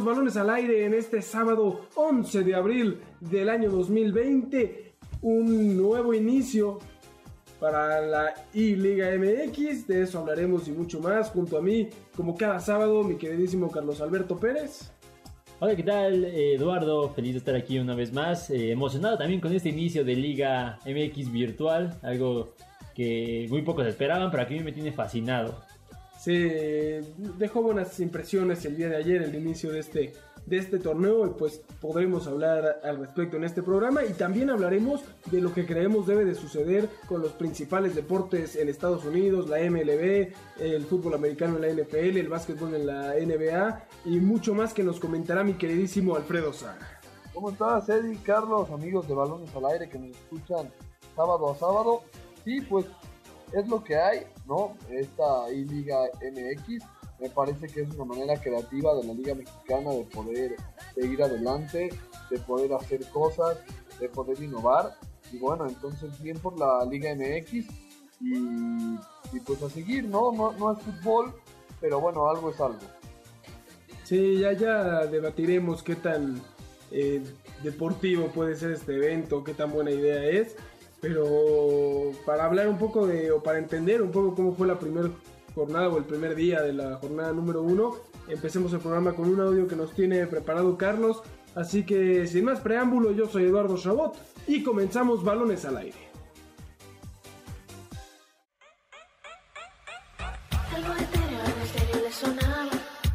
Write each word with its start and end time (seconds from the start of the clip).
Balones 0.00 0.38
al 0.38 0.48
aire 0.48 0.86
en 0.86 0.94
este 0.94 1.20
sábado 1.20 1.82
11 1.96 2.44
de 2.44 2.54
abril 2.54 3.00
del 3.20 3.50
año 3.50 3.70
2020. 3.70 4.94
Un 5.20 5.76
nuevo 5.76 6.14
inicio 6.14 6.78
para 7.60 8.00
la 8.00 8.34
I-Liga 8.54 9.10
MX. 9.18 9.86
De 9.86 10.02
eso 10.02 10.18
hablaremos 10.18 10.66
y 10.66 10.72
mucho 10.72 10.98
más 10.98 11.30
junto 11.30 11.58
a 11.58 11.60
mí, 11.60 11.90
como 12.16 12.34
cada 12.34 12.58
sábado, 12.58 13.04
mi 13.04 13.16
queridísimo 13.16 13.70
Carlos 13.70 14.00
Alberto 14.00 14.38
Pérez. 14.38 14.90
Hola, 15.60 15.76
¿qué 15.76 15.82
tal? 15.82 16.24
Eduardo, 16.24 17.10
feliz 17.10 17.32
de 17.32 17.38
estar 17.38 17.54
aquí 17.54 17.78
una 17.78 17.94
vez 17.94 18.14
más. 18.14 18.48
Eh, 18.48 18.72
emocionado 18.72 19.18
también 19.18 19.40
con 19.40 19.52
este 19.52 19.68
inicio 19.68 20.04
de 20.04 20.16
Liga 20.16 20.78
MX 20.86 21.30
virtual, 21.30 21.98
algo 22.02 22.54
que 22.94 23.46
muy 23.50 23.60
pocos 23.60 23.86
esperaban, 23.86 24.30
pero 24.30 24.42
aquí 24.42 24.58
me 24.60 24.72
tiene 24.72 24.90
fascinado 24.90 25.60
se 26.22 27.02
dejó 27.36 27.62
buenas 27.62 27.98
impresiones 27.98 28.64
el 28.64 28.76
día 28.76 28.88
de 28.88 28.96
ayer, 28.96 29.22
el 29.22 29.34
inicio 29.34 29.72
de 29.72 29.80
este, 29.80 30.12
de 30.46 30.56
este 30.56 30.78
torneo, 30.78 31.26
y 31.26 31.30
pues 31.30 31.62
podremos 31.80 32.28
hablar 32.28 32.78
al 32.84 32.98
respecto 32.98 33.36
en 33.36 33.42
este 33.42 33.60
programa 33.60 34.04
y 34.04 34.12
también 34.12 34.48
hablaremos 34.48 35.00
de 35.32 35.40
lo 35.40 35.52
que 35.52 35.66
creemos 35.66 36.06
debe 36.06 36.24
de 36.24 36.36
suceder 36.36 36.88
con 37.08 37.22
los 37.22 37.32
principales 37.32 37.96
deportes 37.96 38.54
en 38.54 38.68
Estados 38.68 39.04
Unidos, 39.04 39.48
la 39.48 39.58
MLB, 39.68 40.32
el 40.60 40.84
fútbol 40.84 41.14
americano 41.14 41.56
en 41.56 41.62
la 41.62 41.82
NFL, 41.82 42.16
el 42.16 42.28
básquetbol 42.28 42.72
en 42.76 42.86
la 42.86 43.14
NBA 43.14 43.84
y 44.04 44.20
mucho 44.20 44.54
más 44.54 44.72
que 44.72 44.84
nos 44.84 45.00
comentará 45.00 45.42
mi 45.42 45.54
queridísimo 45.54 46.14
Alfredo 46.14 46.52
Saga. 46.52 47.00
¿Cómo 47.34 47.50
estás, 47.50 47.88
Eddie, 47.88 48.18
Carlos, 48.22 48.70
amigos 48.70 49.08
de 49.08 49.14
Balones 49.14 49.52
al 49.56 49.64
Aire 49.64 49.88
que 49.88 49.98
nos 49.98 50.10
escuchan 50.10 50.70
sábado 51.16 51.50
a 51.50 51.56
sábado? 51.56 52.02
Sí, 52.44 52.60
pues 52.60 52.86
es 53.52 53.68
lo 53.68 53.82
que 53.82 53.96
hay, 53.96 54.20
¿no? 54.52 54.76
Esta 54.90 55.50
I-Liga 55.50 55.98
MX 56.20 56.84
me 57.18 57.30
parece 57.30 57.68
que 57.68 57.82
es 57.82 57.94
una 57.94 58.04
manera 58.04 58.36
creativa 58.38 58.94
de 58.94 59.04
la 59.04 59.14
Liga 59.14 59.34
Mexicana 59.34 59.90
de 59.92 60.04
poder 60.04 60.56
seguir 60.94 61.22
adelante, 61.22 61.88
de 62.30 62.38
poder 62.40 62.74
hacer 62.74 63.00
cosas, 63.10 63.58
de 63.98 64.08
poder 64.10 64.42
innovar. 64.42 64.98
Y 65.32 65.38
bueno, 65.38 65.66
entonces 65.66 66.20
bien 66.20 66.38
por 66.38 66.58
la 66.58 66.84
Liga 66.84 67.14
MX 67.14 67.66
y, 68.20 69.40
pues 69.46 69.62
a 69.62 69.70
seguir, 69.70 70.04
¿no? 70.04 70.32
¿no? 70.32 70.52
No 70.52 70.72
es 70.72 70.78
fútbol, 70.80 71.32
pero 71.80 72.00
bueno, 72.00 72.28
algo 72.28 72.50
es 72.50 72.60
algo. 72.60 72.86
Sí, 74.04 74.40
ya, 74.40 74.52
ya 74.52 75.06
debatiremos 75.06 75.82
qué 75.82 75.94
tan 75.94 76.42
eh, 76.90 77.22
deportivo 77.62 78.26
puede 78.26 78.54
ser 78.56 78.72
este 78.72 78.96
evento, 78.96 79.44
qué 79.44 79.54
tan 79.54 79.72
buena 79.72 79.92
idea 79.92 80.24
es. 80.24 80.56
Pero 81.02 82.12
para 82.24 82.44
hablar 82.44 82.68
un 82.68 82.78
poco 82.78 83.08
de, 83.08 83.32
o 83.32 83.42
para 83.42 83.58
entender 83.58 84.00
un 84.00 84.12
poco 84.12 84.36
cómo 84.36 84.54
fue 84.54 84.68
la 84.68 84.78
primera 84.78 85.10
jornada 85.52 85.88
o 85.88 85.98
el 85.98 86.04
primer 86.04 86.36
día 86.36 86.62
de 86.62 86.72
la 86.72 86.94
jornada 86.98 87.32
número 87.32 87.60
uno, 87.60 87.96
empecemos 88.28 88.72
el 88.72 88.78
programa 88.78 89.12
con 89.12 89.28
un 89.28 89.40
audio 89.40 89.66
que 89.66 89.74
nos 89.74 89.92
tiene 89.94 90.24
preparado 90.28 90.78
Carlos. 90.78 91.20
Así 91.56 91.84
que 91.84 92.28
sin 92.28 92.44
más 92.44 92.60
preámbulo, 92.60 93.10
yo 93.10 93.26
soy 93.26 93.46
Eduardo 93.46 93.76
Chabot 93.76 94.16
y 94.46 94.62
comenzamos 94.62 95.24
balones 95.24 95.64
al 95.64 95.78
aire. 95.78 95.98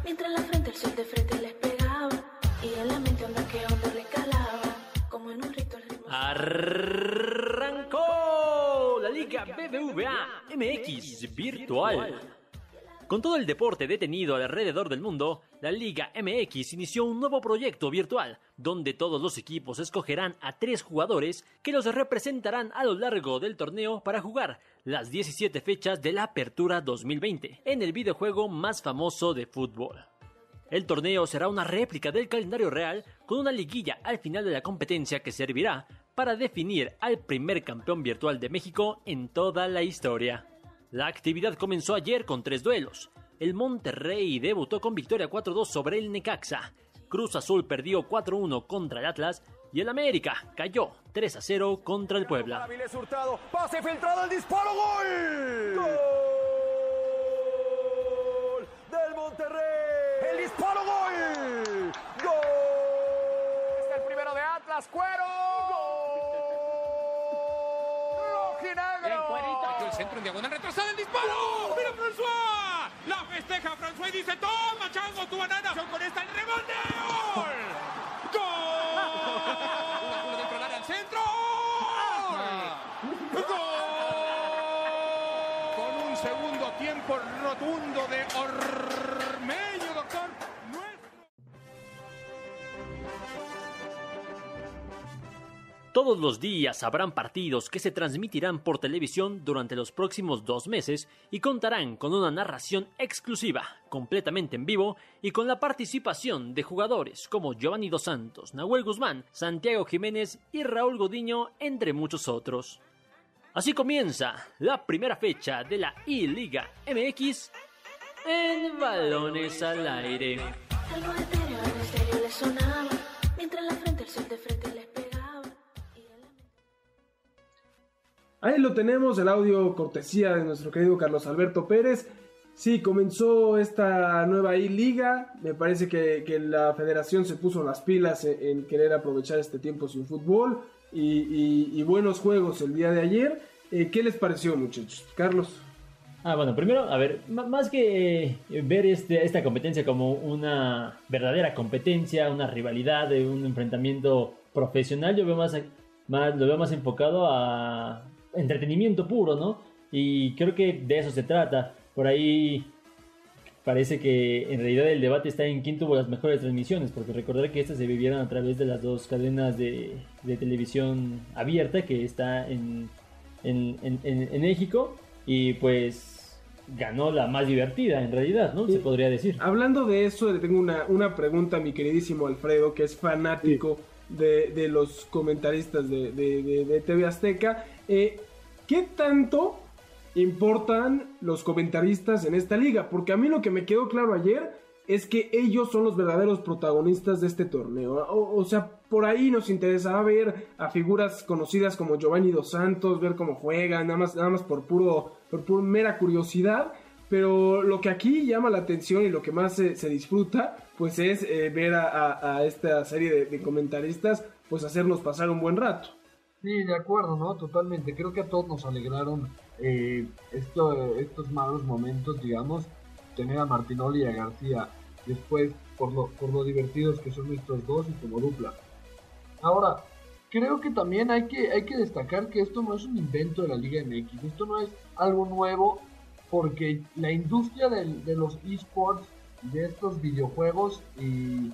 mientras 0.04 0.30
la 0.30 0.42
frente 0.42 0.70
el 0.70 0.76
sol 0.76 0.94
de 0.94 1.04
frente 1.04 1.38
les 1.38 1.54
pegaba 1.54 2.10
y 2.62 2.78
en 2.80 2.88
la 2.88 2.98
mente 2.98 3.24
onda 3.24 3.48
que 3.48 3.64
onda 3.64 3.94
le 3.94 4.04
calaba 4.04 4.76
como 5.08 5.30
en 5.30 5.42
un 5.42 5.54
BBVA 9.44 10.42
MX 10.56 11.34
Virtual. 11.34 12.20
Con 13.06 13.22
todo 13.22 13.36
el 13.36 13.46
deporte 13.46 13.86
detenido 13.86 14.34
alrededor 14.34 14.88
del 14.88 15.00
mundo, 15.00 15.40
la 15.62 15.70
Liga 15.70 16.12
MX 16.14 16.74
inició 16.74 17.04
un 17.04 17.20
nuevo 17.20 17.40
proyecto 17.40 17.88
virtual, 17.88 18.38
donde 18.56 18.92
todos 18.94 19.22
los 19.22 19.38
equipos 19.38 19.78
escogerán 19.78 20.36
a 20.40 20.58
tres 20.58 20.82
jugadores 20.82 21.44
que 21.62 21.72
los 21.72 21.86
representarán 21.86 22.70
a 22.74 22.84
lo 22.84 22.94
largo 22.94 23.40
del 23.40 23.56
torneo 23.56 24.02
para 24.02 24.20
jugar 24.20 24.60
las 24.84 25.10
17 25.10 25.60
fechas 25.60 26.02
de 26.02 26.12
la 26.12 26.24
Apertura 26.24 26.80
2020 26.80 27.62
en 27.64 27.82
el 27.82 27.92
videojuego 27.92 28.48
más 28.48 28.82
famoso 28.82 29.32
de 29.32 29.46
fútbol. 29.46 30.04
El 30.70 30.84
torneo 30.84 31.26
será 31.26 31.48
una 31.48 31.64
réplica 31.64 32.12
del 32.12 32.28
calendario 32.28 32.68
real 32.68 33.02
con 33.24 33.38
una 33.38 33.52
liguilla 33.52 34.00
al 34.02 34.18
final 34.18 34.44
de 34.44 34.50
la 34.50 34.60
competencia 34.60 35.20
que 35.20 35.32
servirá 35.32 35.86
para 36.18 36.34
definir 36.34 36.96
al 36.98 37.20
primer 37.20 37.62
campeón 37.62 38.02
virtual 38.02 38.40
de 38.40 38.48
México 38.48 39.00
en 39.06 39.28
toda 39.28 39.68
la 39.68 39.82
historia. 39.82 40.44
La 40.90 41.06
actividad 41.06 41.54
comenzó 41.54 41.94
ayer 41.94 42.24
con 42.24 42.42
tres 42.42 42.64
duelos. 42.64 43.12
El 43.38 43.54
Monterrey 43.54 44.40
debutó 44.40 44.80
con 44.80 44.96
victoria 44.96 45.30
4-2 45.30 45.66
sobre 45.66 45.96
el 45.96 46.10
Necaxa. 46.10 46.72
Cruz 47.08 47.36
Azul 47.36 47.66
perdió 47.66 48.08
4-1 48.08 48.66
contra 48.66 48.98
el 48.98 49.06
Atlas 49.06 49.44
y 49.72 49.80
el 49.80 49.88
América 49.88 50.34
cayó 50.56 50.90
3-0 51.14 51.84
contra 51.84 52.18
el 52.18 52.26
Puebla. 52.26 52.66
pase 53.52 53.80
filtrado, 53.80 54.24
el 54.24 54.30
disparo, 54.30 54.70
gol. 54.74 55.76
Gol 55.76 56.37
en 70.18 70.24
diagonal, 70.24 70.50
retrasada 70.50 70.90
el 70.90 70.96
disparo. 70.96 71.74
¡Mira 71.76 71.90
François! 71.92 72.90
La 73.06 73.24
festeja 73.24 73.76
François 73.76 74.08
y 74.08 74.12
dice, 74.12 74.36
toma, 74.36 74.90
chango, 74.92 75.26
tu 75.26 75.38
banana. 75.38 75.74
Con 75.90 76.02
esta 76.02 76.22
el 76.22 76.28
rebote. 76.34 77.07
Todos 96.08 96.20
los 96.20 96.40
días 96.40 96.82
habrán 96.84 97.12
partidos 97.12 97.68
que 97.68 97.78
se 97.78 97.90
transmitirán 97.90 98.60
por 98.60 98.78
televisión 98.78 99.44
durante 99.44 99.76
los 99.76 99.92
próximos 99.92 100.42
dos 100.42 100.66
meses 100.66 101.06
y 101.30 101.40
contarán 101.40 101.98
con 101.98 102.14
una 102.14 102.30
narración 102.30 102.88
exclusiva, 102.96 103.76
completamente 103.90 104.56
en 104.56 104.64
vivo 104.64 104.96
y 105.20 105.32
con 105.32 105.46
la 105.46 105.60
participación 105.60 106.54
de 106.54 106.62
jugadores 106.62 107.28
como 107.28 107.52
Giovanni 107.52 107.90
Dos 107.90 108.04
Santos, 108.04 108.54
Nahuel 108.54 108.84
Guzmán, 108.84 109.26
Santiago 109.32 109.84
Jiménez 109.84 110.38
y 110.50 110.62
Raúl 110.62 110.96
Godiño, 110.96 111.50
entre 111.60 111.92
muchos 111.92 112.26
otros. 112.26 112.80
Así 113.52 113.74
comienza 113.74 114.34
la 114.60 114.86
primera 114.86 115.16
fecha 115.16 115.62
de 115.62 115.76
la 115.76 115.94
I-Liga 116.06 116.70
MX 116.86 117.52
en 118.24 118.80
Balones 118.80 119.62
al 119.62 119.86
Aire. 119.86 120.40
Ahí 128.40 128.58
lo 128.58 128.72
tenemos, 128.72 129.18
el 129.18 129.28
audio 129.28 129.74
cortesía 129.74 130.36
de 130.36 130.44
nuestro 130.44 130.70
querido 130.70 130.96
Carlos 130.96 131.26
Alberto 131.26 131.66
Pérez. 131.66 132.08
Sí, 132.54 132.80
comenzó 132.80 133.58
esta 133.58 134.24
nueva 134.26 134.56
I-Liga. 134.56 135.34
Me 135.42 135.54
parece 135.54 135.88
que, 135.88 136.38
la 136.38 136.72
federación 136.74 137.24
se 137.24 137.34
puso 137.34 137.64
las 137.64 137.80
pilas 137.80 138.24
en, 138.24 138.64
querer 138.66 138.92
aprovechar 138.92 139.40
este 139.40 139.58
tiempo 139.58 139.88
sin 139.88 140.06
fútbol 140.06 140.60
y, 140.92 141.82
buenos 141.82 142.20
juegos 142.20 142.62
el 142.62 142.74
día 142.74 142.92
de 142.92 143.00
ayer. 143.00 143.42
Eh, 143.72 143.90
¿Qué 143.90 144.04
les 144.04 144.16
pareció, 144.16 144.56
muchachos? 144.56 145.04
Carlos. 145.16 145.60
Ah, 146.22 146.36
bueno, 146.36 146.54
primero, 146.54 146.84
a 146.84 146.96
ver, 146.96 147.22
más 147.28 147.70
que 147.70 148.36
ver 148.48 148.86
este, 148.86 149.24
esta 149.24 149.42
competencia 149.42 149.84
como 149.84 150.12
una 150.12 151.00
verdadera 151.08 151.54
competencia, 151.54 152.30
una 152.30 152.46
rivalidad, 152.48 153.10
un 153.12 153.46
enfrentamiento 153.46 154.34
profesional, 154.52 155.16
yo 155.16 155.26
veo 155.26 155.36
más, 155.36 155.56
más, 156.06 156.36
lo 156.36 156.46
veo 156.46 156.58
más 156.58 156.72
enfocado 156.72 157.26
a 157.30 158.02
entretenimiento 158.34 159.06
puro, 159.06 159.36
¿no? 159.36 159.58
Y 159.90 160.34
creo 160.34 160.54
que 160.54 160.72
de 160.72 160.98
eso 160.98 161.10
se 161.10 161.22
trata. 161.22 161.74
Por 161.94 162.06
ahí 162.06 162.66
parece 163.64 163.98
que 163.98 164.52
en 164.52 164.60
realidad 164.60 164.90
el 164.90 165.00
debate 165.00 165.28
está 165.28 165.44
en 165.44 165.62
quién 165.62 165.78
tuvo 165.78 165.96
las 165.96 166.08
mejores 166.08 166.40
transmisiones, 166.40 166.90
porque 166.90 167.12
recordar 167.12 167.50
que 167.50 167.60
estas 167.60 167.78
se 167.78 167.86
vivieron 167.86 168.20
a 168.20 168.28
través 168.28 168.58
de 168.58 168.64
las 168.64 168.82
dos 168.82 169.06
cadenas 169.06 169.58
de, 169.58 169.98
televisión 170.38 171.20
abierta 171.34 171.82
que 171.82 172.04
está 172.04 172.48
en, 172.48 172.88
en 173.42 174.40
México 174.40 174.96
y 175.26 175.54
pues 175.54 176.18
ganó 176.76 177.10
la 177.10 177.26
más 177.26 177.46
divertida 177.46 178.02
en 178.02 178.12
realidad, 178.12 178.52
¿no? 178.54 178.68
Se 178.68 178.78
podría 178.78 179.08
decir. 179.08 179.36
Hablando 179.38 179.86
de 179.86 180.04
eso, 180.04 180.32
le 180.32 180.38
tengo 180.38 180.58
una, 180.58 180.84
una 180.88 181.14
pregunta 181.14 181.56
a 181.56 181.60
mi 181.60 181.72
queridísimo 181.72 182.26
Alfredo, 182.26 182.74
que 182.74 182.84
es 182.84 182.96
fanático 182.96 183.78
de, 184.08 184.68
los 184.68 185.06
comentaristas 185.06 185.88
de, 185.88 186.12
de, 186.12 186.82
TV 186.84 187.06
Azteca. 187.06 187.64
Eh, 187.88 188.20
¿Qué 188.66 188.86
tanto 188.94 189.56
importan 190.14 191.16
los 191.20 191.42
comentaristas 191.42 192.24
en 192.24 192.34
esta 192.34 192.56
liga? 192.56 192.90
Porque 192.90 193.12
a 193.12 193.16
mí 193.16 193.28
lo 193.28 193.40
que 193.40 193.50
me 193.50 193.64
quedó 193.64 193.88
claro 193.88 194.14
ayer 194.14 194.52
es 194.88 195.06
que 195.06 195.28
ellos 195.32 195.70
son 195.70 195.84
los 195.84 195.96
verdaderos 195.96 196.40
protagonistas 196.40 197.20
de 197.20 197.26
este 197.26 197.44
torneo. 197.44 198.06
O, 198.10 198.42
sea, 198.44 198.70
por 198.88 199.04
ahí 199.04 199.30
nos 199.30 199.50
interesaba 199.50 200.02
ver 200.02 200.48
a 200.56 200.70
figuras 200.70 201.22
conocidas 201.22 201.76
como 201.76 201.98
Giovanni 201.98 202.30
Dos 202.30 202.50
Santos, 202.50 202.98
ver 202.98 203.14
cómo 203.14 203.34
juegan, 203.34 203.86
nada 203.86 203.98
más, 203.98 204.16
nada 204.16 204.30
más 204.30 204.42
por 204.42 204.64
puro, 204.64 205.12
por 205.30 205.44
pura 205.44 205.62
mera 205.62 205.98
curiosidad. 205.98 206.72
Pero 207.10 207.62
lo 207.62 207.80
que 207.80 207.90
aquí 207.90 208.26
llama 208.26 208.50
la 208.50 208.58
atención 208.58 209.02
y 209.02 209.10
lo 209.10 209.20
que 209.20 209.32
más 209.32 209.54
se, 209.54 209.88
disfruta, 209.88 210.56
pues 210.76 210.98
es 210.98 211.22
eh, 211.22 211.50
ver 211.50 211.74
a, 211.74 212.44
esta 212.44 212.84
serie 212.84 213.26
de, 213.26 213.42
comentaristas, 213.42 214.24
pues 214.48 214.64
hacernos 214.64 215.00
pasar 215.00 215.28
un 215.28 215.40
buen 215.40 215.56
rato. 215.56 215.90
Sí, 216.42 216.64
de 216.64 216.74
acuerdo, 216.74 217.16
¿no? 217.16 217.34
Totalmente. 217.34 217.94
Creo 217.94 218.12
que 218.12 218.20
a 218.20 218.28
todos 218.28 218.46
nos 218.46 218.64
alegraron 218.64 219.28
eh, 219.58 220.06
estos 220.32 221.30
malos 221.32 221.64
momentos, 221.64 222.20
digamos, 222.22 222.66
tener 223.16 223.38
a 223.38 223.46
Martinoli 223.46 224.02
y 224.02 224.06
a 224.06 224.12
García 224.12 224.68
después 225.06 225.52
por 225.76 225.92
lo, 225.92 226.06
por 226.08 226.32
lo 226.32 226.44
divertidos 226.44 227.00
que 227.00 227.10
son 227.10 227.32
estos 227.32 227.66
dos 227.66 227.88
y 227.88 227.92
como 227.94 228.20
dupla. 228.20 228.54
Ahora, 229.42 229.84
creo 230.30 230.60
que 230.60 230.70
también 230.70 231.10
hay 231.10 231.26
que, 231.26 231.50
hay 231.50 231.64
que 231.64 231.76
destacar 231.76 232.28
que 232.28 232.40
esto 232.40 232.62
no 232.62 232.74
es 232.74 232.84
un 232.84 232.96
invento 232.96 233.42
de 233.42 233.48
la 233.48 233.56
Liga 233.56 233.82
MX, 233.84 234.24
esto 234.24 234.46
no 234.46 234.60
es 234.60 234.70
algo 234.96 235.26
nuevo 235.26 235.80
porque 236.30 236.82
la 236.96 237.10
industria 237.10 237.68
de, 237.68 238.14
los 238.14 238.38
esports, 238.44 239.08
de 239.42 239.64
estos 239.64 240.00
videojuegos 240.00 240.82
y, 241.00 241.52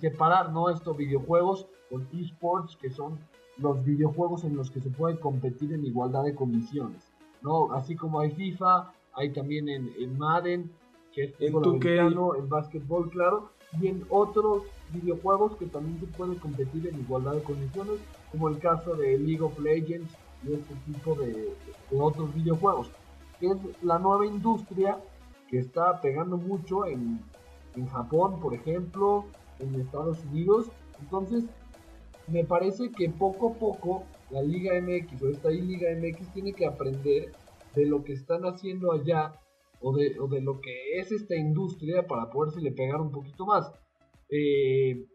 separar 0.00 0.52
¿no? 0.52 0.70
estos 0.70 0.96
videojuegos 0.96 1.66
con 1.90 2.08
esports 2.14 2.76
que 2.76 2.88
son 2.88 3.18
los 3.58 3.84
videojuegos 3.84 4.44
en 4.44 4.56
los 4.56 4.70
que 4.70 4.80
se 4.80 4.90
puede 4.90 5.18
competir 5.18 5.72
en 5.72 5.84
igualdad 5.84 6.24
de 6.24 6.34
condiciones. 6.34 7.02
¿no? 7.42 7.72
Así 7.72 7.94
como 7.94 8.20
hay 8.20 8.30
FIFA, 8.30 8.92
hay 9.14 9.30
también 9.32 9.68
en, 9.68 9.92
en 9.98 10.18
Madden, 10.18 10.70
que 11.12 11.24
es 11.24 11.34
en 11.40 11.56
americano, 11.56 12.34
en 12.34 12.48
básquetbol, 12.48 13.10
claro, 13.10 13.50
y 13.80 13.88
en 13.88 14.04
otros 14.08 14.62
videojuegos 14.92 15.56
que 15.56 15.66
también 15.66 15.98
se 16.00 16.06
pueden 16.06 16.36
competir 16.36 16.86
en 16.88 16.98
igualdad 17.00 17.34
de 17.34 17.42
condiciones, 17.42 18.00
como 18.30 18.48
el 18.48 18.58
caso 18.58 18.94
de 18.94 19.18
League 19.18 19.42
of 19.42 19.58
Legends 19.58 20.12
y 20.46 20.54
este 20.54 20.74
tipo 20.86 21.14
de, 21.14 21.54
otros 21.96 22.34
videojuegos, 22.34 22.90
que 23.38 23.46
es 23.46 23.56
la 23.82 23.98
nueva 23.98 24.26
industria 24.26 24.98
que 25.48 25.58
está 25.58 26.00
pegando 26.00 26.36
mucho 26.36 26.86
en, 26.86 27.20
en 27.76 27.86
Japón, 27.88 28.40
por 28.40 28.54
ejemplo, 28.54 29.24
en 29.60 29.80
Estados 29.80 30.18
Unidos. 30.30 30.70
Entonces, 31.00 31.44
me 32.28 32.44
parece 32.44 32.90
que 32.90 33.10
poco 33.10 33.50
a 33.50 33.54
poco 33.54 34.04
la 34.30 34.42
Liga 34.42 34.72
MX 34.80 35.22
o 35.22 35.28
esta 35.28 35.50
Liga 35.50 35.88
MX 35.94 36.32
tiene 36.32 36.52
que 36.52 36.66
aprender 36.66 37.32
de 37.74 37.86
lo 37.86 38.02
que 38.04 38.12
están 38.12 38.44
haciendo 38.44 38.92
allá 38.92 39.32
o 39.80 39.94
de, 39.94 40.18
o 40.18 40.26
de 40.28 40.40
lo 40.40 40.60
que 40.60 40.98
es 40.98 41.12
esta 41.12 41.36
industria 41.36 42.06
para 42.06 42.28
le 42.60 42.72
pegar 42.72 43.00
un 43.00 43.10
poquito 43.10 43.44
más. 43.44 43.70
Eh, 44.30 45.06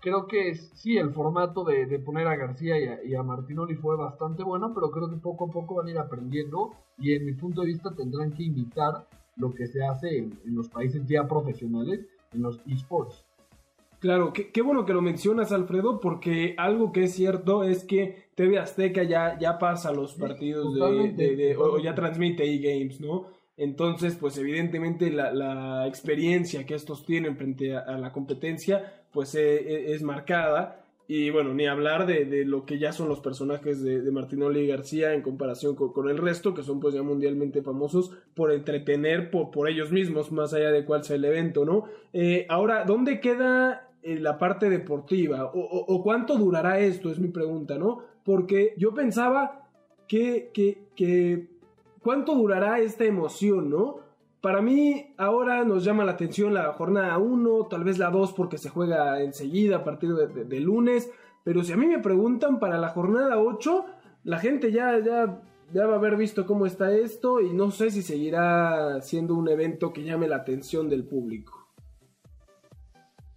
creo 0.00 0.26
que 0.26 0.54
sí, 0.54 0.98
el 0.98 1.12
formato 1.12 1.64
de, 1.64 1.98
poner 2.00 2.26
a 2.26 2.36
García 2.36 2.74
y 3.04 3.14
a, 3.14 3.22
Martinoli 3.22 3.76
fue 3.76 3.96
bastante 3.96 4.42
bueno, 4.42 4.74
pero 4.74 4.90
creo 4.90 5.08
que 5.08 5.16
poco 5.16 5.46
a 5.46 5.52
poco 5.52 5.76
van 5.76 5.86
a 5.86 5.90
ir 5.90 5.98
aprendiendo 5.98 6.72
y 6.98 7.12
en 7.12 7.24
mi 7.24 7.32
punto 7.32 7.60
de 7.60 7.68
vista 7.68 7.94
tendrán 7.94 8.32
que 8.32 8.42
imitar 8.42 9.06
lo 9.36 9.54
que 9.54 9.66
se 9.66 9.84
hace 9.84 10.18
en, 10.18 10.38
los 10.44 10.68
países 10.68 11.06
ya 11.06 11.26
profesionales, 11.26 12.06
en 12.32 12.42
los 12.42 12.60
esports. 12.66 13.24
Claro, 14.02 14.32
qué, 14.32 14.62
bueno 14.62 14.84
que 14.84 14.92
lo 14.92 15.00
mencionas, 15.00 15.52
Alfredo, 15.52 16.00
porque 16.00 16.56
algo 16.58 16.90
que 16.90 17.04
es 17.04 17.14
cierto 17.14 17.62
es 17.62 17.84
que 17.84 18.24
TV 18.34 18.58
Azteca 18.58 19.04
ya, 19.04 19.38
ya 19.38 19.60
pasa 19.60 19.92
los 19.92 20.14
partidos 20.14 20.74
de, 20.74 21.54
o, 21.56 21.78
ya 21.78 21.94
transmite 21.94 22.42
e-games, 22.42 23.00
¿no? 23.00 23.28
Entonces, 23.56 24.16
pues 24.16 24.36
evidentemente 24.38 25.08
la, 25.08 25.86
experiencia 25.86 26.66
que 26.66 26.74
estos 26.74 27.06
tienen 27.06 27.36
frente 27.36 27.76
a, 27.76 27.96
la 27.96 28.10
competencia, 28.10 29.04
pues 29.12 29.36
e, 29.36 29.58
e, 29.58 29.92
es 29.92 30.02
marcada. 30.02 30.84
Y 31.06 31.30
bueno, 31.30 31.54
ni 31.54 31.68
hablar 31.68 32.04
de, 32.04 32.44
lo 32.44 32.66
que 32.66 32.80
ya 32.80 32.90
son 32.92 33.08
los 33.08 33.20
personajes 33.20 33.84
de, 33.84 34.00
de 34.00 34.10
Martinoli 34.10 34.62
y 34.62 34.66
García 34.66 35.14
en 35.14 35.22
comparación 35.22 35.76
con, 35.76 36.08
el 36.08 36.18
resto, 36.18 36.54
que 36.54 36.64
son 36.64 36.80
pues 36.80 36.92
ya 36.92 37.04
mundialmente 37.04 37.62
famosos 37.62 38.10
por 38.34 38.50
entretener 38.50 39.30
por, 39.30 39.68
ellos 39.68 39.92
mismos, 39.92 40.32
más 40.32 40.54
allá 40.54 40.72
de 40.72 40.84
cuál 40.84 41.04
sea 41.04 41.14
el 41.14 41.24
evento, 41.24 41.64
¿no? 41.64 41.84
Eh, 42.12 42.46
ahora, 42.48 42.84
¿dónde 42.84 43.20
queda 43.20 43.90
eh, 44.02 44.18
la 44.18 44.38
parte 44.38 44.68
deportiva? 44.68 45.44
O, 45.46 45.60
o, 45.60 46.02
cuánto 46.02 46.36
durará 46.36 46.78
esto? 46.78 47.10
Es 47.10 47.18
mi 47.18 47.28
pregunta, 47.28 47.78
¿no? 47.78 48.00
Porque 48.24 48.74
yo 48.76 48.94
pensaba 48.94 49.68
que, 50.06 50.50
que, 50.52 50.88
que 50.94 51.52
¿Cuánto 52.02 52.34
durará 52.34 52.80
esta 52.80 53.04
emoción, 53.04 53.70
no? 53.70 54.00
Para 54.40 54.60
mí 54.60 55.14
ahora 55.18 55.64
nos 55.64 55.84
llama 55.84 56.04
la 56.04 56.12
atención 56.12 56.52
la 56.52 56.72
jornada 56.72 57.16
1, 57.18 57.68
tal 57.68 57.84
vez 57.84 57.98
la 57.98 58.10
2 58.10 58.32
porque 58.32 58.58
se 58.58 58.70
juega 58.70 59.22
enseguida 59.22 59.76
a 59.76 59.84
partir 59.84 60.12
de, 60.12 60.60
lunes, 60.60 61.12
pero 61.44 61.62
si 61.62 61.72
a 61.72 61.76
mí 61.76 61.86
me 61.86 62.00
preguntan 62.00 62.58
para 62.58 62.76
la 62.78 62.88
jornada 62.88 63.38
8, 63.38 63.86
la 64.24 64.38
gente 64.38 64.72
ya, 64.72 64.98
ya, 64.98 65.40
ya 65.72 65.86
va 65.86 65.94
a 65.94 65.98
haber 65.98 66.16
visto 66.16 66.44
cómo 66.44 66.66
está 66.66 66.92
esto 66.92 67.40
y 67.40 67.52
no 67.52 67.70
sé 67.70 67.92
si 67.92 68.02
seguirá 68.02 69.00
siendo 69.00 69.36
un 69.36 69.48
evento 69.48 69.92
que 69.92 70.02
llame 70.02 70.26
la 70.26 70.36
atención 70.36 70.88
del 70.88 71.04
público. 71.04 71.68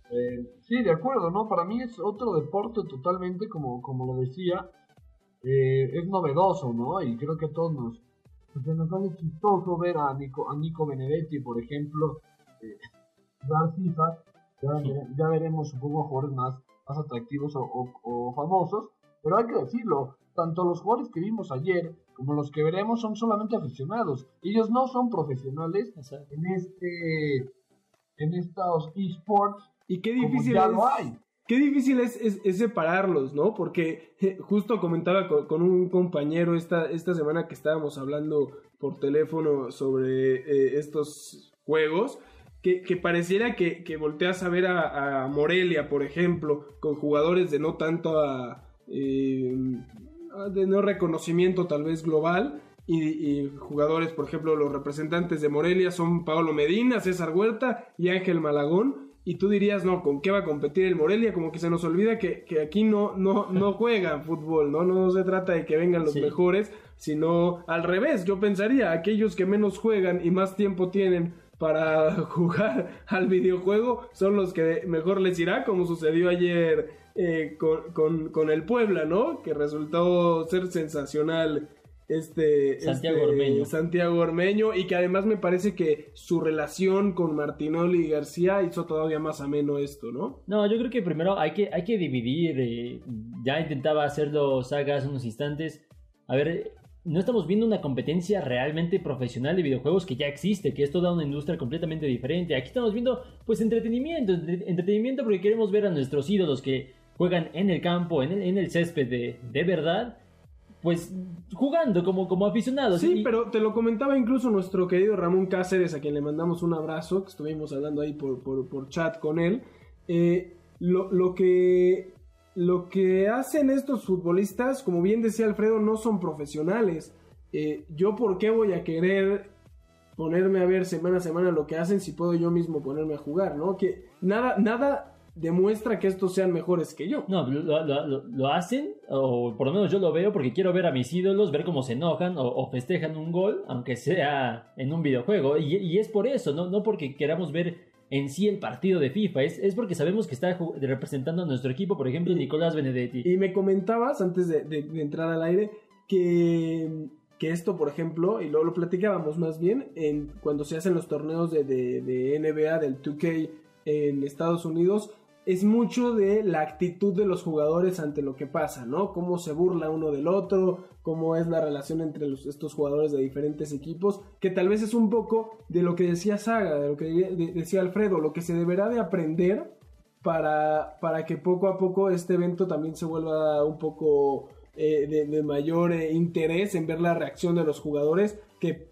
Eh, 0.10 0.55
sí, 0.68 0.84
de 0.84 0.92
acuerdo, 0.92 1.32
¿no? 1.32 1.48
Para 1.48 1.66
mí 1.66 1.82
es 1.82 2.00
otro 2.00 2.34
deporte 2.34 2.82
totalmente, 2.90 3.48
como, 3.48 3.82
como 3.82 4.06
lo 4.06 4.20
decía, 4.22 4.70
eh, 5.44 5.90
es 5.94 6.08
novedoso, 6.08 6.74
¿no? 6.74 7.02
Y 7.02 7.18
creo 7.18 7.38
que 7.38 7.46
a 7.46 7.54
todos 7.54 7.74
nos, 7.74 8.02
porque 8.54 8.74
nos 8.74 8.92
hace 8.92 9.16
chistoso 9.18 9.78
ver 9.78 9.98
a 9.98 10.14
Nico, 10.14 10.50
a 10.50 10.56
Nico 10.56 10.86
Benedetti, 10.86 11.40
por 11.40 11.62
ejemplo, 11.62 12.20
eh, 12.62 12.78
dar 13.48 13.74
FIFA. 13.76 14.18
Ya, 15.18 15.28
veremos, 15.28 15.70
supongo, 15.70 16.08
jugadores 16.08 16.36
más, 16.36 16.56
más 16.88 16.98
atractivos 16.98 17.54
o, 17.56 18.34
famosos. 18.36 18.90
Pero 19.22 19.38
hay 19.38 19.46
que 19.46 19.60
decirlo, 19.60 20.16
tanto 20.34 20.64
los 20.64 20.82
jugadores 20.82 21.12
que 21.12 21.20
vimos 21.20 21.52
ayer 21.52 21.96
como 22.16 22.34
los 22.34 22.50
que 22.50 22.64
veremos 22.64 23.02
son 23.02 23.16
solamente 23.16 23.56
aficionados. 23.58 24.28
Ellos 24.42 24.72
no 24.72 24.88
son 24.88 25.10
profesionales 25.10 25.94
en 26.32 26.46
este 26.48 27.54
en 28.18 28.34
estos 28.34 28.92
esports. 28.96 29.70
Y 29.88 30.02
qué 30.02 30.14
difícil 30.14 30.54
ya 30.54 30.68
lo 30.68 30.88
hay. 30.88 31.18
Qué 31.48 31.60
difícil 31.60 32.00
es, 32.00 32.16
es, 32.18 32.58
separarlos, 32.58 33.36
¿no? 33.36 33.54
Porque 33.54 34.16
justo 34.42 34.80
comentaba 34.80 35.28
con, 35.28 35.62
un 35.62 35.90
compañero 35.90 36.56
esta, 36.56 36.90
esta 36.90 37.14
semana 37.14 37.48
que 37.48 37.54
estábamos 37.54 38.00
hablando 38.00 38.52
por 38.80 39.00
teléfono 39.00 39.72
sobre 39.72 40.38
eh, 40.38 40.80
estos 40.80 41.54
juegos, 41.64 42.18
que, 42.64 42.82
que 42.82 42.98
pareciera 42.98 43.56
que, 43.56 43.84
que, 43.84 43.96
volteas 43.96 44.42
a 44.42 44.50
ver 44.50 44.66
a, 44.66 45.28
Morelia, 45.28 45.88
por 45.88 46.02
ejemplo, 46.02 46.66
con 46.80 46.96
jugadores 46.96 47.52
de 47.52 47.60
no 47.60 47.76
tanto 47.76 48.20
a, 48.20 48.68
eh, 48.88 49.56
de 50.50 50.66
no 50.66 50.82
reconocimiento 50.82 51.68
tal 51.68 51.84
vez 51.84 52.02
global, 52.02 52.64
y, 52.88 53.04
y, 53.04 53.56
jugadores, 53.56 54.10
por 54.10 54.26
ejemplo, 54.26 54.56
los 54.56 54.72
representantes 54.72 55.42
de 55.42 55.50
Morelia 55.50 55.92
son 55.92 56.26
Pablo 56.26 56.54
Medina, 56.54 57.00
César 57.02 57.36
Huerta 57.36 57.94
y 58.00 58.10
Ángel 58.10 58.42
Malagón 58.42 59.05
y 59.28 59.36
tú 59.36 59.50
dirías, 59.50 59.84
no, 59.84 60.04
¿con 60.04 60.22
qué 60.22 60.30
va 60.30 60.40
a 60.40 60.44
competir 60.44 60.86
el 60.86 60.96
Morelia? 60.96 61.34
Como 61.34 61.52
que 61.52 61.58
se 61.58 61.72
nos 61.72 61.84
olvida 61.84 62.20
que, 62.20 62.46
aquí 62.64 62.84
no, 62.84 63.18
no, 63.18 63.48
no 63.52 63.74
juegan 63.78 64.24
fútbol, 64.24 64.72
¿no? 64.72 64.84
No 64.84 65.10
se 65.10 65.24
trata 65.24 65.54
de 65.54 65.66
que 65.66 65.78
vengan 65.78 66.06
los 66.06 66.16
mejores, 66.16 66.72
sino 66.96 67.64
al 67.68 67.84
revés, 67.84 68.24
yo 68.24 68.40
pensaría, 68.40 68.92
aquellos 68.92 69.36
que 69.36 69.48
menos 69.48 69.80
juegan 69.80 70.24
y 70.24 70.30
más 70.30 70.56
tiempo 70.56 70.90
tienen 70.90 71.34
para 71.58 72.12
jugar 72.30 73.02
al 73.08 73.28
videojuego 73.28 74.08
son 74.14 74.36
los 74.36 74.54
que 74.54 74.84
mejor 74.86 75.20
les 75.20 75.40
irá, 75.40 75.64
como 75.64 75.88
sucedió 75.88 76.30
ayer 76.30 76.92
eh, 77.16 77.58
con, 77.58 78.30
con, 78.30 78.52
el 78.52 78.64
Puebla, 78.64 79.06
¿no? 79.06 79.42
Que 79.42 79.56
resultó 79.56 80.46
ser 80.48 80.68
sensacional 80.68 81.70
este 82.08 82.80
Santiago 82.80 83.18
este, 83.18 83.30
Ormeño. 83.30 83.66
Santiago 83.66 84.20
Ormeño 84.20 84.76
y 84.76 84.86
que 84.86 84.96
además 84.96 85.26
me 85.26 85.38
parece 85.38 85.76
que 85.76 86.12
su 86.14 86.40
relación 86.40 87.14
con 87.14 87.36
Martinoli 87.36 88.06
y 88.06 88.10
García 88.10 88.62
hizo 88.64 88.86
todavía 88.86 89.20
más 89.20 89.42
ameno 89.42 89.78
esto, 89.78 90.12
¿no? 90.12 90.42
No, 90.48 90.70
yo 90.72 90.78
creo 90.78 90.90
que 90.92 91.02
primero 91.02 91.40
hay 91.40 91.52
que, 91.52 91.70
hay 91.74 91.84
que 91.84 91.98
dividir. 91.98 92.60
eh, 92.60 93.00
ya 93.44 93.60
intentaba 93.60 94.04
hacerlo 94.06 94.64
Saga 94.64 94.98
hace 94.98 95.08
unos 95.08 95.26
instantes. 95.26 95.86
A 96.28 96.36
ver, 96.36 96.72
no 97.04 97.20
estamos 97.20 97.46
viendo 97.46 97.66
una 97.68 97.82
competencia 97.82 98.42
realmente 98.42 99.00
profesional 99.00 99.56
de 99.56 99.62
videojuegos 99.64 100.06
que 100.06 100.16
ya 100.16 100.26
existe, 100.28 100.74
que 100.74 100.84
es 100.84 100.92
toda 100.92 101.14
una 101.14 101.24
industria 101.24 101.58
completamente 101.58 102.06
diferente. 102.08 102.56
Aquí 102.56 102.68
estamos 102.68 102.94
viendo, 102.94 103.22
pues, 103.46 103.62
entretenimiento. 103.62 104.34
entre- 104.34 104.68
entretenimiento 104.70 105.24
porque 105.24 105.42
queremos 105.42 105.72
ver 105.72 105.86
a 105.86 105.92
nuestros 105.92 106.30
ídolos 106.30 106.62
que 106.64 106.94
juegan 107.18 107.50
en 107.54 107.70
el 107.70 107.82
campo, 107.82 108.24
en 108.24 108.32
el, 108.32 108.42
en 108.42 108.58
el 108.58 108.70
césped 108.72 109.08
de, 109.08 109.40
de 109.52 109.64
verdad. 109.64 110.18
Pues 110.86 111.12
jugando 111.54 112.04
como, 112.04 112.28
como 112.28 112.46
aficionados. 112.46 113.02
Sí, 113.02 113.20
Y- 113.20 113.24
pero 113.24 113.50
te 113.50 113.60
lo 113.60 113.74
comentaba 113.74 114.16
incluso 114.18 114.52
nuestro 114.52 114.88
querido 114.88 115.16
Ramón 115.16 115.48
Cáceres, 115.48 115.96
a 115.96 116.00
quien 116.00 116.14
le 116.14 116.22
mandamos 116.22 116.62
un 116.62 116.76
abrazo, 116.76 117.24
que 117.24 117.30
estuvimos 117.32 117.74
hablando 117.74 118.02
ahí 118.02 118.14
por, 118.14 118.44
por, 118.44 118.68
por 118.70 118.88
chat 118.90 119.18
con 119.20 119.40
él. 119.40 119.64
Eh, 120.08 120.56
lo, 120.80 121.12
lo 121.12 121.34
que, 121.34 122.14
lo 122.54 122.88
que 122.88 123.28
hacen 123.30 123.72
estos 123.72 124.06
futbolistas, 124.06 124.84
como 124.84 125.02
bien 125.02 125.24
decía 125.24 125.48
Alfredo, 125.48 125.80
no 125.80 125.98
son 125.98 126.20
profesionales. 126.20 127.14
Eh, 127.52 127.86
yo, 127.96 128.16
¿por 128.16 128.38
qué 128.38 128.52
voy 128.52 128.74
a 128.74 128.84
querer 128.84 129.50
ponerme 130.16 130.60
a 130.62 130.66
ver 130.66 130.86
semana 130.86 131.18
a 131.18 131.22
semana 131.22 131.50
lo 131.52 131.66
que 131.66 131.78
hacen 131.78 132.00
si 132.00 132.12
puedo 132.12 132.36
yo 132.36 132.52
mismo 132.52 132.84
ponerme 132.84 133.16
a 133.16 133.18
jugar, 133.18 133.56
¿no? 133.58 133.76
Que 133.76 134.06
nada, 134.22 134.56
nada 134.60 135.15
demuestra 135.36 136.00
que 136.00 136.08
estos 136.08 136.34
sean 136.34 136.52
mejores 136.54 136.94
que 136.94 137.08
yo. 137.10 137.26
No, 137.28 137.46
lo, 137.48 137.62
lo- 137.84 138.08
lo- 138.08 138.24
lo 138.24 138.48
hacen, 138.48 138.94
o 139.10 139.56
por 139.58 139.68
lo 139.68 139.74
menos 139.74 139.92
yo 139.92 140.00
lo 140.00 140.12
veo 140.12 140.32
porque 140.32 140.54
quiero 140.54 140.72
ver 140.74 140.86
a 140.86 140.92
mis 140.92 141.12
ídolos, 141.14 141.52
ver 141.52 141.64
cómo 141.66 141.84
se 141.84 141.94
enojan 141.94 142.38
o, 142.38 142.44
o 142.48 142.70
festejan 142.72 143.18
un 143.18 143.32
gol, 143.32 143.64
aunque 143.68 143.96
sea 143.96 144.74
en 144.78 144.94
un 144.94 145.02
videojuego. 145.04 145.58
Y, 145.58 145.76
y 145.76 145.98
es 146.00 146.08
por 146.10 146.26
eso, 146.28 146.54
¿no? 146.54 146.70
no 146.70 146.84
porque 146.84 147.16
queramos 147.16 147.52
ver 147.52 147.94
en 148.12 148.30
sí 148.30 148.48
el 148.48 148.60
partido 148.60 149.00
de 149.00 149.10
FIFA, 149.10 149.44
es, 149.44 149.60
es 149.60 149.74
porque 149.76 149.96
sabemos 149.96 150.28
que 150.28 150.36
está 150.36 150.58
representando 150.80 151.42
a 151.44 151.46
nuestro 151.46 151.72
equipo, 151.72 151.98
por 151.98 152.08
ejemplo, 152.08 152.34
Nicolás 152.36 152.76
Benedetti. 152.76 153.24
Y 153.26 153.36
me 153.38 153.52
comentabas, 153.52 154.22
antes 154.22 154.48
de, 154.48 154.64
de- 154.64 154.84
de 154.84 155.02
entrar 155.02 155.30
al 155.30 155.42
aire, 155.44 155.72
que, 156.08 157.08
que 157.40 157.50
esto, 157.50 157.76
por 157.78 157.90
ejemplo, 157.90 158.42
y 158.42 158.50
luego 158.50 158.64
lo 158.66 158.74
platicábamos 158.74 159.38
más 159.38 159.60
bien, 159.60 159.88
en, 159.96 160.32
cuando 160.42 160.64
se 160.64 160.78
hacen 160.78 160.94
los 160.94 161.08
torneos 161.08 161.52
de, 161.52 161.64
de- 161.64 162.02
de 162.02 162.40
NBA, 162.40 162.80
del 162.80 163.02
2K 163.02 163.50
en 163.86 164.24
Estados 164.24 164.66
Unidos, 164.66 165.12
es 165.46 165.64
mucho 165.64 166.14
de 166.14 166.44
la 166.44 166.62
actitud 166.62 167.14
de 167.16 167.26
los 167.26 167.44
jugadores 167.44 168.00
ante 168.00 168.22
lo 168.22 168.36
que 168.36 168.48
pasa, 168.48 168.86
¿no? 168.86 169.14
Cómo 169.14 169.38
se 169.38 169.52
burla 169.54 169.90
uno 169.90 170.12
del 170.12 170.28
otro, 170.28 170.86
cómo 171.04 171.36
es 171.36 171.46
la 171.48 171.62
relación 171.64 172.02
entre 172.02 172.28
los- 172.28 172.46
estos 172.48 172.74
jugadores 172.74 173.12
de 173.12 173.20
diferentes 173.20 173.72
equipos, 173.72 174.22
que 174.40 174.50
tal 174.50 174.70
vez 174.70 174.82
es 174.82 174.94
un 174.96 175.10
poco 175.10 175.58
de 175.70 175.84
lo 175.84 175.96
que 175.96 176.06
decía 176.06 176.38
Saga, 176.38 176.80
de 176.80 176.90
lo 176.90 176.98
que 176.98 177.06
de- 177.06 177.52
decía 177.54 177.82
Alfredo, 177.82 178.20
lo 178.20 178.34
que 178.34 178.42
se 178.42 178.54
deberá 178.56 178.90
de 178.90 179.00
aprender 179.00 179.72
para, 180.24 180.98
para 181.02 181.26
que 181.26 181.38
poco 181.38 181.68
a 181.68 181.78
poco 181.78 182.10
este 182.10 182.34
evento 182.34 182.66
también 182.68 182.96
se 182.96 183.06
vuelva 183.06 183.64
un 183.64 183.78
poco 183.78 184.48
eh, 184.76 185.06
de, 185.08 185.26
de 185.28 185.44
mayor 185.44 185.92
eh, 185.94 186.12
interés 186.12 186.74
en 186.76 186.88
ver 186.88 187.00
la 187.00 187.14
reacción 187.14 187.56
de 187.56 187.64
los 187.64 187.80
jugadores, 187.80 188.40
que 188.60 188.90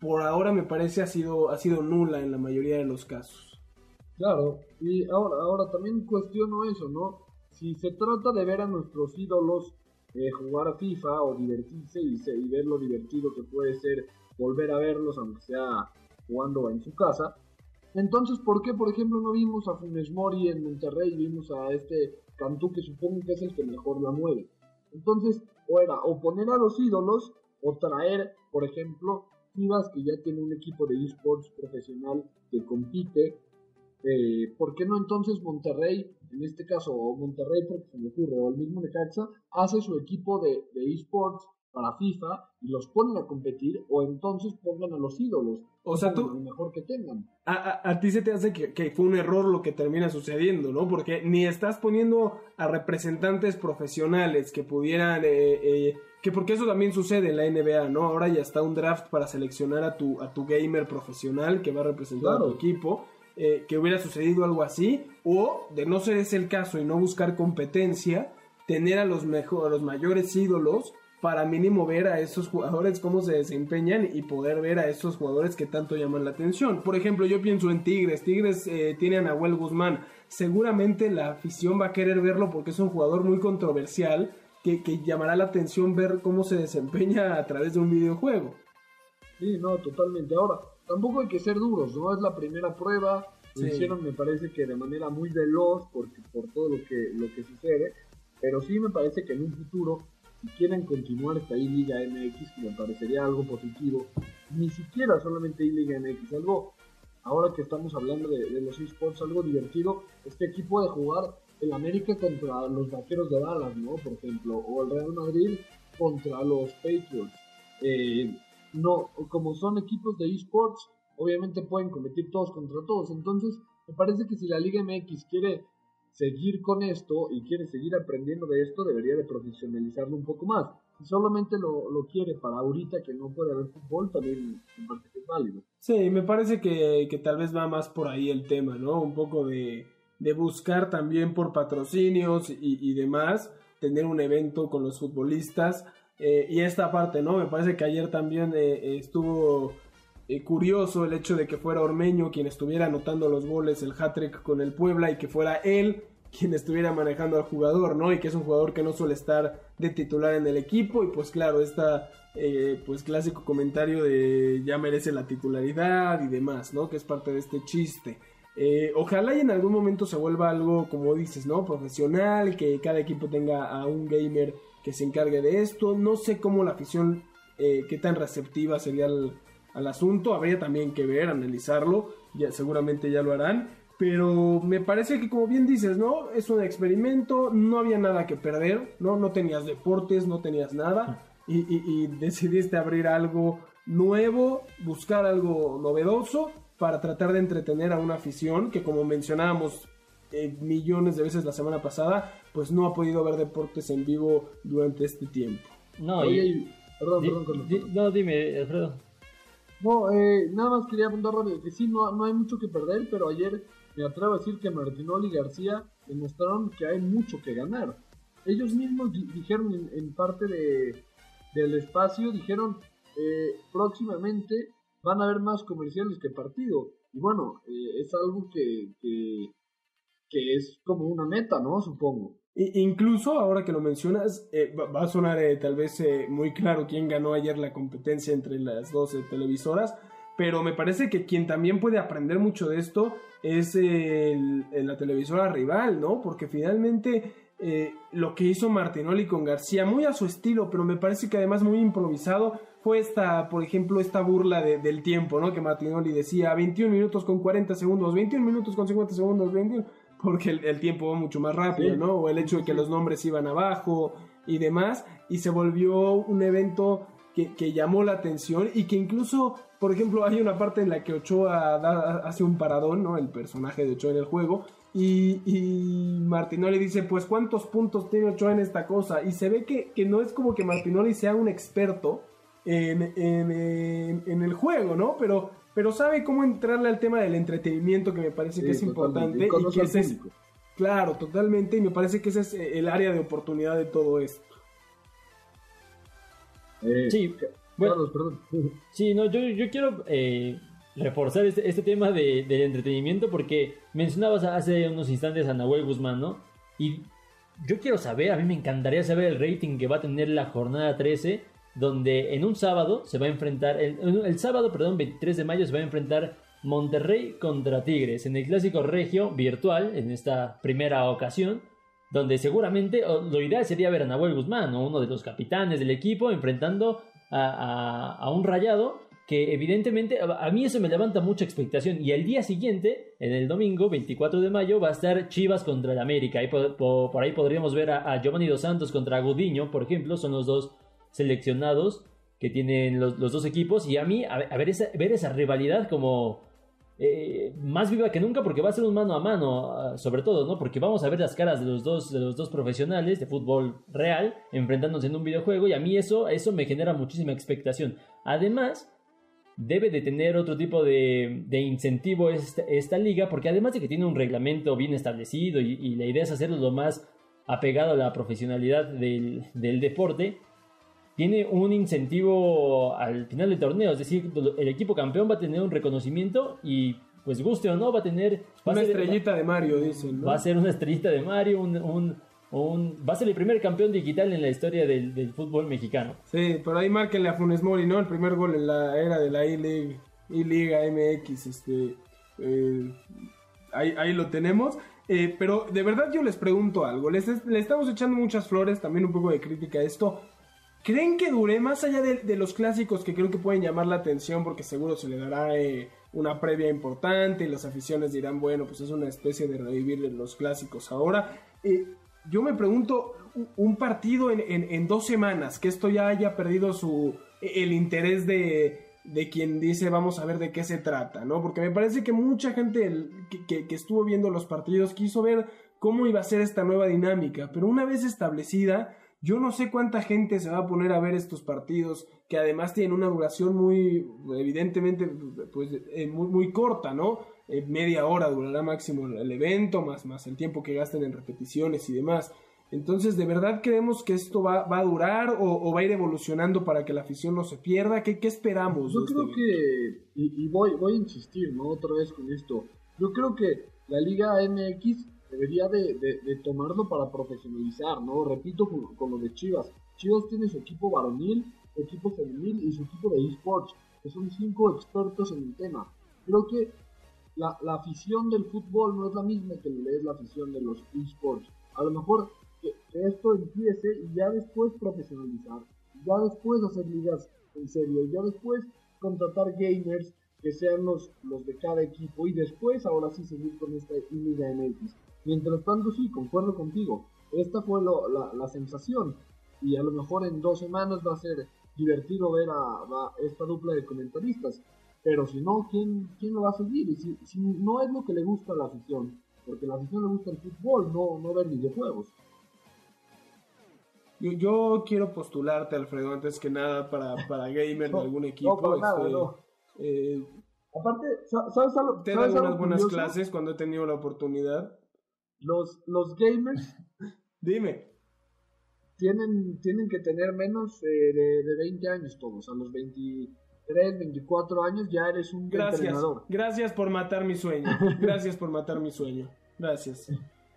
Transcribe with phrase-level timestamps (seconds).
[0.00, 3.53] por ahora me parece ha sido, ha sido nula en la mayoría de los casos.
[4.16, 7.20] Claro, y ahora, ahora también cuestiono eso, ¿no?
[7.50, 9.74] Si se trata de ver a nuestros ídolos
[10.14, 14.06] eh, jugar a FIFA o divertirse y, y ver lo divertido que puede ser
[14.38, 15.90] volver a verlos, aunque sea
[16.26, 17.36] jugando en su casa,
[17.94, 22.18] entonces, ¿por qué, por ejemplo, no vimos a Funes Mori en Monterrey vimos a este
[22.36, 24.48] Cantú que supongo que es el que mejor la mueve?
[24.92, 30.20] Entonces, o era o poner a los ídolos o traer, por ejemplo, Chivas que ya
[30.24, 33.38] tiene un equipo de esports profesional que compite
[34.04, 38.32] eh, ¿por qué no entonces Monterrey, en este caso, o Monterrey porque se me ocurre,
[38.38, 43.16] o el mismo Necaxa, hace su equipo de, de esports para FIFA y los ponen
[43.16, 47.28] a competir, o entonces pongan a los ídolos, O sea, tú- lo mejor que tengan.
[47.46, 50.08] A, a- a ti se te hace que, que fue un error lo que termina
[50.08, 50.86] sucediendo, ¿no?
[50.88, 55.22] Porque ni estás poniendo a representantes profesionales que pudieran...
[55.24, 58.04] eh, eh, que porque eso también sucede en la NBA, ¿no?
[58.04, 61.82] Ahora ya está un draft para seleccionar a tu, a tu gamer profesional que va
[61.82, 63.04] a representar a tu equipo.
[63.36, 65.06] Eh, que hubiera sucedido algo así.
[65.24, 68.32] O, de no ser ese el caso y no buscar competencia,
[68.66, 73.22] tener a los, mejor, a los mayores ídolos para mínimo ver a esos jugadores cómo
[73.22, 76.82] se desempeñan y poder ver a esos jugadores que tanto llaman la atención.
[76.82, 78.22] Por ejemplo, yo pienso en Tigres.
[78.22, 80.04] Tigres eh, tiene a Nahuel Guzmán.
[80.28, 85.02] Seguramente la afición va a querer verlo porque es un jugador muy controversial que, que
[85.02, 88.54] llamará la atención ver cómo se desempeña a través de un videojuego.
[89.38, 90.34] Sí, no, totalmente.
[90.34, 92.12] Ahora, tampoco hay que ser duros, ¿no?
[92.14, 93.26] Es la primera prueba.
[93.56, 93.66] Lo Sí.
[93.68, 97.44] hicieron, me parece que de manera muy veloz, porque, por todo lo que, lo que
[97.44, 97.92] sucede.
[98.40, 99.98] Pero sí me parece que en un futuro,
[100.42, 104.06] si quieren continuar esta I-Liga MX, que me parecería algo positivo,
[104.50, 106.74] ni siquiera solamente I-Liga MX, algo,
[107.22, 111.72] ahora que estamos hablando de, de los esports, algo divertido, este equipo de jugar el
[111.72, 113.94] América contra los Vaqueros de Dallas, ¿no?
[113.94, 115.58] Por ejemplo, o el Real Madrid
[115.96, 117.32] contra los Patriots.
[117.80, 118.36] Eh,
[118.74, 123.10] no, como son equipos de esports, obviamente pueden competir todos contra todos.
[123.10, 125.64] Entonces, me parece que si la Liga MX quiere
[126.10, 130.70] seguir con esto y quiere seguir aprendiendo de esto, debería de profesionalizarlo un poco más.
[130.98, 135.62] Si solamente lo, lo quiere para ahorita que no puede haber fútbol, también es válido.
[135.80, 139.02] Sí, me parece que, que tal vez va más por ahí el tema, ¿no?
[139.02, 139.86] Un poco de,
[140.20, 145.84] de buscar también por patrocinios y, y demás, tener un evento con los futbolistas.
[146.18, 147.38] Eh, y esta parte, ¿no?
[147.38, 149.72] Me parece que ayer también eh, estuvo
[150.28, 154.42] eh, curioso el hecho de que fuera Ormeño quien estuviera anotando los goles, el hat-trick
[154.42, 156.04] con el Puebla y que fuera él
[156.36, 158.12] quien estuviera manejando al jugador, ¿no?
[158.12, 161.08] Y que es un jugador que no suele estar de titular en el equipo y
[161.08, 166.88] pues claro, esta eh, pues clásico comentario de ya merece la titularidad y demás, ¿no?
[166.88, 168.18] Que es parte de este chiste.
[168.94, 171.64] Ojalá y en algún momento se vuelva algo, como dices, ¿no?
[171.64, 175.96] Profesional, que cada equipo tenga a un gamer que se encargue de esto.
[175.96, 177.24] No sé cómo la afición,
[177.58, 179.32] eh, qué tan receptiva sería al,
[179.72, 180.34] al asunto.
[180.34, 182.10] Habría también que ver, analizarlo.
[182.34, 183.70] Ya, seguramente ya lo harán.
[183.98, 186.30] Pero me parece que como bien dices, ¿no?
[186.30, 189.16] Es un experimento, no había nada que perder, ¿no?
[189.16, 191.26] No tenías deportes, no tenías nada.
[191.46, 198.14] y, y decidiste abrir algo nuevo, buscar algo novedoso para tratar de entretener a una
[198.14, 199.88] afición que como mencionábamos
[200.34, 204.50] eh, millones de veces la semana pasada, pues no ha podido ver deportes en vivo
[204.64, 205.68] durante este tiempo.
[205.98, 206.22] No,
[206.98, 208.94] perdón, perdón, no, dime, Alfredo.
[209.80, 213.28] No, eh, nada más quería apuntar que sí, no, no hay mucho que perder, pero
[213.28, 213.64] ayer
[213.96, 217.96] me atrevo a decir que Martinoli y García demostraron que hay mucho que ganar.
[218.46, 221.04] Ellos mismos dijeron en, parte de,
[221.54, 222.78] del espacio, dijeron
[223.16, 224.70] eh, próximamente
[225.02, 226.88] van a haber más comerciales que partido.
[227.12, 229.50] Y bueno, eh, es algo que, que,
[230.30, 231.80] es como una meta, ¿no?
[231.80, 232.36] Supongo.
[232.54, 237.34] incluso ahora que lo mencionas, eh, va a sonar tal vez muy claro quién ganó
[237.34, 239.94] ayer la competencia entre las dos televisoras,
[240.36, 246.00] pero me parece que quien también puede aprender mucho de esto es la televisora rival,
[246.00, 246.20] ¿no?
[246.22, 247.32] Porque finalmente
[248.12, 251.62] lo que hizo Martinoli con García, muy a su estilo, pero me parece que además
[251.62, 255.54] muy improvisado, fue esta, por ejemplo, esta burla del tiempo, ¿no?
[255.54, 259.86] Que Martinoli decía 21 minutos con 40 segundos, 21 minutos con 50 segundos, 21,
[260.24, 262.14] porque el, tiempo va mucho más rápido, ¿no?
[262.14, 264.14] O el hecho de que los nombres iban abajo
[264.46, 269.92] y demás, y se volvió un evento que, llamó la atención y que incluso, por
[269.92, 273.18] ejemplo, hay una parte en la que Ochoa hace un paradón, ¿no?
[273.18, 278.30] El personaje de Ochoa en el juego, y, y, Martinoli dice, pues cuántos puntos tiene
[278.30, 279.24] Ochoa en esta cosa.
[279.24, 282.22] Y se ve que, que no es como que Martinoli sea un experto,
[282.64, 285.16] en, el juego, ¿no?
[285.18, 289.46] Pero, pero sabe cómo entrarle al tema del entretenimiento que me parece que es importante.
[289.46, 290.16] Y, que es,
[290.76, 294.20] claro, totalmente, y me parece que ese es eh, el área de oportunidad de todo
[294.20, 294.42] esto.
[296.82, 297.34] Eh, sí,
[297.76, 298.40] bueno, perdón.
[298.92, 300.60] Sí, no, yo, yo quiero eh,
[300.94, 306.20] reforzar este, este tema de, del entretenimiento porque mencionabas hace unos instantes a Nahuel Guzmán,
[306.20, 306.38] ¿no?
[306.78, 307.00] Y
[307.66, 310.46] yo quiero saber, a mí me encantaría saber el rating que va a tener la
[310.46, 315.44] jornada 13 donde en un sábado se va a enfrentar, el, sábado, perdón, 23 de
[315.44, 320.60] mayo se va a enfrentar Monterrey contra Tigres en el clásico regio virtual en esta
[320.62, 321.62] primera ocasión,
[322.10, 326.30] donde seguramente lo ideal sería ver a Nahuel Guzmán, uno de los capitanes del equipo,
[326.30, 332.00] enfrentando a, un rayado que evidentemente a, mí eso me levanta mucha expectación.
[332.00, 335.92] Y el día siguiente, en el domingo 24 de mayo, va a estar Chivas contra
[335.92, 336.42] el América.
[336.42, 340.32] Y por, ahí podríamos ver a, a, Giovanni Dos Santos contra Gudiño, por ejemplo, son
[340.32, 340.76] los dos
[341.14, 342.04] seleccionados
[342.40, 346.42] que tienen los, dos equipos y a mí ver, esa, ver esa rivalidad como
[346.98, 350.22] eh, más viva que nunca porque va a ser un mano a mano ah, sobre
[350.22, 350.58] todo, ¿no?
[350.58, 353.76] Porque vamos a ver las caras de los dos, de los dos profesionales de fútbol
[353.92, 357.96] real enfrentándose en un videojuego y a mí eso, eso me genera muchísima expectación.
[358.24, 358.92] Además,
[359.56, 364.04] debe de tener otro tipo de, de incentivo esta, liga porque además de que tiene
[364.04, 367.08] un reglamento bien establecido y, la idea es hacerlo lo más
[367.46, 370.38] apegado a la profesionalidad del, del deporte,
[371.16, 373.92] tiene un incentivo al final del torneo.
[373.92, 377.92] Es decir, el equipo campeón va a tener un reconocimiento y, pues guste o no,
[377.92, 378.42] va a tener.
[378.64, 380.24] una estrellita de Mario, dicen.
[380.26, 382.16] Va a ser una estrellita de Mario, un,
[382.50, 386.16] un, va a ser el primer campeón digital en la historia del, fútbol mexicano.
[386.24, 387.98] Sí, por ahí márquenle a Funes Mori, ¿no?
[387.98, 391.46] El primer gol en la era de la I-Liga MX.
[391.46, 391.96] Este,
[392.38, 392.92] eh,
[393.72, 394.78] ahí, ahí lo tenemos.
[395.06, 397.10] Eh, pero de verdad yo les pregunto algo.
[397.10, 400.20] Les, le estamos echando muchas flores, también un poco de crítica a esto.
[400.84, 404.44] ¿Creen que dure más allá de, los clásicos que creo que pueden llamar la atención
[404.44, 408.82] porque seguro se le dará eh, una previa importante y las aficiones dirán, bueno, pues
[408.82, 411.40] es una especie de revivir los clásicos ahora?
[411.62, 411.86] Eh,
[412.30, 413.14] yo me pregunto,
[413.56, 418.78] un partido en, dos semanas, que esto ya haya perdido su, el interés de,
[419.32, 421.40] quien dice vamos a ver de qué se trata, ¿no?
[421.40, 423.08] Porque me parece que mucha gente
[423.48, 425.46] que, que, estuvo viendo los partidos quiso ver
[425.78, 430.02] cómo iba a ser esta nueva dinámica, pero una vez establecida, yo no sé cuánta
[430.02, 434.06] gente se va a poner a ver estos partidos que además tienen una duración muy,
[434.36, 435.10] evidentemente,
[435.50, 437.20] pues eh, muy, muy, corta, ¿no?
[437.48, 441.88] Eh, media hora durará máximo el evento, más, más el tiempo que gasten en repeticiones
[441.88, 442.34] y demás.
[442.70, 446.64] Entonces, ¿de verdad creemos que esto va, va a durar o, va a ir evolucionando
[446.64, 448.02] para que la afición no se pierda?
[448.02, 448.92] ¿Qué, qué esperamos?
[448.92, 451.68] Yo creo este que, y, voy, voy a insistir, ¿no?
[451.68, 452.66] Otra vez con esto.
[452.98, 458.24] Yo creo que la Liga MX debería de, tomarlo para profesionalizar, ¿no?
[458.24, 459.70] Repito con, lo de Chivas.
[459.96, 461.44] Chivas tiene su equipo varonil,
[461.74, 465.90] su equipo femenil y su equipo de esports, que son cinco expertos en el tema.
[466.26, 466.70] Creo que
[467.36, 471.48] la, afición del fútbol no es la misma que es la afición de los esports.
[471.74, 472.30] A lo mejor
[472.62, 475.62] que, esto empiece y ya después profesionalizar,
[476.06, 478.64] ya después hacer ligas en serio, ya después
[479.00, 483.74] contratar gamers que sean los, los de cada equipo y después ahora sí seguir con
[483.74, 484.94] esta Liga MX.
[485.24, 487.06] Mientras tanto, sí, concuerdo contigo.
[487.32, 489.16] Esta fue la, sensación.
[489.60, 493.74] y a lo mejor en dos semanas va a ser divertido ver a, esta dupla
[493.74, 494.62] de comentaristas.
[495.02, 496.88] Pero si no, ¿quién, quién lo va a seguir?
[496.88, 499.74] Y si, si, no es lo que le gusta a la afición, porque a la
[499.74, 502.08] afición le gusta el fútbol, no, no ver videojuegos.
[504.20, 508.58] Yo, yo quiero postularte, Alfredo, antes que nada para, para gamer de algún equipo.
[508.62, 509.36] No, nada, este, no.
[509.78, 510.26] Eh,
[510.74, 512.02] Aparte, ¿sabes algo?
[512.02, 514.76] Te he dado unas buenas clases cuando he tenido la oportunidad.
[515.44, 516.76] Los, los gamers.
[517.40, 517.92] Dime.
[518.96, 522.48] Tienen, tienen que tener menos eh, de, de 20 años todos.
[522.48, 526.24] A los 23, 24 años ya eres un gracias, entrenador.
[526.28, 527.68] Gracias por matar mi sueño.
[528.00, 529.28] Gracias por matar mi sueño.
[529.58, 530.10] Gracias.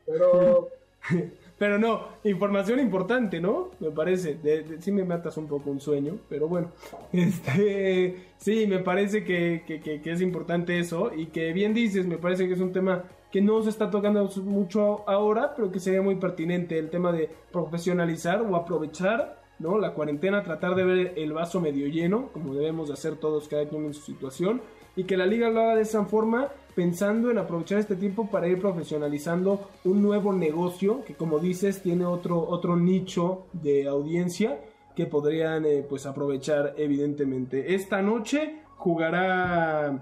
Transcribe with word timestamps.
Pero. 0.06 0.69
Pero 1.58 1.80
no, 1.80 2.10
información 2.23 2.80
importante, 2.80 3.39
¿no? 3.39 3.71
Me 3.80 3.89
parece. 3.89 4.36
De, 4.36 4.80
sí 4.80 4.91
me 4.91 5.04
matas 5.04 5.38
un 5.38 5.47
poco 5.47 5.71
un 5.71 5.80
sueño, 5.80 6.19
pero 6.30 6.47
bueno. 6.47 6.71
Este, 7.12 8.15
sí, 8.38 8.67
me 8.67 8.78
parece 8.80 9.23
que, 9.23 9.63
que, 9.65 10.12
es 10.12 10.21
importante 10.21 10.78
eso. 10.78 11.12
Y 11.15 11.28
que 11.28 11.54
bien 11.54 11.73
dices, 11.73 12.06
me 12.06 12.19
parece 12.19 12.47
que 12.47 12.54
es 12.54 12.60
un 12.60 12.73
tema 12.73 13.06
que 13.32 13.42
no 13.42 13.62
se 13.62 13.70
está 13.70 13.90
tocando 13.90 14.30
mucho 14.44 15.08
ahora, 15.10 15.54
pero 15.56 15.72
que 15.72 15.80
sería 15.80 16.02
muy 16.02 16.16
pertinente. 16.16 16.78
El 16.78 16.90
tema 16.90 17.12
de 17.12 17.30
profesionalizar 17.52 18.42
o 18.42 18.56
aprovechar, 18.56 19.42
¿no? 19.60 19.78
La 19.78 19.94
cuarentena, 19.94 20.44
tratar 20.44 20.76
de 20.76 20.84
ver 20.84 21.13
el 21.18 21.34
vaso 21.34 21.60
medio 21.60 21.88
lleno, 21.88 22.30
como 22.34 22.54
debemos 22.54 22.88
de 22.88 22.94
hacer 22.94 23.16
todos 23.18 23.48
cada 23.48 23.68
quien 23.68 23.86
en 23.86 23.94
su 23.94 24.02
situación. 24.02 24.62
Y 24.96 25.04
que 25.04 25.18
la 25.18 25.26
liga 25.26 25.50
lo 25.50 25.62
haga 25.62 25.76
de 25.76 25.82
esa 25.82 26.06
forma 26.06 26.50
pensando 26.78 27.32
en 27.32 27.38
aprovechar 27.40 27.80
este 27.80 27.96
tiempo 27.96 28.30
para 28.30 28.48
ir 28.48 28.60
profesionalizando 28.60 29.68
un 29.84 30.02
nuevo 30.04 30.32
negocio 30.32 31.04
que 31.06 31.16
como 31.16 31.40
dices 31.40 31.82
tiene 31.82 32.06
otro, 32.06 32.48
otro 32.48 32.76
nicho 32.78 33.48
de 33.52 33.88
audiencia 33.88 34.60
que 34.96 35.06
podrían 35.06 35.66
eh, 35.66 35.86
pues 35.88 36.06
aprovechar 36.06 36.76
evidentemente. 36.78 37.76
Esta 37.76 38.02
noche 38.02 38.62
jugará 38.78 40.00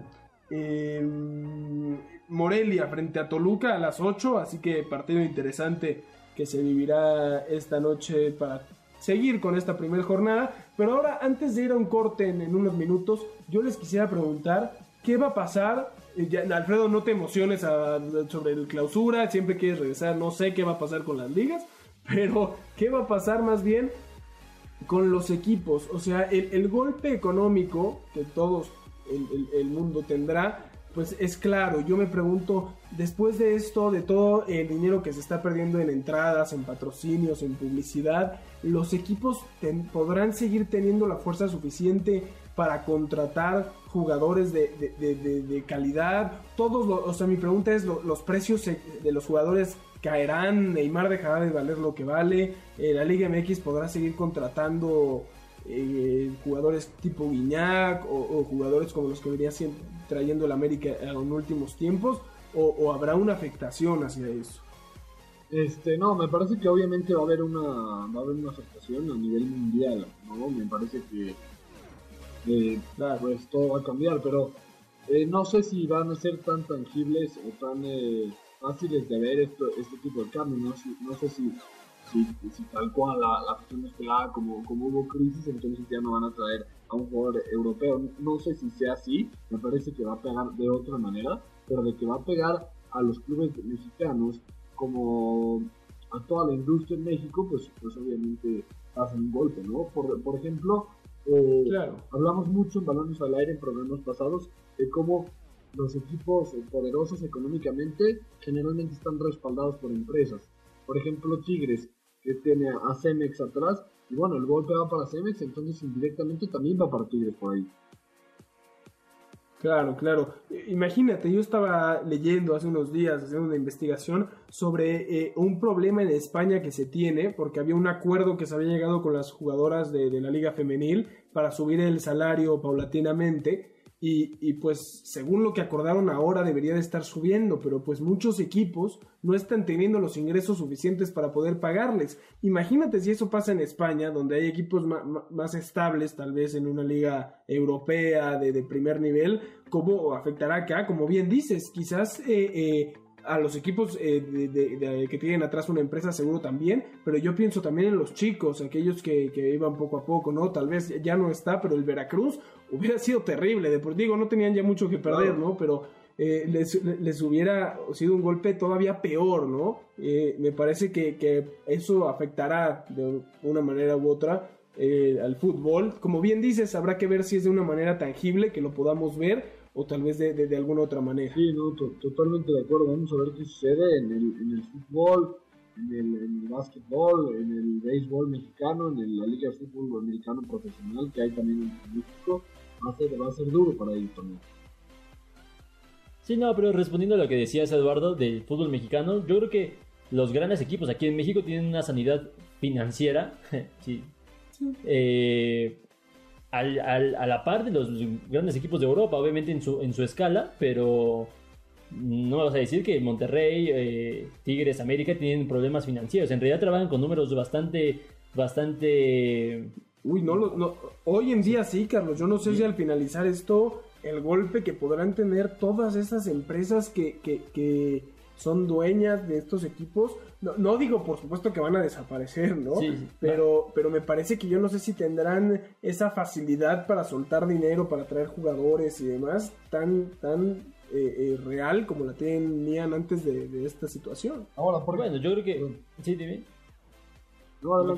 em, 0.49 1.97
Morelia 2.29 2.87
frente 2.87 3.19
a 3.19 3.29
Toluca 3.29 3.75
a 3.75 3.79
las 3.79 3.99
8, 3.99 4.37
así 4.37 4.59
que 4.59 4.83
partido 4.83 5.21
interesante 5.21 6.03
que 6.35 6.45
se 6.45 6.61
vivirá 6.61 7.45
esta 7.45 7.79
noche 7.79 8.31
para 8.31 8.63
seguir 8.99 9.39
con 9.39 9.57
esta 9.57 9.77
primera 9.77 10.03
jornada. 10.03 10.53
Pero 10.75 10.93
ahora, 10.93 11.19
antes 11.21 11.55
de 11.55 11.63
ir 11.63 11.71
a 11.71 11.75
un 11.75 11.85
corte 11.85 12.27
en, 12.27 12.55
unos 12.55 12.73
minutos, 12.73 13.25
yo 13.47 13.61
les 13.61 13.77
quisiera 13.77 14.09
preguntar 14.09 14.77
qué 15.03 15.17
va 15.17 15.27
a 15.27 15.33
pasar 15.33 15.93
Alfredo, 16.53 16.87
no 16.87 17.03
te 17.03 17.11
emociones 17.11 17.61
sobre 17.61 18.53
el 18.53 18.67
clausura, 18.67 19.29
siempre 19.29 19.57
quieres 19.57 19.79
regresar, 19.79 20.15
no 20.15 20.31
sé 20.31 20.53
qué 20.53 20.63
va 20.63 20.73
a 20.73 20.79
pasar 20.79 21.03
con 21.03 21.17
las 21.17 21.29
ligas, 21.29 21.65
pero 22.07 22.55
qué 22.77 22.89
va 22.89 23.01
a 23.01 23.07
pasar 23.07 23.43
más 23.43 23.63
bien 23.63 23.91
con 24.87 25.11
los 25.11 25.29
equipos. 25.29 25.89
O 25.91 25.99
sea, 25.99 26.21
el, 26.23 26.67
golpe 26.69 27.13
económico 27.13 28.01
que 28.13 28.23
todos 28.23 28.71
el, 29.53 29.65
mundo 29.65 30.03
tendrá, 30.07 30.65
pues 30.95 31.15
es 31.19 31.37
claro. 31.37 31.81
Yo 31.81 31.97
me 31.97 32.07
pregunto, 32.07 32.73
después 32.91 33.37
de 33.37 33.55
esto, 33.55 33.91
de 33.91 34.01
todo 34.01 34.45
el 34.47 34.69
dinero 34.69 35.03
que 35.03 35.11
se 35.11 35.19
está 35.19 35.41
perdiendo 35.41 35.79
en 35.79 35.89
entradas, 35.89 36.53
en 36.53 36.63
patrocinios, 36.63 37.43
en 37.43 37.55
publicidad, 37.55 38.39
los 38.63 38.93
equipos 38.93 39.41
podrán 39.91 40.33
seguir 40.33 40.67
teniendo 40.69 41.05
la 41.05 41.17
fuerza 41.17 41.49
suficiente 41.49 42.23
para 42.55 42.85
contratar 42.85 43.73
jugadores 43.89 44.53
de, 44.53 45.63
calidad. 45.67 46.31
Todos, 46.55 46.87
o 47.05 47.13
sea, 47.13 47.27
mi 47.27 47.35
pregunta 47.35 47.73
es, 47.73 47.83
¿los 47.83 48.21
precios 48.21 48.65
de 48.65 49.11
los 49.11 49.25
jugadores 49.25 49.75
caerán? 50.01 50.73
¿Neymar 50.73 51.09
dejará 51.09 51.41
de 51.41 51.51
valer 51.51 51.77
lo 51.77 51.93
que 51.93 52.05
vale? 52.05 52.55
Eh, 52.77 52.93
¿La 52.93 53.03
Liga 53.03 53.27
MX 53.27 53.59
podrá 53.59 53.89
seguir 53.89 54.15
contratando 54.15 55.25
eh, 55.67 56.31
jugadores 56.43 56.87
tipo 57.01 57.29
Guiñac 57.29 58.05
o, 58.05 58.43
jugadores 58.43 58.93
como 58.93 59.09
los 59.09 59.19
que 59.19 59.31
venía 59.31 59.49
trayendo 60.07 60.45
el 60.45 60.51
América 60.51 60.89
en 61.01 61.31
últimos 61.31 61.75
tiempos? 61.75 62.19
O, 62.53 62.93
habrá 62.93 63.15
una 63.15 63.33
afectación 63.33 64.03
hacia 64.03 64.29
eso? 64.29 64.61
Este, 65.51 65.97
no, 65.97 66.15
me 66.15 66.27
parece 66.27 66.57
que 66.57 66.69
obviamente 66.69 67.13
va 67.13 67.21
a 67.21 67.23
haber 67.23 67.43
una, 67.43 67.61
va 67.61 68.19
a 68.19 68.23
haber 68.23 68.35
una 68.37 68.51
afectación 68.51 69.11
a 69.11 69.15
nivel 69.15 69.45
mundial, 69.45 70.07
¿no? 70.27 70.49
Me 70.49 70.65
parece 70.65 71.01
que 71.11 71.35
eh, 72.47 72.79
pues 73.19 73.47
todo 73.49 73.69
va 73.69 73.79
a 73.79 73.83
cambiar, 73.83 74.21
pero 74.21 74.51
eh, 75.07 75.25
no 75.25 75.45
sé 75.45 75.63
si 75.63 75.85
van 75.85 76.11
a 76.11 76.15
ser 76.15 76.39
tan 76.39 76.63
tangibles 76.63 77.37
o 77.37 77.49
tan 77.63 77.83
eh, 77.85 78.33
fáciles 78.59 79.07
de 79.07 79.19
ver 79.19 79.39
esto, 79.41 79.65
este 79.77 79.97
tipo 79.97 80.23
de 80.23 80.29
cambios, 80.29 80.61
no, 80.61 81.09
no 81.09 81.17
sé 81.17 81.29
si, 81.29 81.51
si, 82.11 82.25
tal 82.71 82.91
cual 82.91 83.19
la, 83.19 83.41
la 83.41 83.55
cuestión 83.57 83.85
esperada 83.85 84.31
como, 84.31 84.63
como 84.65 84.87
hubo 84.87 85.07
crisis, 85.07 85.47
entonces 85.47 85.85
ya 85.89 85.99
no 86.01 86.11
van 86.11 86.25
a 86.25 86.33
traer 86.33 86.65
a 86.89 86.95
un 86.95 87.09
jugador 87.09 87.41
europeo, 87.51 88.01
no 88.19 88.39
sé 88.39 88.55
si 88.55 88.69
sea 88.69 88.93
así, 88.93 89.29
me 89.49 89.57
parece 89.57 89.93
que 89.93 90.05
va 90.05 90.13
a 90.13 90.21
pegar 90.21 90.51
de 90.53 90.69
otra 90.69 90.97
manera, 90.97 91.41
pero 91.67 91.81
de 91.83 91.95
que 91.95 92.05
va 92.05 92.15
a 92.15 92.23
pegar 92.23 92.69
a 92.91 93.01
los 93.01 93.19
clubes 93.19 93.51
mexicanos 93.63 94.41
como 94.75 95.61
a 96.11 96.19
toda 96.27 96.47
la 96.47 96.53
industria 96.53 96.97
en 96.97 97.03
México, 97.03 97.47
pues, 97.49 97.71
pues 97.81 97.97
obviamente 97.97 98.63
hacen 98.95 99.19
un 99.19 99.31
golpe, 99.31 99.63
¿no? 99.63 99.87
Por, 99.93 100.21
por 100.21 100.39
ejemplo, 100.39 100.87
eh, 101.25 101.65
hablamos 102.11 102.47
mucho 102.47 102.79
en 102.79 102.85
Balones 102.85 103.21
al 103.21 103.35
Aire 103.35 103.53
en 103.53 103.59
programas 103.59 103.99
pasados 104.01 104.49
de 104.77 104.89
cómo 104.89 105.25
los 105.73 105.95
equipos 105.95 106.55
poderosos 106.71 107.23
económicamente 107.23 108.21
generalmente 108.39 108.93
están 108.93 109.19
respaldados 109.19 109.75
por 109.77 109.91
empresas. 109.91 110.49
Por 110.85 110.97
ejemplo, 110.97 111.39
Tigres, 111.39 111.89
que 112.25 112.33
tiene 112.35 112.69
a 112.69 112.93
Cemex 112.95 113.39
atrás, 113.39 113.85
y 114.09 114.15
bueno, 114.15 114.35
el 114.35 114.45
golpe 114.45 114.73
va 114.73 114.89
para 114.89 115.05
Cemex, 115.05 115.41
entonces 115.41 115.81
indirectamente 115.83 116.47
también 116.47 116.77
va 116.79 116.89
para 116.89 117.07
Tigres 117.07 117.35
por 117.39 117.55
ahí. 117.55 117.67
Claro, 119.59 119.95
claro. 119.95 120.33
Imagínate, 120.67 121.31
yo 121.31 121.39
estaba 121.39 122.01
leyendo 122.03 122.55
hace 122.55 122.67
unos 122.67 122.91
días, 122.91 123.23
haciendo 123.23 123.47
una 123.47 123.55
investigación 123.55 124.29
sobre 124.49 125.21
eh, 125.21 125.33
un 125.37 125.59
problema 125.59 126.03
en 126.03 126.09
España 126.09 126.61
que 126.61 126.71
se 126.71 126.85
tiene, 126.85 127.31
porque 127.31 127.59
había 127.59 127.73
un 127.73 127.87
acuerdo 127.87 128.37
que 128.37 128.45
se 128.45 128.53
había 128.53 128.67
llegado 128.67 129.01
con 129.01 129.13
las 129.13 129.31
jugadoras 129.31 129.91
de, 129.91 130.09
de 130.09 130.21
la 130.21 130.29
Liga 130.29 130.51
Femenil 130.51 131.07
para 131.33 131.51
subir 131.51 131.79
el 131.79 131.99
salario 131.99 132.61
paulatinamente 132.61 133.74
y, 133.99 134.53
pues 134.53 135.01
según 135.05 135.41
lo 135.41 135.53
que 135.53 135.61
acordaron 135.61 136.09
ahora 136.09 136.43
debería 136.43 136.73
de 136.73 136.79
estar 136.79 137.03
subiendo, 137.03 137.59
pero 137.59 137.83
pues 137.83 138.01
muchos 138.01 138.39
equipos 138.39 138.99
no 139.23 139.33
están 139.33 139.65
teniendo 139.65 139.99
los 139.99 140.17
ingresos 140.17 140.59
suficientes 140.59 141.11
para 141.11 141.31
poder 141.31 141.59
pagarles. 141.59 142.19
Imagínate 142.41 142.99
si 142.99 143.11
eso 143.11 143.29
pasa 143.29 143.53
en 143.53 143.61
España, 143.61 144.11
donde 144.11 144.35
hay 144.35 144.47
equipos 144.47 144.85
más 145.31 145.55
estables, 145.55 146.15
tal 146.15 146.33
vez 146.33 146.53
en 146.53 146.67
una 146.67 146.83
liga 146.83 147.43
europea 147.47 148.37
de, 148.37 148.63
primer 148.63 149.01
nivel, 149.01 149.41
¿cómo 149.69 150.13
afectará 150.13 150.57
acá? 150.57 150.85
Como 150.85 151.07
bien 151.07 151.27
dices, 151.27 151.71
quizás 151.73 152.19
eh, 152.19 152.51
eh, 152.53 152.93
a 153.25 153.39
los 153.39 153.55
equipos 153.55 153.97
eh, 153.99 155.07
que 155.09 155.17
tienen 155.17 155.43
atrás 155.43 155.69
una 155.69 155.81
empresa 155.81 156.11
seguro 156.11 156.39
también, 156.39 156.83
pero 157.03 157.17
yo 157.17 157.35
pienso 157.35 157.61
también 157.61 157.89
en 157.89 157.97
los 157.97 158.13
chicos, 158.13 158.61
aquellos 158.61 159.01
que, 159.01 159.31
que, 159.31 159.49
iban 159.53 159.75
poco 159.75 159.97
a 159.97 160.05
poco, 160.05 160.31
¿no? 160.31 160.51
Tal 160.51 160.67
vez 160.67 161.01
ya 161.01 161.15
no 161.15 161.31
está, 161.31 161.61
pero 161.61 161.75
el 161.75 161.83
Veracruz 161.83 162.39
hubiera 162.71 162.97
sido 162.99 163.21
terrible, 163.21 163.69
de 163.69 163.79
por 163.79 163.95
digo, 163.95 164.15
no 164.17 164.27
tenían 164.27 164.53
ya 164.53 164.63
mucho 164.63 164.89
que 164.89 164.97
perder, 164.97 165.37
¿no? 165.37 165.57
Pero 165.57 165.83
eh, 166.17 166.45
les, 166.47 167.21
hubiera 167.21 167.79
sido 167.93 168.15
un 168.15 168.21
golpe 168.21 168.53
todavía 168.53 169.01
peor, 169.01 169.47
¿no? 169.47 169.79
Eh, 169.97 170.35
me 170.39 170.51
parece 170.51 170.91
que, 170.91 171.17
que, 171.17 171.45
eso 171.65 172.07
afectará 172.07 172.85
de 172.89 173.21
una 173.43 173.61
manera 173.61 173.97
u 173.97 174.09
otra 174.09 174.49
al 174.77 175.37
fútbol. 175.37 175.95
Como 176.01 176.19
bien 176.19 176.41
dices, 176.41 176.75
habrá 176.75 176.97
que 176.97 177.07
ver 177.07 177.23
si 177.23 177.37
es 177.37 177.45
de 177.45 177.49
una 177.49 177.63
manera 177.63 177.97
tangible, 177.97 178.51
que 178.51 178.59
lo 178.59 178.73
podamos 178.73 179.17
ver, 179.17 179.54
o 179.75 179.85
tal 179.85 180.03
vez 180.03 180.17
de, 180.17 180.33
de, 180.33 180.57
alguna 180.57 180.81
otra 180.81 181.01
manera. 181.01 181.33
Sí, 181.35 181.51
no, 181.53 181.75
totalmente 182.01 182.51
de 182.51 182.61
acuerdo. 182.61 182.87
Vamos 182.87 183.11
a 183.11 183.17
ver 183.17 183.33
qué 183.37 183.43
sucede 183.43 183.99
en 183.99 184.11
el, 184.11 184.41
en 184.41 184.51
el 184.51 184.63
fútbol, 184.63 185.35
en 185.77 185.93
el, 185.93 186.15
en 186.23 186.41
el 186.43 186.47
básquetbol, 186.47 187.35
en 187.35 187.51
el 187.51 187.81
béisbol 187.81 188.29
mexicano, 188.29 188.87
en 188.87 189.17
la 189.17 189.27
Liga 189.27 189.49
de 189.49 189.57
Fútbol 189.57 190.01
Americano 190.01 190.41
Profesional 190.49 191.11
que 191.13 191.21
hay 191.23 191.31
también 191.31 191.63
en 191.63 191.97
México. 191.99 192.41
Va 192.85 192.91
a 192.91 192.97
ser, 192.97 193.21
va 193.21 193.27
a 193.27 193.31
ser 193.33 193.51
duro 193.51 193.77
para 193.77 193.91
ellos 193.93 194.11
también. 194.15 194.39
Sí, 196.21 196.37
no, 196.37 196.55
pero 196.55 196.71
respondiendo 196.71 197.15
a 197.15 197.17
lo 197.17 197.27
que 197.27 197.35
decías, 197.35 197.71
Eduardo, 197.73 198.15
del 198.15 198.43
fútbol 198.43 198.69
mexicano, 198.69 199.27
yo 199.27 199.37
creo 199.37 199.49
que 199.49 199.73
los 200.09 200.31
grandes 200.31 200.61
equipos 200.61 200.87
aquí 200.87 201.07
en 201.07 201.17
México 201.17 201.43
tienen 201.43 201.65
una 201.65 201.81
sanidad 201.81 202.29
financiera. 202.61 203.37
sí. 203.81 204.01
Eh, 204.85 205.81
a 206.59 207.27
la 207.27 207.43
par 207.43 207.63
de 207.65 207.71
los 207.71 207.89
grandes 208.29 208.55
equipos 208.55 208.79
de 208.79 208.85
Europa, 208.85 209.17
obviamente 209.17 209.51
en 209.51 209.61
su, 209.61 209.81
en 209.81 209.93
su 209.93 210.03
escala, 210.03 210.53
pero 210.59 211.27
no 211.91 212.37
me 212.37 212.43
vas 212.43 212.55
a 212.55 212.59
decir 212.59 212.83
que 212.83 212.99
Monterrey, 212.99 213.69
eh, 213.71 214.27
Tigres, 214.43 214.79
América 214.79 215.15
tienen 215.15 215.47
problemas 215.47 215.85
financieros. 215.85 216.31
En 216.31 216.39
realidad 216.39 216.59
trabajan 216.59 216.87
con 216.87 217.01
números 217.01 217.33
bastante 217.33 218.01
bastante... 218.35 219.69
Uy, 220.03 220.21
no, 220.21 220.35
no, 220.35 220.75
hoy 221.05 221.31
en 221.31 221.41
día 221.41 221.63
sí, 221.63 221.87
Carlos. 221.87 222.19
Yo 222.19 222.27
no 222.27 222.37
sé 222.37 222.55
si 222.55 222.63
al 222.63 222.75
finalizar 222.75 223.25
esto, 223.25 223.81
el 224.03 224.21
golpe 224.21 224.63
que 224.63 224.73
podrán 224.73 225.15
tener 225.15 225.57
todas 225.57 225.95
esas 225.95 226.27
empresas 226.27 226.89
que, 226.89 227.17
que, 227.23 227.41
que 227.53 228.03
son 228.37 228.67
dueñas 228.67 229.27
de 229.27 229.37
estos 229.37 229.63
equipos. 229.63 230.15
No, 230.41 230.77
digo, 230.77 231.03
por 231.03 231.19
supuesto, 231.19 231.51
que 231.51 231.59
van 231.59 231.75
a 231.75 231.81
desaparecer, 231.81 232.55
¿no? 232.55 232.75
Sí, 232.75 233.07
pero, 233.19 233.71
pero 233.73 233.89
me 233.89 234.01
parece 234.01 234.37
que 234.37 234.47
yo 234.47 234.59
no 234.59 234.69
sé 234.69 234.79
si 234.79 234.93
tendrán 234.93 235.61
esa 235.81 236.11
facilidad 236.11 236.85
para 236.85 237.03
soltar 237.03 237.47
dinero, 237.47 237.89
para 237.89 238.05
traer 238.05 238.27
jugadores 238.27 239.01
y 239.01 239.07
demás, 239.07 239.53
tan, 239.69 240.11
tan 240.21 240.75
eh, 240.93 241.15
eh, 241.17 241.39
real 241.43 241.87
como 241.87 242.05
la 242.05 242.13
tenían 242.13 242.93
antes 242.93 243.25
de, 243.25 243.65
esta 243.65 243.87
situación. 243.87 244.45
Ahora, 244.55 244.85
por 244.85 244.97
bueno, 244.97 245.17
yo 245.17 245.31
creo 245.31 245.43
que... 245.43 245.75
Sí, 246.03 246.15
dime. 246.15 246.43
No, 247.61 247.83
no, 247.83 247.95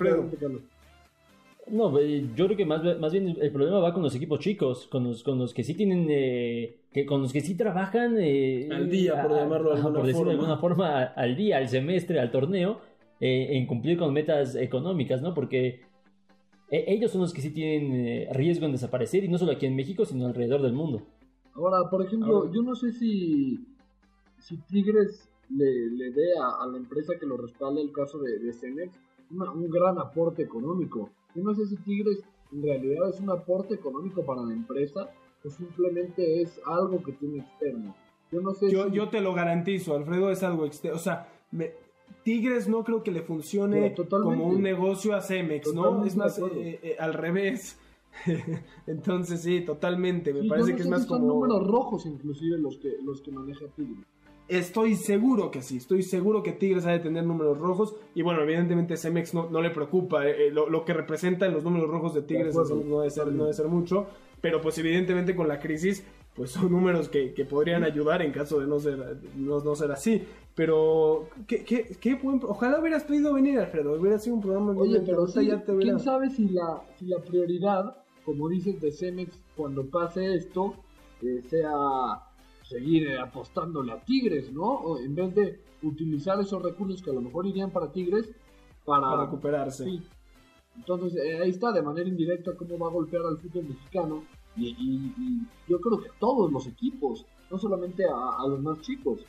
eh, 2.00 2.30
yo 2.36 2.46
creo 2.46 2.58
que 2.58 2.66
más, 2.66 2.82
más 3.00 3.12
bien 3.12 3.36
el 3.40 3.52
problema 3.52 3.80
va 3.80 3.94
con 3.94 4.04
los 4.04 4.16
equipos 4.16 4.40
chicos, 4.40 4.88
con 4.88 5.04
los, 5.04 5.24
con 5.24 5.38
los 5.38 5.54
que 5.54 5.64
sí 5.64 5.74
tienen, 5.74 6.08
eh, 6.10 6.82
que, 6.92 7.06
con 7.06 7.22
los 7.22 7.34
que 7.34 7.42
sí 7.42 7.56
trabajan 7.56 8.16
eh, 8.20 8.70
al 8.72 8.90
día, 8.90 9.22
por 9.22 9.36
llamarlo 9.36 9.70
de 9.72 9.78
alguna 9.78 10.00
forma. 10.00 10.26
de 10.26 10.32
alguna 10.32 10.58
forma, 10.58 11.04
al 11.04 11.36
día, 11.36 11.58
al 11.58 11.68
semestre, 11.68 12.20
al 12.20 12.32
torneo, 12.32 12.82
en 13.20 13.66
cumplir 13.66 13.98
con 13.98 14.14
metas 14.14 14.56
económicas, 14.56 15.22
¿no? 15.22 15.34
Porque 15.34 15.82
ellos 16.70 17.12
son 17.12 17.22
los 17.22 17.34
que 17.34 17.42
sí 17.42 17.50
tienen 17.50 18.28
riesgo 18.34 18.66
en 18.66 18.74
desaparecer, 18.74 19.24
y 19.24 19.28
no 19.28 19.38
solo 19.38 19.54
aquí 19.54 19.66
en 19.66 19.76
México, 19.76 20.06
sino 20.06 20.28
alrededor 20.28 20.62
del 20.62 20.74
mundo. 20.74 21.02
Ahora, 21.56 21.90
por 21.90 22.06
ejemplo, 22.06 22.52
yo 22.54 22.62
no 22.62 22.76
sé 22.76 22.92
si, 22.92 23.60
si 24.38 24.58
Tigres 24.68 25.28
le, 25.50 25.90
le 25.90 26.12
dé 26.12 26.38
a, 26.38 26.68
la 26.68 26.78
empresa 26.78 27.14
que 27.20 27.26
lo 27.26 27.38
respalda 27.38 27.82
el 27.82 27.92
caso 27.92 28.20
de, 28.20 28.38
de 28.38 28.54
Cenex 28.54 28.92
un 29.30 29.70
gran 29.70 29.98
aporte 30.00 30.44
económico 30.44 31.10
yo 31.38 31.44
no 31.44 31.54
sé 31.54 31.68
si 31.68 31.78
Tigres 31.78 32.24
en 32.52 32.64
realidad 32.64 33.10
es 33.10 33.20
un 33.20 33.30
aporte 33.30 33.76
económico 33.76 34.26
para 34.26 34.42
la 34.42 34.54
empresa 34.54 35.12
o 35.46 35.50
simplemente 35.50 36.42
es 36.42 36.60
algo 36.66 37.04
que 37.04 37.12
tiene 37.12 37.40
externo. 37.40 37.96
Yo 38.32 38.42
no 38.42 38.54
sé 38.56 38.72
yo, 38.72 38.88
yo 38.90 39.08
te 39.10 39.22
lo 39.22 39.36
garantizo, 39.36 39.96
Alfredo, 39.96 40.32
es 40.32 40.42
algo 40.42 40.66
externo. 40.66 40.98
O 40.98 41.00
sea, 41.00 41.30
Tigres 42.24 42.68
no 42.68 42.84
creo 42.84 43.04
que 43.04 43.12
le 43.12 43.22
funcione 43.22 43.94
como 44.10 44.48
un 44.48 44.64
negocio 44.64 45.16
a 45.16 45.22
Cemex, 45.22 45.74
¿no? 45.74 46.04
Es 46.04 46.16
más, 46.16 46.40
eh, 46.40 46.80
eh, 46.82 46.96
al 47.00 47.14
revés. 47.14 47.80
Entonces 48.88 49.42
sí, 49.42 49.62
totalmente. 49.62 50.34
Me 50.34 50.48
parece 50.48 50.76
que 50.76 50.82
es 50.82 50.90
más 50.90 51.06
como. 51.06 51.20
Son 51.20 51.28
números 51.28 51.68
rojos, 51.68 52.06
inclusive, 52.08 52.58
los 52.58 52.78
que, 52.80 52.98
los 53.04 53.22
que 53.22 53.32
maneja 53.32 53.68
Tigres. 53.76 54.08
Estoy 54.48 54.96
seguro 54.96 55.52
que 55.52 55.62
sí, 55.62 55.78
estoy 55.78 56.04
seguro 56.04 56.42
que 56.42 56.54
Tigres 56.54 56.86
ha 56.86 56.92
de 56.92 57.00
tener 57.00 57.26
números 57.26 57.58
rojos 57.58 57.96
y 58.16 58.22
bueno, 58.22 58.44
evidentemente 58.44 58.96
Cemex 58.96 59.34
no, 59.34 59.50
no 59.50 59.62
le 59.62 59.72
preocupa, 59.72 60.26
eh, 60.26 60.48
eh, 60.48 60.52
lo, 60.52 60.86
que 60.86 60.94
representan 60.94 61.54
los 61.54 61.64
números 61.64 61.90
rojos 61.90 62.14
de 62.14 62.22
Tigres 62.22 62.56
no, 62.56 62.64
debe 62.64 63.10
ser, 63.10 63.28
no 63.28 63.44
debe 63.44 63.54
ser 63.54 63.68
mucho, 63.68 64.08
pero 64.40 64.62
pues 64.62 64.78
evidentemente 64.78 65.36
con 65.36 65.50
la 65.50 65.60
crisis 65.60 66.02
pues 66.38 66.52
son 66.52 66.72
números 66.72 67.10
que, 67.10 67.34
podrían 67.50 67.84
ayudar 67.84 68.22
en 68.22 68.32
caso 68.32 68.60
de 68.60 68.68
no 68.68 68.80
ser, 68.80 69.18
no, 69.36 69.76
ser 69.76 69.92
así. 69.92 70.24
Pero, 70.54 71.30
¿qué, 71.48 71.66
qué, 71.66 71.98
qué 72.00 72.14
buen, 72.14 72.40
ojalá 72.44 72.80
hubieras 72.80 73.04
podido 73.06 73.34
venir, 73.34 73.58
Alfredo. 73.58 74.00
Hubiera 74.00 74.20
sido 74.20 74.36
un 74.36 74.42
programa 74.44 74.72
Oye, 74.74 75.02
pero 75.04 75.26
ya 75.26 75.64
te 75.64 75.76
¿quién 75.76 76.00
sabe 76.00 76.30
si 76.30 76.50
la, 76.50 76.84
si 77.00 77.08
la 77.08 77.20
prioridad, 77.22 78.04
como 78.24 78.50
dices 78.50 78.80
de 78.80 78.92
Cemex, 78.92 79.36
cuando 79.56 79.88
pase 79.88 80.36
esto, 80.36 80.76
eh, 81.24 81.42
sea 81.50 82.27
seguir 82.68 83.08
eh, 83.08 83.18
apostándole 83.18 83.92
a 83.92 84.04
Tigres, 84.04 84.52
¿no? 84.52 84.64
O 84.64 85.00
en 85.00 85.16
vez 85.16 85.34
de 85.36 85.60
utilizar 85.84 86.40
esos 86.40 86.62
recursos 86.62 87.02
que 87.02 87.12
a 87.12 87.14
lo 87.14 87.22
mejor 87.22 87.46
irían 87.46 87.72
para 87.72 87.92
Tigres 87.92 88.30
para, 88.86 89.26
recuperarse. 89.26 89.86
Sí. 89.86 90.02
Entonces 90.76 91.16
eh, 91.16 91.40
ahí 91.42 91.50
está 91.50 91.72
de 91.72 91.82
manera 91.82 92.08
indirecta 92.08 92.56
cómo 92.56 92.78
va 92.78 92.88
a 92.88 92.92
golpear 92.92 93.24
al 93.26 93.38
fútbol 93.38 93.66
mexicano 93.66 94.24
y, 94.56 95.44
yo 95.68 95.80
creo 95.80 96.02
que 96.02 96.10
a 96.10 96.14
todos 96.20 96.52
los 96.52 96.66
equipos, 96.66 97.26
no 97.52 97.60
solamente 97.60 98.06
a, 98.06 98.48
los 98.48 98.60
más 98.62 98.82
chicos. 98.82 99.20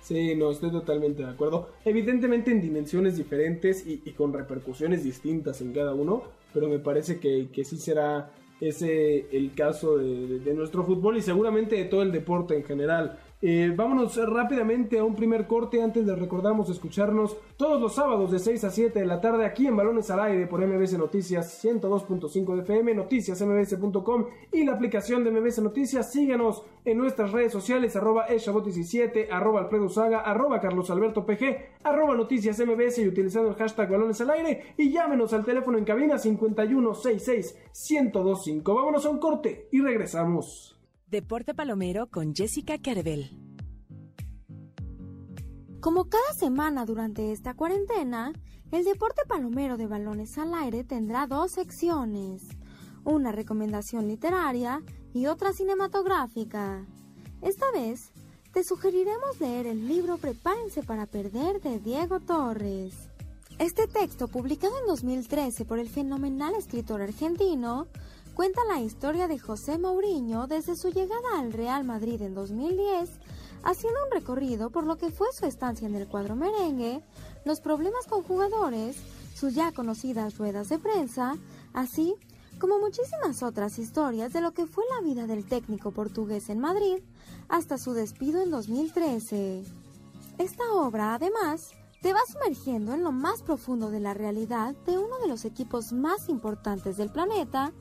Sí, 0.00 0.34
no, 0.36 0.50
estoy 0.50 0.70
totalmente 0.70 1.24
de 1.24 1.30
acuerdo. 1.30 1.70
Evidentemente 1.84 2.52
en 2.52 2.60
dimensiones 2.60 3.16
diferentes 3.16 3.84
y, 3.86 3.98
con 4.12 4.32
repercusiones 4.32 5.02
distintas 5.02 5.60
en 5.60 5.72
cada 5.72 5.94
uno, 5.94 6.22
pero 6.54 6.68
me 6.68 6.78
parece 6.78 7.18
que, 7.18 7.50
que 7.50 7.64
sí 7.64 7.76
será 7.76 8.30
es 8.60 8.82
el 8.82 9.52
caso 9.54 9.96
de, 9.98 10.54
nuestro 10.54 10.84
fútbol 10.84 11.16
y 11.16 11.22
seguramente 11.22 11.76
de 11.76 11.84
todo 11.84 12.02
el 12.02 12.12
deporte 12.12 12.56
en 12.56 12.64
general. 12.64 13.18
Eh, 13.42 13.72
vámonos 13.74 14.16
rápidamente 14.28 14.98
a 14.98 15.04
un 15.04 15.16
primer 15.16 15.46
corte 15.46 15.82
antes 15.82 16.04
de 16.04 16.14
recordamos 16.14 16.68
escucharnos 16.68 17.38
todos 17.56 17.80
los 17.80 17.94
sábados 17.94 18.30
de 18.30 18.38
6 18.38 18.64
a 18.64 18.70
7 18.70 19.00
de 19.00 19.06
la 19.06 19.22
tarde 19.22 19.46
aquí 19.46 19.66
en 19.66 19.76
Balones 19.76 20.10
al 20.10 20.20
Aire 20.20 20.46
por 20.46 20.60
MBS 20.60 20.98
Noticias 20.98 21.64
102.5 21.64 22.54
de 22.54 22.60
FM, 22.60 22.94
noticiasmbs.com 22.96 24.26
y 24.52 24.64
la 24.64 24.72
aplicación 24.72 25.24
de 25.24 25.30
MBS 25.30 25.62
Noticias. 25.62 26.12
Síganos 26.12 26.64
en 26.84 26.98
nuestras 26.98 27.32
redes 27.32 27.50
sociales 27.50 27.96
arroba 27.96 28.28
eshabot17, 28.28 29.28
arroba 29.30 29.60
alfredo 29.60 29.88
saga, 29.88 30.20
arroba 30.20 30.60
carlos 30.60 30.90
alberto 30.90 31.24
pg, 31.24 31.76
arroba 31.82 32.14
noticias 32.14 32.58
mbs 32.58 32.98
y 32.98 33.08
utilizando 33.08 33.48
el 33.48 33.54
hashtag 33.54 33.90
Balones 33.90 34.20
al 34.20 34.30
Aire 34.32 34.74
y 34.76 34.92
llámenos 34.92 35.32
al 35.32 35.46
teléfono 35.46 35.78
en 35.78 35.84
cabina 35.84 36.18
5166 36.18 37.56
1025. 37.90 38.74
Vámonos 38.74 39.06
a 39.06 39.10
un 39.10 39.18
corte 39.18 39.66
y 39.72 39.80
regresamos. 39.80 40.79
Deporte 41.10 41.54
Palomero 41.54 42.08
con 42.08 42.36
Jessica 42.36 42.78
Carvel. 42.80 43.36
Como 45.80 46.08
cada 46.08 46.32
semana 46.38 46.86
durante 46.86 47.32
esta 47.32 47.54
cuarentena, 47.54 48.32
el 48.70 48.84
Deporte 48.84 49.22
Palomero 49.26 49.76
de 49.76 49.88
Balones 49.88 50.38
al 50.38 50.54
Aire 50.54 50.84
tendrá 50.84 51.26
dos 51.26 51.50
secciones, 51.50 52.42
una 53.02 53.32
recomendación 53.32 54.06
literaria 54.06 54.84
y 55.12 55.26
otra 55.26 55.52
cinematográfica. 55.52 56.86
Esta 57.42 57.68
vez, 57.72 58.12
te 58.52 58.62
sugeriremos 58.62 59.40
leer 59.40 59.66
el 59.66 59.88
libro 59.88 60.16
Prepárense 60.16 60.84
para 60.84 61.06
Perder 61.06 61.60
de 61.60 61.80
Diego 61.80 62.20
Torres. 62.20 62.94
Este 63.58 63.88
texto, 63.88 64.28
publicado 64.28 64.78
en 64.78 64.86
2013 64.86 65.64
por 65.64 65.80
el 65.80 65.88
fenomenal 65.88 66.54
escritor 66.54 67.02
argentino, 67.02 67.88
cuenta 68.34 68.60
la 68.64 68.80
historia 68.80 69.28
de 69.28 69.38
José 69.38 69.78
Mourinho 69.78 70.46
desde 70.46 70.76
su 70.76 70.90
llegada 70.90 71.38
al 71.38 71.52
Real 71.52 71.84
Madrid 71.84 72.20
en 72.22 72.34
2010, 72.34 73.10
haciendo 73.62 73.98
un 74.04 74.10
recorrido 74.12 74.70
por 74.70 74.84
lo 74.84 74.96
que 74.96 75.10
fue 75.10 75.28
su 75.32 75.46
estancia 75.46 75.86
en 75.86 75.94
el 75.94 76.08
cuadro 76.08 76.36
merengue, 76.36 77.02
los 77.44 77.60
problemas 77.60 78.06
con 78.06 78.22
jugadores, 78.22 78.96
sus 79.34 79.54
ya 79.54 79.72
conocidas 79.72 80.38
ruedas 80.38 80.68
de 80.68 80.78
prensa, 80.78 81.36
así 81.72 82.14
como 82.58 82.78
muchísimas 82.78 83.42
otras 83.42 83.78
historias 83.78 84.32
de 84.32 84.40
lo 84.40 84.52
que 84.52 84.66
fue 84.66 84.84
la 84.94 85.06
vida 85.06 85.26
del 85.26 85.46
técnico 85.46 85.90
portugués 85.90 86.50
en 86.50 86.60
Madrid 86.60 86.98
hasta 87.48 87.78
su 87.78 87.92
despido 87.94 88.42
en 88.42 88.50
2013. 88.50 89.64
Esta 90.38 90.72
obra, 90.72 91.14
además, 91.14 91.72
te 92.02 92.12
va 92.12 92.20
sumergiendo 92.30 92.94
en 92.94 93.02
lo 93.02 93.12
más 93.12 93.42
profundo 93.42 93.90
de 93.90 94.00
la 94.00 94.14
realidad 94.14 94.74
de 94.86 94.98
uno 94.98 95.18
de 95.18 95.28
los 95.28 95.44
equipos 95.44 95.92
más 95.92 96.28
importantes 96.28 96.96
del 96.96 97.10
planeta 97.10 97.72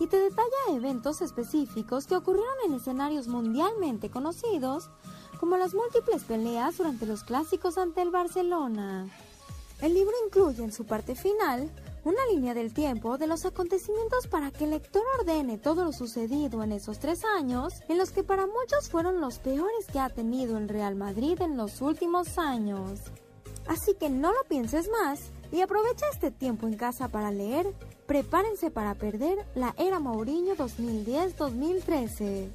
y 0.00 0.06
te 0.06 0.18
detalla 0.18 0.76
eventos 0.76 1.20
específicos 1.20 2.06
que 2.06 2.16
ocurrieron 2.16 2.54
en 2.66 2.74
escenarios 2.74 3.28
mundialmente 3.28 4.10
conocidos, 4.10 4.90
como 5.38 5.56
las 5.56 5.74
múltiples 5.74 6.24
peleas 6.24 6.78
durante 6.78 7.06
los 7.06 7.24
clásicos 7.24 7.78
ante 7.78 8.02
el 8.02 8.10
Barcelona. 8.10 9.06
El 9.80 9.94
libro 9.94 10.14
incluye 10.26 10.62
en 10.62 10.72
su 10.72 10.84
parte 10.84 11.14
final 11.14 11.70
una 12.04 12.26
línea 12.30 12.54
del 12.54 12.72
tiempo 12.72 13.16
de 13.18 13.26
los 13.26 13.44
acontecimientos 13.44 14.26
para 14.26 14.50
que 14.50 14.64
el 14.64 14.70
lector 14.70 15.02
ordene 15.18 15.58
todo 15.58 15.84
lo 15.84 15.92
sucedido 15.92 16.62
en 16.62 16.72
esos 16.72 16.98
tres 16.98 17.24
años, 17.24 17.74
en 17.88 17.98
los 17.98 18.10
que 18.10 18.22
para 18.22 18.46
muchos 18.46 18.90
fueron 18.90 19.20
los 19.20 19.38
peores 19.38 19.86
que 19.92 19.98
ha 19.98 20.10
tenido 20.10 20.58
el 20.58 20.68
Real 20.68 20.96
Madrid 20.96 21.40
en 21.40 21.56
los 21.56 21.80
últimos 21.80 22.38
años. 22.38 23.00
Así 23.66 23.94
que 23.94 24.10
no 24.10 24.32
lo 24.32 24.44
pienses 24.48 24.90
más 24.90 25.30
y 25.50 25.62
aprovecha 25.62 26.06
este 26.12 26.30
tiempo 26.30 26.66
en 26.66 26.76
casa 26.76 27.08
para 27.08 27.30
leer 27.30 27.74
Prepárense 28.06 28.70
para 28.70 28.94
perder 28.94 29.38
la 29.54 29.74
era 29.78 29.98
Mourinho 29.98 30.54
2010-2013. 30.56 32.50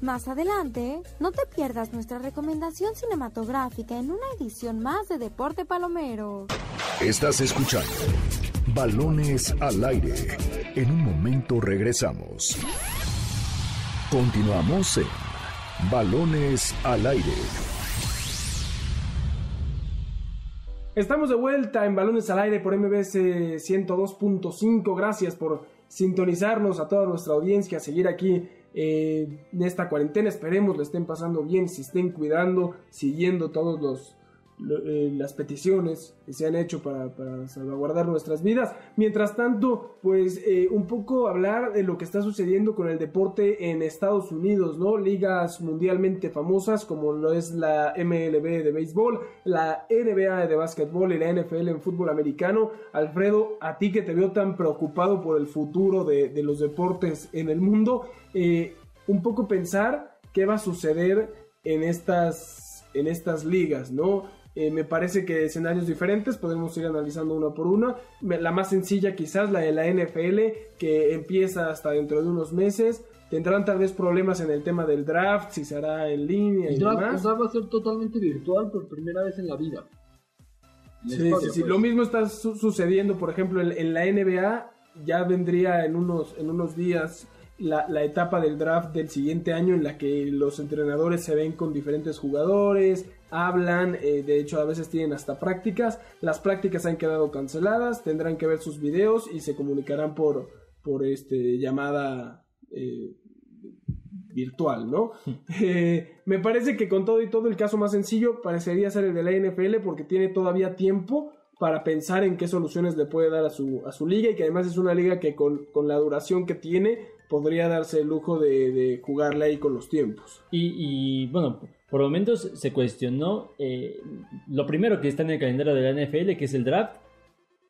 Más 0.00 0.28
adelante, 0.28 1.02
no 1.18 1.32
te 1.32 1.46
pierdas 1.46 1.92
nuestra 1.92 2.18
recomendación 2.18 2.94
cinematográfica 2.94 3.98
en 3.98 4.12
una 4.12 4.26
edición 4.38 4.80
más 4.80 5.08
de 5.08 5.18
Deporte 5.18 5.64
Palomero. 5.64 6.46
Estás 7.00 7.40
escuchando 7.40 7.90
Balones 8.68 9.52
al 9.60 9.84
aire. 9.84 10.36
En 10.76 10.90
un 10.92 11.04
momento 11.04 11.60
regresamos. 11.60 12.56
Continuamos 14.10 14.98
en 14.98 15.90
Balones 15.90 16.72
al 16.84 17.04
aire. 17.06 17.73
Estamos 20.96 21.28
de 21.28 21.34
vuelta 21.34 21.86
en 21.86 21.96
Balones 21.96 22.30
al 22.30 22.38
Aire 22.38 22.60
por 22.60 22.76
MBS 22.76 23.16
102.5. 23.16 24.96
Gracias 24.96 25.34
por 25.34 25.62
sintonizarnos 25.88 26.78
a 26.78 26.86
toda 26.86 27.04
nuestra 27.04 27.34
audiencia, 27.34 27.80
seguir 27.80 28.06
aquí 28.06 28.48
eh, 28.72 29.48
en 29.52 29.62
esta 29.62 29.88
cuarentena. 29.88 30.28
Esperemos 30.28 30.76
lo 30.76 30.84
estén 30.84 31.04
pasando 31.04 31.42
bien, 31.42 31.68
si 31.68 31.82
estén 31.82 32.12
cuidando, 32.12 32.76
siguiendo 32.90 33.50
todos 33.50 33.80
los, 33.80 34.16
las 34.58 35.32
peticiones 35.32 36.16
que 36.24 36.32
se 36.32 36.46
han 36.46 36.54
hecho 36.54 36.80
para, 36.82 37.48
salvaguardar 37.48 38.06
nuestras 38.06 38.42
vidas. 38.42 38.74
Mientras 38.96 39.36
tanto, 39.36 39.98
pues 40.00 40.40
eh, 40.46 40.68
un 40.70 40.86
poco 40.86 41.28
hablar 41.28 41.72
de 41.72 41.82
lo 41.82 41.98
que 41.98 42.04
está 42.04 42.22
sucediendo 42.22 42.74
con 42.74 42.88
el 42.88 42.98
deporte 42.98 43.70
en 43.70 43.82
Estados 43.82 44.30
Unidos, 44.30 44.78
¿no? 44.78 44.96
Ligas 44.96 45.60
mundialmente 45.60 46.30
famosas 46.30 46.84
como 46.84 47.12
lo 47.12 47.32
es 47.32 47.52
la 47.52 47.94
MLB 47.96 48.62
de 48.62 48.72
béisbol, 48.72 49.20
la 49.44 49.86
NBA 49.90 50.46
de 50.46 50.56
básquetbol 50.56 51.12
y 51.12 51.18
la 51.18 51.32
NFL 51.32 51.68
en 51.68 51.80
fútbol 51.80 52.08
americano. 52.08 52.70
Alfredo, 52.92 53.58
a 53.60 53.78
ti 53.78 53.90
que 53.90 54.02
te 54.02 54.14
veo 54.14 54.32
tan 54.32 54.56
preocupado 54.56 55.20
por 55.20 55.38
el 55.38 55.46
futuro 55.46 56.04
de, 56.04 56.32
los 56.44 56.60
deportes 56.60 57.28
en 57.32 57.48
el 57.48 57.60
mundo, 57.60 58.06
eh, 58.34 58.76
un 59.06 59.22
poco 59.22 59.48
pensar 59.48 60.18
qué 60.32 60.44
va 60.44 60.54
a 60.54 60.58
suceder 60.58 61.32
en 61.64 61.82
estas, 61.82 62.84
en 62.92 63.06
estas 63.06 63.44
ligas, 63.44 63.90
¿no? 63.90 64.24
Eh, 64.56 64.70
me 64.70 64.84
parece 64.84 65.24
que 65.24 65.46
escenarios 65.46 65.86
diferentes 65.86 66.36
podemos 66.36 66.76
ir 66.76 66.86
analizando 66.86 67.34
una 67.34 67.50
por 67.50 67.66
una. 67.66 67.96
La 68.20 68.52
más 68.52 68.70
sencilla 68.70 69.16
quizás 69.16 69.50
la 69.50 69.60
de 69.60 69.72
la 69.72 69.86
NFL 69.86 70.76
que 70.78 71.12
empieza 71.12 71.70
hasta 71.70 71.90
dentro 71.90 72.22
de 72.22 72.28
unos 72.28 72.52
meses. 72.52 73.04
Tendrán 73.30 73.64
tal 73.64 73.78
vez 73.78 73.92
problemas 73.92 74.40
en 74.40 74.52
el 74.52 74.62
tema 74.62 74.86
del 74.86 75.04
draft, 75.04 75.50
si 75.50 75.64
se 75.64 75.76
hará 75.76 76.08
en 76.08 76.26
línea 76.26 76.70
y 76.70 76.78
demás. 76.78 76.94
El 76.94 77.22
draft 77.22 77.40
va 77.40 77.46
a 77.46 77.50
ser 77.50 77.66
totalmente 77.68 78.20
virtual 78.20 78.70
por 78.70 78.86
primera 78.86 79.24
vez 79.24 79.38
en 79.38 79.48
la 79.48 79.56
vida. 79.56 79.84
sí, 81.04 81.16
sí, 81.16 81.32
sí. 81.52 81.60
Pues. 81.60 81.66
Lo 81.66 81.78
mismo 81.80 82.02
está 82.02 82.28
sucediendo, 82.28 83.16
por 83.16 83.30
ejemplo, 83.30 83.60
en, 83.60 83.72
en, 83.72 83.92
la 83.92 84.04
NBA. 84.04 84.70
Ya 85.04 85.24
vendría 85.24 85.84
en 85.84 85.96
unos, 85.96 86.36
en 86.38 86.48
unos 86.48 86.76
días 86.76 87.26
la, 87.58 87.86
la, 87.88 88.02
etapa 88.02 88.40
del 88.40 88.58
draft 88.58 88.92
del 88.94 89.08
siguiente 89.08 89.52
año 89.52 89.74
en 89.74 89.84
la 89.84 89.96
que 89.96 90.26
los 90.26 90.58
entrenadores 90.58 91.24
se 91.24 91.34
ven 91.34 91.52
con 91.52 91.72
diferentes 91.72 92.18
jugadores, 92.18 93.06
hablan, 93.30 93.96
eh, 93.96 94.22
de 94.22 94.38
hecho 94.38 94.60
a 94.60 94.64
veces 94.64 94.88
tienen 94.88 95.12
hasta 95.12 95.38
prácticas, 95.38 96.00
las 96.20 96.40
prácticas 96.40 96.86
han 96.86 96.96
quedado 96.96 97.30
canceladas, 97.30 98.02
tendrán 98.02 98.36
que 98.36 98.46
ver 98.46 98.58
sus 98.58 98.80
videos 98.80 99.28
y 99.32 99.40
se 99.40 99.54
comunicarán 99.54 100.14
por, 100.14 100.48
por 100.82 101.04
este, 101.04 101.58
llamada 101.58 102.44
eh, 102.70 103.16
virtual, 104.34 104.90
¿no? 104.90 105.12
Eh, 105.60 106.20
me 106.26 106.38
parece 106.38 106.76
que 106.76 106.88
con 106.88 107.04
todo 107.04 107.22
y 107.22 107.30
todo 107.30 107.48
el 107.48 107.56
caso 107.56 107.76
más 107.76 107.92
sencillo 107.92 108.40
parecería 108.42 108.90
ser 108.90 109.04
el 109.04 109.14
de 109.14 109.22
la 109.22 109.32
NFL 109.32 109.76
porque 109.84 110.04
tiene 110.04 110.28
todavía 110.28 110.74
tiempo 110.74 111.32
para 111.58 111.84
pensar 111.84 112.24
en 112.24 112.36
qué 112.36 112.48
soluciones 112.48 112.96
le 112.96 113.06
puede 113.06 113.30
dar 113.30 113.44
a 113.44 113.50
su, 113.50 113.82
a 113.86 113.92
su 113.92 114.06
liga 114.06 114.30
y 114.30 114.34
que 114.34 114.42
además 114.42 114.66
es 114.66 114.76
una 114.76 114.94
liga 114.94 115.20
que 115.20 115.34
con, 115.34 115.66
con 115.72 115.86
la 115.86 115.96
duración 115.96 116.46
que 116.46 116.54
tiene 116.54 117.13
podría 117.42 117.66
darse 117.66 118.00
el 118.00 118.06
lujo 118.06 118.38
de, 118.38 118.70
de 118.70 119.00
jugarle 119.02 119.46
ahí 119.46 119.56
con 119.56 119.74
los 119.74 119.88
tiempos. 119.88 120.44
Y, 120.52 121.26
bueno, 121.32 121.58
por 121.90 122.00
momentos 122.00 122.48
se 122.54 122.72
cuestionó 122.72 123.50
eh, 123.58 124.00
lo 124.46 124.66
primero 124.66 125.00
que 125.00 125.08
está 125.08 125.24
en 125.24 125.32
el 125.32 125.40
calendario 125.40 125.74
de 125.74 125.82
la 125.82 126.04
NFL, 126.04 126.36
que 126.36 126.44
es 126.44 126.54
el 126.54 126.62
draft. 126.62 127.00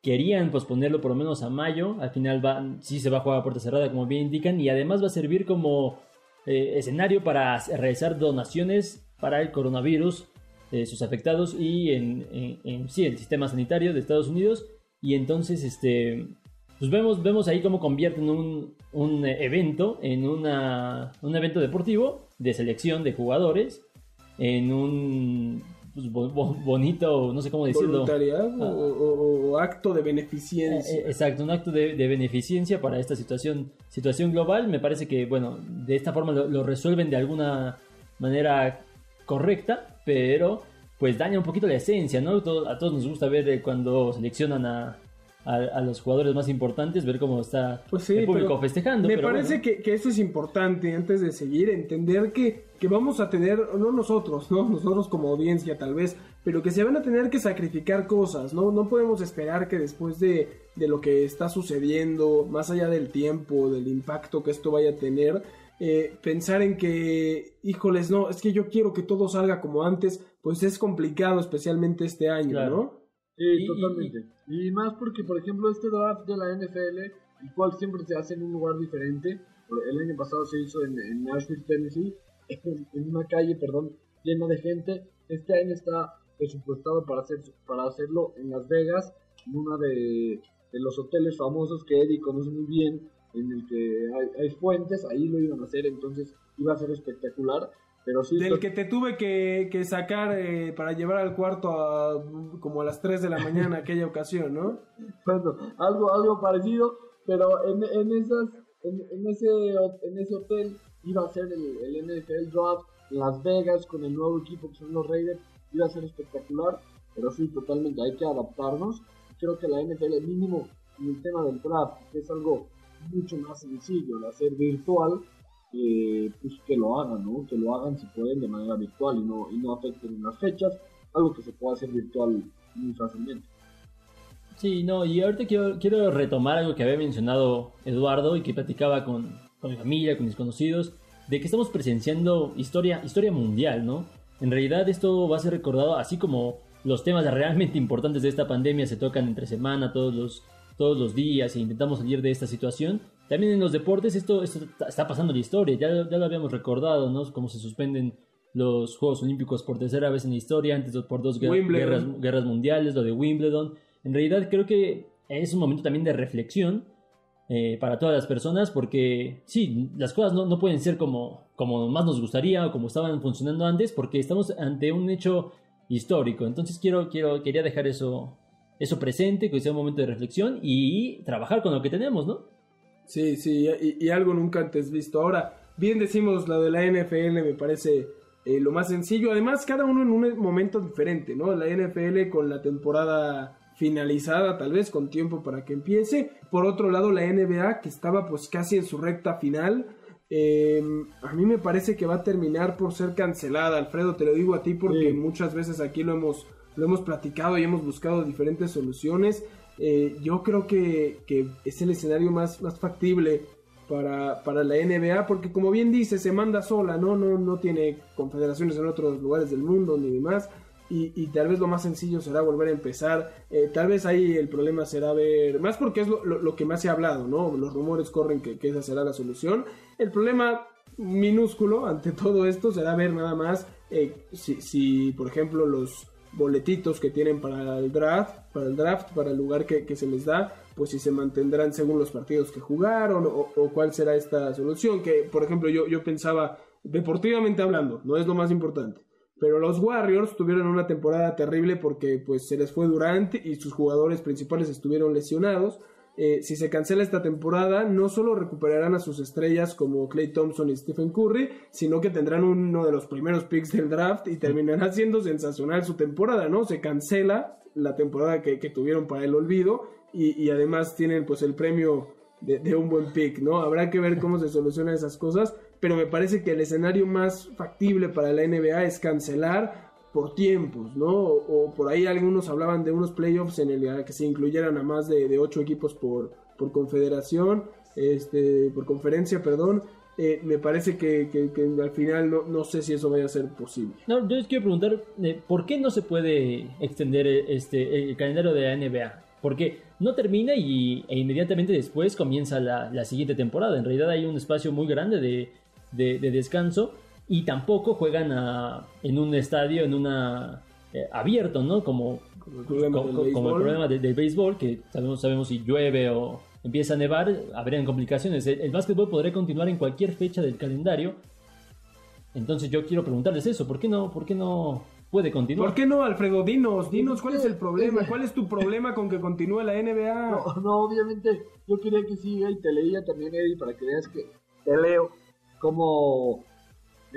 Querían 0.03 0.51
posponerlo 0.51 1.01
por 1.01 1.09
lo 1.09 1.15
menos 1.15 1.41
a 1.41 1.49
mayo. 1.49 1.97
Al 1.99 2.11
final 2.11 2.45
va, 2.45 2.63
sí 2.79 2.99
se 2.99 3.09
va 3.09 3.17
a 3.17 3.21
jugar 3.21 3.39
a 3.39 3.43
puerta 3.43 3.59
cerrada, 3.59 3.89
como 3.89 4.05
bien 4.05 4.27
indican. 4.27 4.61
Y 4.61 4.69
además 4.69 5.01
va 5.01 5.07
a 5.07 5.09
servir 5.09 5.47
como 5.47 5.97
eh, 6.45 6.73
escenario 6.77 7.23
para 7.23 7.57
realizar 7.75 8.19
donaciones 8.19 9.03
para 9.19 9.41
el 9.41 9.51
coronavirus, 9.51 10.27
eh, 10.71 10.85
sus 10.85 11.01
afectados 11.01 11.55
y 11.59 11.89
en, 11.89 12.87
sí, 12.87 13.07
el 13.07 13.17
sistema 13.17 13.47
sanitario 13.47 13.93
de 13.93 13.99
Estados 13.99 14.27
Unidos. 14.27 14.63
Y 15.01 15.15
entonces, 15.15 15.63
este, 15.63 16.27
pues 16.79 16.91
vemos, 16.91 17.23
vemos 17.23 17.47
ahí 17.47 17.61
cómo 17.61 17.79
convierten 17.79 18.29
un, 18.29 18.73
un 18.91 19.25
evento 19.25 19.99
en 20.01 20.27
una, 20.27 21.13
un 21.21 21.35
evento 21.35 21.59
deportivo 21.59 22.27
de 22.37 22.53
selección 22.53 23.03
de 23.03 23.13
jugadores 23.13 23.81
en 24.37 24.73
un 24.73 25.63
pues, 25.95 26.11
bonito, 26.11 27.31
no 27.31 27.41
sé 27.41 27.49
cómo 27.49 27.65
decirlo. 27.65 28.01
Voluntariado 28.01 28.51
ah. 28.61 28.73
o, 28.73 29.57
acto 29.57 29.93
de 29.93 30.01
beneficencia. 30.01 30.93
Eh, 30.93 30.99
eh, 30.99 31.03
exacto, 31.07 31.43
un 31.43 31.51
acto 31.51 31.71
de, 31.71 31.95
beneficencia 31.95 32.81
para 32.81 32.99
esta 32.99 33.15
situación, 33.15 33.71
situación 33.87 34.33
global. 34.33 34.67
Me 34.67 34.81
parece 34.81 35.07
que, 35.07 35.25
bueno, 35.25 35.57
de 35.57 35.95
esta 35.95 36.11
forma 36.11 36.33
lo, 36.33 36.63
resuelven 36.63 37.09
de 37.09 37.15
alguna 37.15 37.77
manera 38.19 38.81
correcta, 39.25 40.01
pero 40.05 40.63
pues 40.99 41.17
daña 41.17 41.37
un 41.37 41.45
poquito 41.45 41.67
la 41.67 41.75
esencia, 41.75 42.19
¿no? 42.19 42.37
a 42.37 42.77
todos 42.77 42.93
nos 42.93 43.07
gusta 43.07 43.27
ver 43.27 43.61
cuando 43.61 44.11
seleccionan 44.11 44.65
a, 44.65 44.97
a, 45.45 45.79
los 45.81 46.01
jugadores 46.01 46.33
más 46.33 46.49
importantes, 46.49 47.05
ver 47.05 47.19
cómo 47.19 47.41
está 47.41 47.83
pues 47.89 48.09
el 48.09 48.25
público 48.25 48.59
festejando. 48.59 49.07
Me 49.07 49.17
parece 49.19 49.61
que, 49.61 49.81
eso 49.85 50.09
es 50.09 50.17
importante 50.17 50.93
antes 50.93 51.21
de 51.21 51.31
seguir, 51.31 51.69
entender 51.69 52.33
que, 52.33 52.65
que 52.79 52.87
vamos 52.87 53.19
a 53.19 53.29
tener, 53.29 53.59
no 53.77 53.91
nosotros, 53.91 54.49
¿no? 54.49 54.67
Nosotros 54.67 55.07
como 55.07 55.29
audiencia 55.29 55.77
tal 55.77 55.93
vez, 55.93 56.17
pero 56.43 56.63
que 56.63 56.71
se 56.71 56.83
van 56.83 56.97
a 56.97 57.03
tener 57.03 57.29
que 57.29 57.39
sacrificar 57.39 58.07
cosas, 58.07 58.53
¿no? 58.53 58.71
No 58.71 58.89
podemos 58.89 59.21
esperar 59.21 59.67
que 59.67 59.77
después 59.77 60.19
de, 60.19 60.49
de 60.75 60.87
lo 60.87 60.99
que 60.99 61.25
está 61.25 61.47
sucediendo, 61.47 62.47
más 62.49 62.71
allá 62.71 62.89
del 62.89 63.09
tiempo, 63.09 63.69
del 63.69 63.87
impacto 63.87 64.41
que 64.41 64.51
esto 64.51 64.71
vaya 64.71 64.91
a 64.91 64.95
tener, 64.95 65.43
eh, 65.79 66.15
pensar 66.23 66.63
en 66.63 66.77
que, 66.77 67.57
híjoles, 67.61 68.09
no, 68.09 68.29
es 68.29 68.41
que 68.41 68.51
yo 68.51 68.67
quiero 68.69 68.93
que 68.93 69.03
todo 69.03 69.27
salga 69.27 69.61
como 69.61 69.83
antes, 69.83 70.25
pues 70.41 70.63
es 70.63 70.79
complicado, 70.79 71.39
especialmente 71.39 72.05
este 72.05 72.29
año, 72.29 72.67
¿no? 72.69 73.04
Sí, 73.37 73.67
totalmente. 73.67 74.25
Y, 74.47 74.71
más 74.71 74.93
porque, 74.93 75.23
por 75.23 75.37
ejemplo, 75.37 75.69
este 75.69 75.89
draft 75.89 76.25
de 76.25 76.37
la 76.37 76.55
NFL, 76.55 76.99
el 77.43 77.53
cual 77.53 77.73
siempre 77.73 78.03
se 78.05 78.15
hace 78.15 78.35
en 78.35 78.43
un 78.43 78.53
lugar 78.53 78.77
diferente. 78.77 79.41
El 79.89 79.99
año 79.99 80.15
pasado 80.15 80.45
se 80.45 80.59
hizo 80.59 80.83
en, 80.83 81.23
Nashville, 81.23 81.63
Tennessee, 81.67 82.15
en, 82.93 83.09
una 83.09 83.25
calle, 83.27 83.55
perdón, 83.55 83.91
llena 84.23 84.47
de 84.47 84.57
gente. 84.57 85.09
Este 85.27 85.53
año 85.53 85.73
está 85.73 86.13
presupuestado 86.37 87.05
para, 87.05 87.21
hacer, 87.21 87.41
para 87.67 87.83
hacerlo 87.83 88.33
en 88.37 88.51
Las 88.51 88.67
Vegas, 88.67 89.13
en 89.47 89.55
uno 89.57 89.77
de, 89.77 90.41
los 90.73 90.97
hoteles 90.99 91.37
famosos 91.37 91.83
que 91.83 92.01
Eddie 92.01 92.19
conoce 92.19 92.49
muy 92.51 92.65
bien, 92.65 93.09
en 93.33 93.51
el 93.51 93.65
que 93.65 94.09
hay, 94.13 94.43
hay 94.43 94.49
fuentes, 94.51 95.05
ahí 95.05 95.27
lo 95.27 95.39
iban 95.39 95.61
a 95.61 95.65
hacer, 95.65 95.85
entonces 95.85 96.33
iba 96.57 96.73
a 96.73 96.77
ser 96.77 96.91
espectacular. 96.91 97.69
Del 98.05 98.59
que 98.59 98.69
te 98.69 98.85
tuve 98.85 99.17
que, 99.17 99.83
sacar 99.83 100.37
eh, 100.37 100.73
para 100.73 100.93
llevar 100.93 101.17
al 101.17 101.35
cuarto 101.35 101.71
a, 101.71 102.23
como 102.59 102.81
a 102.81 102.85
las 102.85 103.01
3 103.01 103.21
de 103.23 103.29
la 103.29 103.39
mañana 103.39 103.77
aquella 103.77 104.05
ocasión, 104.05 104.53
¿no? 104.53 104.79
Bueno, 105.25 105.55
algo, 105.79 106.13
algo 106.13 106.39
parecido, 106.39 106.97
pero 107.25 107.65
en, 107.65 107.83
en, 107.83 108.11
esas, 108.15 108.49
en, 108.83 109.27
ese, 109.27 109.47
en 110.03 110.19
ese 110.19 110.35
hotel 110.35 110.77
iba 111.03 111.25
a 111.25 111.29
ser 111.29 111.45
el, 111.45 111.77
el 111.83 112.05
NFL 112.05 112.51
Draft 112.51 112.85
Las 113.09 113.41
Vegas 113.41 113.87
con 113.87 114.05
el 114.05 114.13
nuevo 114.13 114.39
equipo 114.39 114.69
que 114.69 114.75
son 114.75 114.93
los 114.93 115.07
Raiders, 115.07 115.39
iba 115.73 115.87
a 115.87 115.89
ser 115.89 116.03
espectacular, 116.03 116.79
pero 117.15 117.31
sí, 117.31 117.47
totalmente 117.47 118.01
hay 118.03 118.15
que 118.17 118.25
adaptarnos. 118.25 119.01
Creo 119.39 119.57
que 119.57 119.67
la 119.67 119.81
NFL 119.81 120.21
mínimo 120.21 120.67
en 120.99 121.09
el 121.09 121.21
tema 121.21 121.43
del 121.43 121.61
draft, 121.61 121.97
que 122.11 122.19
es 122.19 122.29
algo 122.29 122.67
mucho 123.11 123.37
más 123.37 123.61
sencillo 123.61 124.19
de 124.19 124.27
hacer 124.27 124.53
virtual, 124.55 125.21
pues 126.41 126.53
que 126.65 126.77
lo 126.77 126.99
hagan, 126.99 127.25
¿no? 127.25 127.45
Que 127.47 127.57
lo 127.57 127.75
hagan 127.75 127.97
si 127.97 128.05
pueden 128.07 128.39
de 128.39 128.47
manera 128.47 128.75
virtual 128.75 129.17
y 129.17 129.21
no, 129.21 129.47
y 129.51 129.57
no 129.57 129.73
afecten 129.73 130.21
las 130.23 130.37
fechas, 130.39 130.77
algo 131.13 131.33
que 131.33 131.41
se 131.41 131.51
puede 131.51 131.75
hacer 131.75 131.89
virtual 131.89 132.43
muy 132.75 132.93
fácilmente. 132.93 133.47
Sí, 134.57 134.83
no, 134.83 135.03
y 135.05 135.21
ahorita 135.21 135.45
quiero, 135.45 135.77
quiero 135.79 136.11
retomar 136.11 136.57
algo 136.57 136.75
que 136.75 136.83
había 136.83 136.97
mencionado 136.97 137.71
Eduardo 137.83 138.37
y 138.37 138.41
que 138.41 138.53
platicaba 138.53 139.03
con, 139.03 139.37
con 139.59 139.71
mi 139.71 139.77
familia, 139.77 140.15
con 140.15 140.25
mis 140.25 140.35
conocidos, 140.35 140.93
de 141.27 141.39
que 141.39 141.45
estamos 141.45 141.69
presenciando 141.69 142.53
historia, 142.55 143.01
historia 143.03 143.31
mundial, 143.31 143.85
¿no? 143.85 144.05
En 144.39 144.51
realidad 144.51 144.87
esto 144.87 145.27
va 145.27 145.37
a 145.37 145.39
ser 145.39 145.51
recordado 145.51 145.97
así 145.97 146.17
como 146.17 146.59
los 146.83 147.03
temas 147.03 147.25
realmente 147.25 147.77
importantes 147.77 148.21
de 148.21 148.29
esta 148.29 148.47
pandemia 148.47 148.85
se 148.85 148.95
tocan 148.95 149.27
entre 149.27 149.45
semana, 149.45 149.91
todos 149.91 150.15
los, 150.15 150.43
todos 150.77 150.97
los 150.97 151.15
días 151.15 151.55
e 151.55 151.59
intentamos 151.59 151.99
salir 151.99 152.21
de 152.21 152.31
esta 152.31 152.47
situación. 152.47 153.01
También 153.29 153.53
en 153.53 153.59
los 153.59 153.71
deportes 153.71 154.15
esto, 154.15 154.43
esto 154.43 154.65
está 154.87 155.07
pasando 155.07 155.33
la 155.33 155.39
historia, 155.39 155.77
ya, 155.77 156.09
ya 156.09 156.17
lo 156.17 156.25
habíamos 156.25 156.51
recordado, 156.51 157.09
¿no? 157.09 157.31
Cómo 157.33 157.49
se 157.49 157.57
suspenden 157.57 158.13
los 158.55 158.97
Juegos 158.97 159.21
Olímpicos 159.21 159.63
por 159.63 159.77
tercera 159.77 160.09
vez 160.09 160.23
en 160.23 160.31
la 160.31 160.37
historia, 160.37 160.75
antes 160.75 160.95
por 161.03 161.21
dos 161.21 161.39
guerras, 161.39 162.05
guerras, 162.21 162.45
mundiales, 162.45 162.95
lo 162.95 163.03
de 163.03 163.11
Wimbledon. 163.11 163.73
En 164.03 164.13
realidad 164.13 164.47
creo 164.49 164.65
que 164.65 165.07
es 165.27 165.53
un 165.53 165.59
momento 165.59 165.83
también 165.83 166.05
de 166.05 166.13
reflexión 166.13 166.85
eh, 167.49 167.77
para 167.81 167.99
todas 167.99 168.15
las 168.15 168.27
personas, 168.27 168.71
porque 168.71 169.43
sí, 169.45 169.89
las 169.97 170.13
cosas 170.13 170.33
no, 170.33 170.45
no, 170.45 170.57
pueden 170.57 170.79
ser 170.79 170.97
como, 170.97 171.49
como 171.55 171.89
más 171.89 172.05
nos 172.05 172.21
gustaría 172.21 172.65
o 172.65 172.71
como 172.71 172.87
estaban 172.87 173.21
funcionando 173.21 173.65
antes, 173.65 173.91
porque 173.91 174.19
estamos 174.19 174.51
ante 174.51 174.91
un 174.93 175.09
hecho 175.09 175.51
histórico. 175.89 176.45
Entonces 176.45 176.79
quiero, 176.79 177.09
quiero, 177.09 177.43
quería 177.43 177.61
dejar 177.61 177.87
eso, 177.87 178.37
eso 178.79 178.99
presente, 178.99 179.51
que 179.51 179.59
sea 179.59 179.73
un 179.73 179.79
momento 179.79 180.01
de 180.01 180.07
reflexión 180.07 180.59
y 180.61 181.23
trabajar 181.23 181.61
con 181.61 181.73
lo 181.73 181.81
que 181.81 181.89
tenemos, 181.89 182.25
¿no? 182.25 182.54
Sí, 183.05 183.37
sí, 183.37 183.67
y, 183.99 184.09
algo 184.09 184.33
nunca 184.33 184.59
antes 184.59 184.91
visto. 184.91 185.21
Ahora, 185.21 185.57
bien 185.77 185.99
decimos 185.99 186.47
lo 186.47 186.61
de 186.61 186.71
la 186.71 186.85
NFL, 186.85 187.33
me 187.33 187.53
parece 187.53 188.07
eh, 188.45 188.59
lo 188.59 188.71
más 188.71 188.87
sencillo. 188.87 189.31
Además, 189.31 189.65
cada 189.65 189.85
uno 189.85 190.01
en 190.01 190.11
un 190.11 190.37
momento 190.39 190.79
diferente, 190.79 191.35
¿no? 191.35 191.55
La 191.55 191.67
NFL 191.67 192.29
con 192.29 192.49
la 192.49 192.61
temporada 192.61 193.59
finalizada, 193.75 194.57
tal 194.57 194.71
vez 194.71 194.89
con 194.89 195.09
tiempo 195.09 195.43
para 195.43 195.65
que 195.65 195.73
empiece. 195.73 196.31
Por 196.49 196.65
otro 196.65 196.89
lado, 196.89 197.11
la 197.11 197.25
NBA, 197.25 197.81
que 197.81 197.89
estaba 197.89 198.27
pues 198.27 198.47
casi 198.49 198.77
en 198.77 198.85
su 198.85 198.97
recta 198.97 199.35
final. 199.35 199.85
Em, 200.29 201.07
a 201.21 201.33
mí 201.33 201.45
me 201.45 201.59
parece 201.59 201.95
que 201.95 202.07
va 202.07 202.15
a 202.15 202.23
terminar 202.23 202.77
por 202.77 202.93
ser 202.93 203.13
cancelada, 203.13 203.77
Alfredo, 203.77 204.15
te 204.15 204.25
lo 204.25 204.33
digo 204.33 204.55
a 204.55 204.63
ti 204.63 204.73
porque 204.73 205.13
muchas 205.13 205.53
veces 205.53 205.79
aquí 205.79 206.03
lo 206.03 206.13
hemos 206.13 206.47
lo 206.75 206.85
hemos 206.85 207.01
platicado 207.01 207.57
y 207.57 207.63
hemos 207.63 207.83
buscado 207.83 208.23
diferentes 208.23 208.71
soluciones. 208.71 209.45
Eh, 209.77 210.17
yo 210.21 210.41
creo 210.43 210.67
que, 210.67 211.19
que, 211.25 211.47
es 211.65 211.81
el 211.81 211.91
escenario 211.91 212.31
más, 212.31 212.61
más 212.61 212.79
factible 212.79 213.43
para, 213.89 214.41
para, 214.43 214.63
la 214.63 214.75
NBA, 214.75 215.27
porque 215.27 215.51
como 215.51 215.71
bien 215.71 215.91
dice, 215.91 216.17
se 216.17 216.31
manda 216.31 216.61
sola, 216.61 216.97
¿no? 216.97 217.15
No, 217.15 217.37
no 217.37 217.59
tiene 217.59 217.97
confederaciones 218.15 218.77
en 218.77 218.87
otros 218.87 219.21
lugares 219.21 219.51
del 219.51 219.63
mundo 219.63 219.97
ni 219.97 220.11
demás. 220.11 220.49
Y, 220.87 221.27
tal 221.27 221.47
vez 221.47 221.59
lo 221.59 221.65
más 221.65 221.81
sencillo 221.81 222.21
será 222.21 222.41
volver 222.41 222.67
a 222.67 222.71
empezar. 222.71 223.45
Eh, 223.49 223.71
tal 223.73 223.87
vez 223.87 224.05
ahí 224.05 224.37
el 224.37 224.47
problema 224.47 224.85
será 224.85 225.13
ver, 225.13 225.59
más 225.59 225.77
porque 225.77 226.01
es 226.01 226.07
lo, 226.07 226.55
que 226.55 226.63
más 226.63 226.81
se 226.81 226.89
ha 226.89 226.91
hablado, 226.91 227.27
¿no? 227.27 227.57
Los 227.57 227.73
rumores 227.73 228.11
corren 228.11 228.39
que, 228.39 228.59
esa 228.61 228.83
será 228.83 229.03
la 229.03 229.11
solución. 229.11 229.65
El 229.97 230.11
problema 230.11 230.67
minúsculo 230.97 231.87
ante 231.87 232.11
todo 232.23 232.45
esto 232.45 232.71
será 232.71 232.95
ver 232.95 233.13
nada 233.13 233.33
más 233.33 233.65
eh, 233.89 234.27
si, 234.31 234.61
si, 234.61 235.11
por 235.13 235.27
ejemplo, 235.27 235.65
los 235.65 236.07
boletitos 236.35 236.99
que 236.99 237.09
tienen 237.09 237.41
para 237.41 237.77
el 237.79 237.91
draft, 237.91 238.39
para 238.53 238.65
el 238.67 238.75
draft, 238.75 239.13
para 239.13 239.31
el 239.31 239.37
lugar 239.37 239.65
que, 239.65 239.95
se 239.95 240.07
les 240.07 240.25
da, 240.25 240.53
pues 240.75 240.89
si 240.91 240.99
se 240.99 241.11
mantendrán 241.11 241.73
según 241.73 241.99
los 241.99 242.11
partidos 242.11 242.51
que 242.51 242.59
jugaron 242.59 243.25
o, 243.27 243.69
cuál 243.73 243.93
será 243.93 244.15
esta 244.15 244.53
solución. 244.53 245.01
Que, 245.01 245.27
por 245.31 245.43
ejemplo, 245.43 245.69
yo, 245.69 245.87
yo 245.87 246.03
pensaba, 246.03 246.59
deportivamente 246.83 247.61
hablando, 247.61 248.01
no 248.03 248.17
es 248.17 248.27
lo 248.27 248.35
más 248.35 248.51
importante 248.51 249.05
pero 249.39 249.59
los 249.59 249.79
Warriors 249.79 250.35
tuvieron 250.35 250.67
una 250.67 250.87
temporada 250.87 251.35
terrible 251.35 251.75
porque 251.75 252.23
pues 252.25 252.47
se 252.47 252.57
les 252.57 252.71
fue 252.71 252.87
Durant 252.87 253.35
y 253.35 253.55
sus 253.55 253.73
jugadores 253.73 254.21
principales 254.21 254.69
estuvieron 254.69 255.13
lesionados. 255.13 255.79
Eh, 256.17 256.39
si 256.43 256.55
se 256.55 256.69
cancela 256.69 257.03
esta 257.03 257.21
temporada, 257.21 257.83
no 257.83 258.07
solo 258.07 258.35
recuperarán 258.35 258.95
a 258.95 258.99
sus 258.99 259.19
estrellas 259.19 259.75
como 259.75 260.07
Clay 260.07 260.29
Thompson 260.29 260.69
y 260.69 260.77
Stephen 260.77 261.09
Curry, 261.09 261.49
sino 261.71 261.99
que 261.99 262.09
tendrán 262.09 262.45
uno 262.45 262.85
de 262.85 262.91
los 262.93 263.05
primeros 263.05 263.43
picks 263.45 263.73
del 263.73 263.89
draft 263.89 264.27
y 264.27 264.37
terminará 264.37 264.91
siendo 264.93 265.21
sensacional 265.21 265.83
su 265.83 265.95
temporada, 265.95 266.47
¿no? 266.47 266.63
Se 266.63 266.79
cancela 266.79 267.59
la 267.73 267.95
temporada 267.95 268.41
que, 268.41 268.57
tuvieron 268.69 269.07
para 269.07 269.25
el 269.25 269.35
olvido 269.35 269.89
y, 270.13 270.49
además 270.49 270.95
tienen 270.95 271.25
pues 271.25 271.41
el 271.41 271.55
premio 271.55 272.07
de, 272.39 272.59
de, 272.59 272.73
un 272.73 272.87
buen 272.87 273.11
pick, 273.11 273.39
¿no? 273.39 273.57
Habrá 273.57 273.89
que 273.89 273.99
ver 273.99 274.17
cómo 274.17 274.39
se 274.39 274.47
solucionan 274.47 274.95
esas 274.95 275.17
cosas, 275.17 275.53
pero 275.81 275.97
me 275.97 276.05
parece 276.05 276.41
que 276.41 276.51
el 276.51 276.61
escenario 276.61 277.05
más 277.05 277.49
factible 277.57 278.07
para 278.07 278.31
la 278.31 278.47
NBA 278.47 278.85
es 278.85 278.99
cancelar 278.99 279.84
por 280.15 280.33
tiempos, 280.33 280.95
¿no? 280.95 281.11
O, 281.11 281.73
por 281.75 281.91
ahí 281.91 282.05
algunos 282.05 282.47
hablaban 282.47 282.85
de 282.85 282.91
unos 282.93 283.11
playoffs 283.11 283.59
en 283.59 283.69
el 283.69 284.05
que 284.05 284.13
se 284.13 284.25
incluyeran 284.25 284.77
a 284.77 284.81
más 284.81 285.09
de, 285.09 285.37
ocho 285.37 285.59
equipos 285.59 285.93
por, 285.93 286.31
por 286.57 286.71
confederación, 286.71 287.65
este, 287.97 288.71
por 288.73 288.85
conferencia, 288.85 289.43
perdón. 289.43 289.83
Eh, 290.17 290.39
me 290.41 290.57
parece 290.57 290.95
que, 290.97 291.29
al 291.83 291.91
final 291.91 292.31
no, 292.31 292.43
no, 292.43 292.63
sé 292.63 292.81
si 292.81 292.93
eso 292.93 293.09
vaya 293.09 293.25
a 293.25 293.27
ser 293.27 293.49
posible. 293.49 293.95
No, 294.07 294.25
yo 294.25 294.37
les 294.37 294.47
quiero 294.47 294.63
preguntar, 294.63 295.03
eh, 295.21 295.37
¿por 295.45 295.65
qué 295.65 295.77
no 295.77 295.91
se 295.91 296.01
puede 296.01 296.69
extender 296.79 297.27
este, 297.27 298.09
el 298.09 298.15
calendario 298.15 298.53
de 298.53 298.61
la 298.61 298.77
NBA? 298.77 299.21
Porque 299.41 299.81
no 299.99 300.15
termina 300.15 300.55
y, 300.55 301.03
e 301.09 301.19
inmediatamente 301.19 301.73
después 301.73 302.15
comienza 302.15 302.61
la, 302.61 302.89
la, 302.89 303.03
siguiente 303.03 303.35
temporada. 303.35 303.77
En 303.77 303.83
realidad 303.83 304.09
hay 304.09 304.23
un 304.23 304.37
espacio 304.37 304.71
muy 304.71 304.87
grande 304.87 305.19
de, 305.19 305.51
de, 305.91 306.31
descanso 306.31 306.93
y 307.27 307.43
tampoco 307.43 307.95
juegan 307.95 308.31
en 309.03 309.17
un 309.17 309.33
estadio, 309.33 309.83
en 309.83 309.93
una 309.93 310.61
eh, 310.93 311.09
abierto, 311.11 311.63
¿no? 311.63 311.83
Como, 311.83 312.19
como 312.39 313.25
el 313.25 313.55
problema, 313.55 313.87
del, 313.87 314.13
béisbol, 314.13 314.57
que 314.57 314.79
sabemos, 314.91 315.21
sabemos 315.21 315.47
si 315.47 315.63
llueve 315.63 316.09
o 316.09 316.39
empieza 316.63 316.93
a 316.93 316.97
nevar, 316.97 317.35
habrían 317.55 317.83
complicaciones. 317.83 318.45
El, 318.47 318.71
básquetbol 318.71 319.09
podría 319.09 319.33
continuar 319.33 319.67
en 319.67 319.77
cualquier 319.77 320.13
fecha 320.13 320.41
del 320.41 320.57
calendario. 320.57 321.15
Entonces 322.35 322.69
yo 322.69 322.85
quiero 322.85 323.03
preguntarles 323.03 323.45
eso, 323.47 323.67
¿por 323.67 323.79
qué 323.79 323.87
no, 323.87 324.11
por 324.11 324.25
qué 324.25 324.35
no 324.35 324.83
puede 325.09 325.31
continuar? 325.31 325.69
¿Por 325.69 325.75
qué 325.75 325.85
no, 325.85 326.03
Alfredo? 326.03 326.43
Dinos, 326.43 326.91
dinos 326.91 327.21
cuál 327.21 327.35
es 327.35 327.45
el 327.45 327.55
problema, 327.55 328.05
cuál 328.07 328.23
es 328.23 328.33
tu 328.33 328.47
problema 328.47 328.93
con 328.93 329.09
que 329.09 329.19
continúe 329.19 329.61
la 329.61 329.73
NBA. 329.73 330.31
No, 330.31 330.61
no, 330.61 330.77
obviamente 330.83 331.43
yo 331.67 331.79
quería 331.79 332.05
que 332.05 332.15
siga 332.15 332.51
y 332.51 332.61
te 332.61 332.71
leía 332.71 333.03
también, 333.03 333.33
Eddie, 333.33 333.57
para 333.57 333.75
que 333.75 333.85
veas 333.85 334.07
que 334.07 334.31
te 334.63 334.77
leo 334.77 335.11
como 335.59 336.43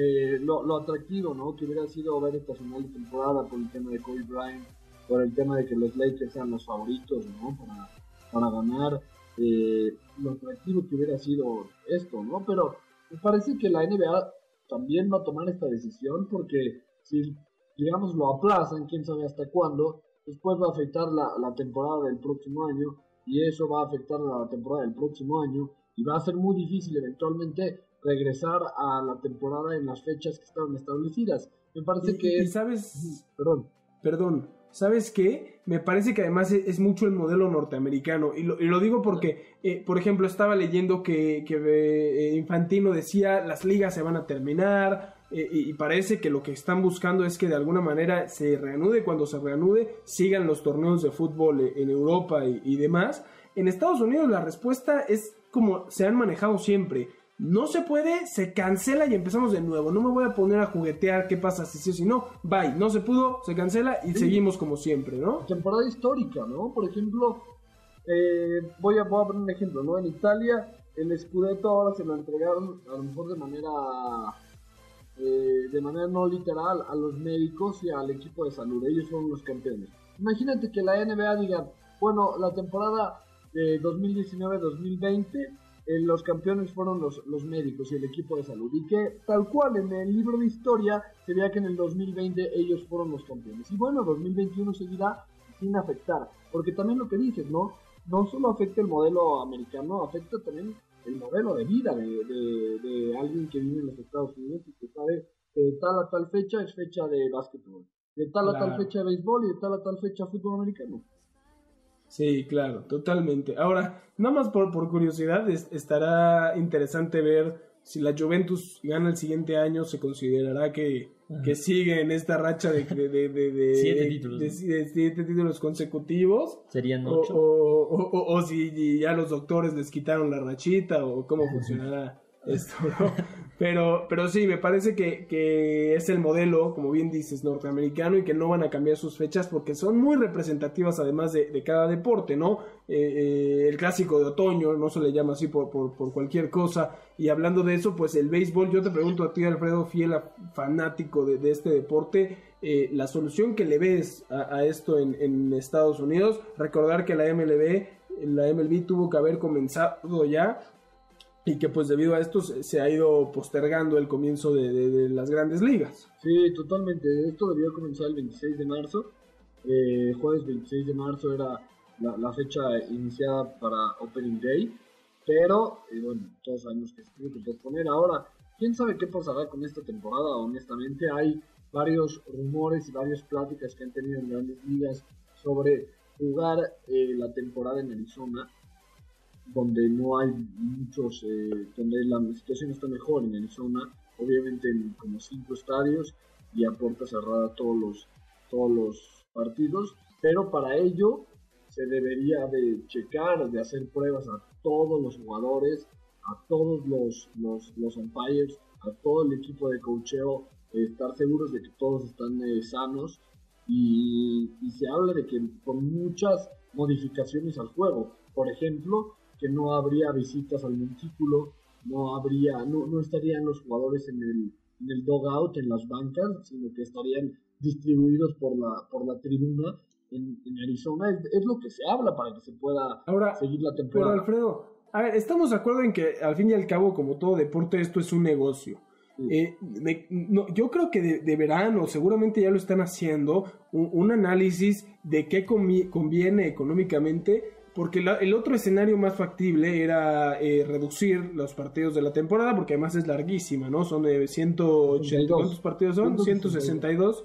eh, 0.01 0.39
lo, 0.41 0.77
atractivo, 0.77 1.35
¿no? 1.35 1.57
Que 1.57 1.65
hubiera 1.65 1.89
sido 1.89 2.21
ver 2.21 2.37
esta 2.37 2.55
final 2.55 2.85
de 2.85 2.89
temporada 2.91 3.43
por 3.49 3.59
el 3.59 3.69
tema 3.73 3.91
de 3.91 4.01
Kobe 4.01 4.23
Bryant, 4.23 4.65
por 5.09 5.23
el 5.23 5.35
tema 5.35 5.57
de 5.57 5.67
que 5.67 5.75
los 5.75 5.97
Lakers 5.97 6.35
sean 6.35 6.53
los 6.53 6.65
favoritos, 6.65 7.27
¿no? 7.27 7.59
Para, 7.59 7.89
para 8.31 8.51
ganar, 8.51 9.01
eh, 9.39 9.97
lo 10.19 10.33
atractivo 10.33 10.87
que 10.89 10.95
hubiera 10.95 11.19
sido 11.19 11.67
esto, 11.89 12.23
¿no? 12.23 12.45
Pero 12.47 12.77
me 13.11 13.19
parece 13.19 13.59
que 13.59 13.71
la 13.71 13.85
NBA 13.85 14.33
también 14.69 15.11
va 15.13 15.19
a 15.19 15.25
tomar 15.25 15.49
esta 15.49 15.67
decisión 15.67 16.29
porque 16.31 16.85
si, 17.03 17.35
digamos, 17.77 18.15
lo 18.15 18.37
aplazan, 18.37 18.87
quién 18.87 19.05
sabe 19.05 19.25
hasta 19.25 19.51
cuándo, 19.51 20.03
después 20.25 20.59
va 20.63 20.69
a 20.69 20.73
afectar 20.73 21.09
la, 21.11 21.27
la 21.41 21.53
temporada 21.57 22.05
del 22.05 22.21
próximo 22.21 22.67
año 22.67 23.03
y 23.27 23.43
eso 23.43 23.69
va 23.69 23.83
a 23.83 23.87
afectar 23.87 24.21
la 24.21 24.49
temporada 24.49 24.87
del 24.87 24.95
próximo 24.95 25.43
año 25.43 25.71
y 25.97 26.05
va 26.05 26.17
a 26.17 26.21
ser 26.21 26.37
muy 26.37 26.55
difícil 26.55 26.97
eventualmente 26.99 27.88
regresar 28.03 28.61
a 28.77 29.03
la 29.03 29.21
temporada 29.21 29.77
en 29.77 29.87
las 29.87 30.03
fechas 30.05 30.39
que 30.39 30.45
estaban 30.45 30.75
establecidas. 30.75 31.51
Me 31.75 31.83
parece 31.83 32.17
que... 32.17 32.39
Y 32.39 32.47
sabes... 32.47 33.27
Perdón. 33.37 33.69
Perdón. 34.03 34.49
¿Sabes 34.71 35.11
qué? 35.11 35.61
Me 35.65 35.81
parece 35.81 36.15
que 36.15 36.23
además 36.23 36.53
es, 36.53 36.79
mucho 36.79 37.07
el 37.07 37.13
modelo 37.13 37.51
norteamericano. 37.51 38.33
Y 38.35 38.43
lo, 38.43 38.81
digo 38.81 39.03
porque, 39.03 39.57
eh, 39.63 39.83
por 39.85 39.99
ejemplo, 39.99 40.27
estaba 40.27 40.55
leyendo 40.55 41.03
que, 41.03 41.45
que 41.47 41.57
eh, 41.57 42.37
Infantino 42.37 42.93
decía 42.93 43.45
las 43.45 43.65
ligas 43.65 43.95
se 43.95 44.03
van 44.03 44.17
a 44.17 44.27
terminar. 44.27 45.17
Eh, 45.31 45.49
y, 45.51 45.75
parece 45.75 46.21
que 46.21 46.31
lo 46.31 46.43
que 46.43 46.53
están 46.53 46.81
buscando 46.81 47.25
es 47.25 47.37
que 47.37 47.49
de 47.49 47.55
alguna 47.55 47.81
manera 47.81 48.29
se 48.29 48.57
reanude. 48.57 49.05
Cuando 49.05 49.27
se 49.27 49.39
reanude, 49.39 49.97
sigan 50.05 50.47
los 50.47 50.63
torneos 50.63 51.03
de 51.03 51.11
fútbol 51.11 51.73
en 51.75 51.91
Europa 51.91 52.45
y, 52.45 52.61
y 52.65 52.77
demás. 52.77 53.25
En 53.57 53.69
Estados 53.69 54.01
Unidos 54.01 54.29
la 54.29 54.45
respuesta 54.45 55.01
es 55.01 55.35
como 55.51 55.91
se 55.91 56.07
han 56.07 56.15
manejado 56.15 56.59
siempre 56.59 57.09
no 57.39 57.69
se 57.69 57.83
puede, 57.83 58.27
se 58.27 58.53
cancela 58.53 59.07
y 59.07 59.15
empezamos 59.15 59.53
de 59.53 59.61
nuevo. 59.61 59.93
No 59.93 60.03
me 60.03 60.11
voy 60.11 60.25
a 60.25 60.35
poner 60.35 60.59
a 60.59 60.67
juguetear 60.67 61.29
qué 61.29 61.37
pasa 61.37 61.65
si 61.65 61.79
sí 61.79 61.91
o 61.91 61.93
si 61.93 62.05
no. 62.05 62.25
Bye, 62.43 62.75
no 62.75 62.91
se 62.91 63.01
pudo, 63.01 63.41
se 63.45 63.55
cancela 63.55 63.99
y 64.05 64.13
seguimos 64.15 64.59
como 64.59 64.77
siempre, 64.77 65.17
¿no? 65.17 65.47
Temporada 65.47 65.87
histórica, 65.87 66.45
¿no? 66.47 66.73
Por 66.75 66.89
ejemplo, 66.89 67.43
eh, 68.07 68.61
voy, 68.81 68.99
a, 68.99 69.05
voy 69.05 69.23
a 69.23 69.27
poner 69.27 69.43
un 69.43 69.51
ejemplo, 69.51 69.85
¿no? 69.85 69.99
En 69.99 70.07
Italia, 70.07 70.73
el 70.97 71.17
Scudetto 71.17 71.69
ahora 71.69 71.95
se 71.95 72.05
lo 72.05 72.17
entregaron 72.17 72.81
a 72.89 72.97
lo 72.97 73.05
mejor 73.05 73.29
de 73.29 73.37
manera, 73.37 73.71
eh, 75.19 75.69
de 75.71 75.81
manera 75.81 76.09
no 76.09 76.27
literal 76.27 76.83
a 76.89 76.95
los 76.97 77.17
médicos 77.19 77.85
y 77.85 77.91
al 77.91 78.11
equipo 78.11 78.47
de 78.47 78.51
salud. 78.51 78.85
Ellos 78.85 79.09
son 79.09 79.31
los 79.31 79.45
campeones. 79.45 79.91
Imagínate 80.19 80.73
que 80.73 80.83
la 80.83 81.05
NBA 81.05 81.37
diga, 81.37 81.71
bueno, 82.01 82.37
la 82.37 82.53
temporada 82.53 83.23
de 83.53 83.81
2019-2020 83.81 85.68
eh, 85.89 86.01
los 86.01 86.23
campeones 86.23 86.71
fueron 86.73 87.01
los, 87.01 87.27
los 87.27 87.47
médicos 87.47 87.91
y 87.91 87.97
el 87.97 88.05
equipo 88.05 88.37
de 88.37 88.45
salud. 88.45 88.71
Y 88.75 88.87
que 88.87 89.21
tal 89.27 89.49
cual 89.49 89.79
en 89.79 89.91
el 89.91 90.13
libro 90.13 90.37
de 90.37 90.45
historia 90.45 91.03
se 91.25 91.33
vea 91.33 91.51
que 91.51 91.61
en 91.61 91.65
el 91.65 91.77
2020 91.77 92.61
ellos 92.61 92.87
fueron 92.89 93.11
los 93.11 93.25
campeones. 93.25 93.73
Y 93.73 93.77
bueno, 93.77 94.05
2021 94.05 94.75
seguirá 94.75 95.25
sin 95.59 95.75
afectar. 95.77 96.29
Porque 96.53 96.73
también 96.73 96.99
lo 96.99 97.09
que 97.09 97.17
dices, 97.17 97.51
¿no? 97.51 97.73
No 98.07 98.27
solo 98.27 98.51
afecta 98.51 98.83
el 98.83 98.87
modelo 98.87 99.41
americano, 99.41 100.03
afecta 100.05 100.39
también 100.45 100.77
el 101.07 101.17
modelo 101.17 101.55
de 101.55 101.65
vida 101.65 101.95
de, 101.95 102.05
de, 102.05 103.17
alguien 103.19 103.49
que 103.49 103.59
vive 103.59 103.81
en 103.81 103.87
los 103.87 103.99
Estados 103.99 104.37
Unidos 104.37 104.61
y 104.67 104.73
que 104.75 104.89
sabe 104.89 105.27
que 105.55 105.63
de 105.63 105.73
tal 105.81 105.99
a 106.01 106.11
tal 106.11 106.29
fecha 106.29 106.63
es 106.63 106.75
fecha 106.75 107.09
de 107.09 107.31
básquetbol, 107.31 107.87
de 108.15 108.27
tal 108.27 108.49
a 108.51 108.59
tal 108.59 108.77
fecha 108.77 108.99
de 108.99 109.07
béisbol 109.07 109.47
y 109.47 109.49
de 109.49 109.61
tal 109.61 109.73
a 109.73 109.83
tal 109.83 109.99
fecha 110.01 110.27
fútbol 110.27 110.61
americano. 110.61 111.03
Sí, 112.09 112.47
claro, 112.49 112.85
totalmente. 112.85 113.57
Ahora, 113.57 114.03
nada 114.17 114.35
más 114.35 114.49
por, 114.49 114.73
por 114.73 114.91
curiosidad, 114.91 115.49
estará 115.49 116.57
interesante 116.57 117.21
ver 117.21 117.69
si 117.83 118.01
la 118.01 118.15
Juventus 118.17 118.81
gana 118.83 119.09
el 119.11 119.17
siguiente 119.17 119.57
año, 119.57 119.85
se 119.85 119.99
considerará 119.99 120.73
que, 120.73 121.11
que 121.43 121.55
sigue 121.55 122.01
en 122.03 122.11
esta 122.11 122.37
racha 122.37 122.71
de, 122.71 122.85
de, 122.85 123.29
de, 123.31 123.75
siete, 123.77 124.07
títulos, 124.07 124.43
siete 124.53 125.25
títulos 125.25 125.59
consecutivos. 125.59 126.61
Serían 126.69 127.07
ocho. 127.07 127.35
O, 127.35 128.35
o, 128.35 128.43
si 128.43 128.99
ya 128.99 129.15
los 129.15 129.31
doctores 129.31 129.73
les 129.73 129.91
quitaron 129.91 130.31
la 130.31 130.41
rachita 130.41 131.05
o 131.05 131.27
cómo 131.27 131.49
funcionará 131.51 132.21
esto, 132.47 132.75
¿no? 133.01 133.13
Pero, 133.59 134.07
pero 134.09 134.29
sí, 134.29 134.47
me 134.47 134.57
parece 134.57 134.95
que, 134.95 135.27
que, 135.27 135.97
es 135.97 136.09
el 136.09 136.21
modelo, 136.21 136.75
como 136.75 136.93
bien 136.93 137.11
dices, 137.11 137.43
norteamericano 137.43 138.17
y 138.17 138.23
que 138.23 138.33
no 138.33 138.49
van 138.49 138.63
a 138.63 138.71
cambiar 138.71 138.97
sus 138.97 139.17
fechas 139.17 139.49
porque 139.49 139.75
son 139.75 139.99
muy 139.99 140.15
representativas 140.15 141.01
además 141.01 141.33
de, 141.33 141.47
de 141.47 141.65
cada 141.65 141.89
deporte, 141.89 142.37
¿no? 142.37 142.61
Eh, 142.87 142.95
eh, 142.97 143.69
el 143.69 143.77
clásico 143.77 144.21
de 144.21 144.27
otoño, 144.27 144.75
no 144.75 144.89
se 144.91 145.01
le 145.01 145.13
llama 145.13 145.33
así 145.33 145.49
por, 145.49 145.71
por, 145.71 146.13
cualquier 146.13 146.51
cosa. 146.51 146.95
Y 147.19 147.31
hablando 147.31 147.65
de 147.65 147.75
eso, 147.75 147.97
pues 147.97 148.15
el 148.15 148.29
béisbol, 148.29 148.71
yo 148.71 148.81
te 148.81 148.91
pregunto 148.91 149.25
a 149.25 149.33
ti, 149.33 149.43
Alfredo, 149.43 149.87
fiel 149.87 150.15
fanático 150.55 151.27
de, 151.27 151.39
de 151.39 151.51
este 151.51 151.71
deporte, 151.71 152.39
eh, 152.63 152.91
la 152.93 153.09
solución 153.09 153.57
que 153.57 153.65
le 153.65 153.79
ves 153.79 154.25
a, 154.31 154.55
a 154.55 154.65
esto 154.67 155.01
en, 155.01 155.17
en 155.21 155.53
Estados 155.53 155.99
Unidos, 155.99 156.41
recordar 156.57 157.05
que 157.05 157.17
la 157.17 157.25
MLB, 157.35 157.87
la 158.25 158.53
MLB 158.53 158.87
tuvo 158.87 159.11
que 159.11 159.17
haber 159.17 159.39
comenzado 159.41 160.25
ya 160.25 160.61
y 161.49 161.59
que 161.59 161.71
pues 161.71 161.89
debido 161.89 162.15
a 162.15 162.21
esto 162.21 162.43
se 162.43 162.81
ha 162.81 162.91
ido 162.91 163.33
postergando 163.33 163.97
el 163.97 164.07
comienzo 164.07 164.53
de, 164.53 165.09
las 165.09 165.31
grandes 165.31 165.63
ligas. 165.63 166.09
Sí, 166.23 166.53
totalmente. 166.55 167.09
Esto 167.27 167.49
debió 167.49 167.73
comenzar 167.73 168.09
el 168.09 168.15
26 168.17 168.59
de 168.59 168.67
marzo 168.67 169.13
Eh, 169.65 170.13
jueves 170.21 170.47
26 170.47 170.87
de 170.87 170.95
marzo 170.95 171.33
era 171.33 171.59
la, 172.01 172.33
fecha 172.33 172.61
iniciada 172.91 173.59
para 173.59 173.97
Opening 174.01 174.41
Day, 174.41 174.73
pero 175.27 175.81
eh, 175.91 176.01
bueno, 176.01 176.23
todos 176.45 176.63
sabemos 176.63 176.93
que 176.93 177.03
se 177.03 177.11
tiene 177.17 177.33
que 177.33 177.41
posponer. 177.41 177.89
Ahora, 177.89 178.25
quién 178.59 178.75
sabe 178.75 178.97
qué 178.97 179.07
pasará 179.07 179.49
con 179.49 179.65
esta 179.65 179.83
temporada, 179.83 180.37
honestamente. 180.37 181.07
Hay 181.11 181.43
varios 181.73 182.23
rumores 182.27 182.89
y 182.89 182.93
varias 182.93 183.23
pláticas 183.23 183.75
que 183.75 183.85
han 183.85 183.93
tenido 183.93 184.21
en 184.21 184.31
grandes 184.31 184.59
ligas 184.65 185.05
sobre 185.35 185.89
jugar 186.19 186.59
eh, 186.87 187.15
la 187.17 187.33
temporada 187.33 187.81
en 187.81 187.93
Arizona, 187.93 188.49
donde 189.55 189.89
no 189.89 190.19
hay 190.19 190.29
muchos, 190.59 191.25
eh, 191.25 191.69
donde 191.77 192.05
la 192.05 192.21
situación 192.35 192.71
está 192.71 192.87
mejor 192.87 193.25
en 193.25 193.37
Arizona, 193.37 193.81
obviamente 194.19 194.71
en 194.71 194.95
como 194.99 195.19
cinco 195.21 195.55
estadios 195.55 196.15
y 196.55 196.65
a 196.65 196.73
puerta 196.73 197.07
cerrada 197.07 197.55
todos 197.55 197.77
los, 197.77 198.09
todos 198.51 198.71
los 198.71 199.27
partidos, 199.33 199.97
pero 200.21 200.51
para 200.51 200.77
ello 200.77 201.25
se 201.69 201.87
debería 201.87 202.47
de 202.47 202.87
checar, 202.87 203.51
de 203.51 203.61
hacer 203.61 203.89
pruebas 203.91 204.27
a 204.29 204.43
todos 204.63 205.01
los 205.01 205.17
jugadores, 205.19 205.87
a 206.25 206.45
todos 206.49 206.87
los, 206.87 207.31
los, 207.37 207.73
los 207.77 207.97
umpires, 207.97 208.59
a 208.81 208.93
todo 209.03 209.25
el 209.25 209.39
equipo 209.39 209.69
de 209.69 209.81
cocheo, 209.81 210.49
estar 210.73 211.15
seguros 211.17 211.53
de 211.53 211.63
que 211.63 211.71
todos 211.79 212.05
están 212.05 212.41
eh, 212.43 212.63
sanos 212.63 213.21
y, 213.67 214.51
se 214.71 214.89
habla 214.89 215.13
de 215.13 215.27
que 215.27 215.41
con 215.65 215.85
muchas 215.93 216.51
modificaciones 216.73 217.59
al 217.59 217.69
juego, 217.69 218.17
por 218.35 218.49
ejemplo, 218.49 219.17
que 219.39 219.49
no 219.49 219.75
habría 219.75 220.13
visitas 220.13 220.65
al 220.65 220.77
montículo, 220.77 221.55
no 221.85 222.17
habría, 222.17 222.65
no, 222.65 222.87
no 222.87 223.01
estarían 223.01 223.45
los 223.45 223.61
jugadores 223.63 224.09
en 224.09 224.23
el, 224.23 224.53
en 224.81 224.91
el 224.91 225.05
dogout, 225.05 225.57
en 225.57 225.69
las 225.69 225.87
bancas, 225.89 226.49
sino 226.49 226.73
que 226.75 226.83
estarían 226.83 227.33
distribuidos 227.61 228.35
por 228.35 228.57
la, 228.57 228.89
por 228.91 229.07
la 229.07 229.21
tribuna 229.21 229.79
en, 230.11 230.39
Arizona. 230.63 231.11
Es, 231.11 231.45
lo 231.45 231.59
que 231.59 231.71
se 231.71 231.83
habla 231.89 232.17
para 232.17 232.35
que 232.35 232.41
se 232.41 232.53
pueda 232.53 233.03
seguir 233.39 233.61
la 233.63 233.75
temporada. 233.75 234.13
Pero 234.13 234.21
Alfredo, 234.21 234.67
a 234.93 235.03
ver, 235.03 235.15
estamos 235.17 235.51
de 235.51 235.57
acuerdo 235.57 235.83
en 235.83 235.93
que 235.93 236.15
al 236.23 236.37
fin 236.37 236.51
y 236.51 236.55
al 236.55 236.67
cabo, 236.67 236.95
como 236.95 237.17
todo 237.17 237.37
deporte, 237.37 237.81
esto 237.81 238.01
es 238.01 238.13
un 238.13 238.23
negocio. 238.23 238.81
Eh, 239.31 239.57
yo 240.55 240.71
creo 240.71 240.93
que 240.93 241.03
de, 241.03 241.37
verano 241.37 241.89
seguramente 241.89 242.41
ya 242.41 242.51
lo 242.51 242.57
están 242.57 242.81
haciendo 242.81 243.47
un, 243.73 244.13
análisis 244.13 244.87
de 245.03 245.27
qué 245.27 245.45
conviene 245.45 246.47
económicamente, 246.47 247.43
porque 247.79 248.01
el 248.01 248.35
otro 248.35 248.57
escenario 248.57 248.99
más 248.99 249.15
factible 249.15 249.85
era 249.85 250.41
eh, 250.41 250.65
reducir 250.67 251.31
los 251.33 251.55
partidos 251.55 251.95
de 251.95 252.03
la 252.03 252.13
temporada, 252.13 252.57
porque 252.57 252.73
además 252.73 252.97
es 252.97 253.07
larguísima, 253.07 253.71
¿no? 253.71 253.85
Son 253.85 254.03
de 254.03 254.27
180, 254.27 255.33
¿cuántos 255.33 255.61
partidos 255.61 255.95
son? 255.95 256.19
162. 256.19 257.25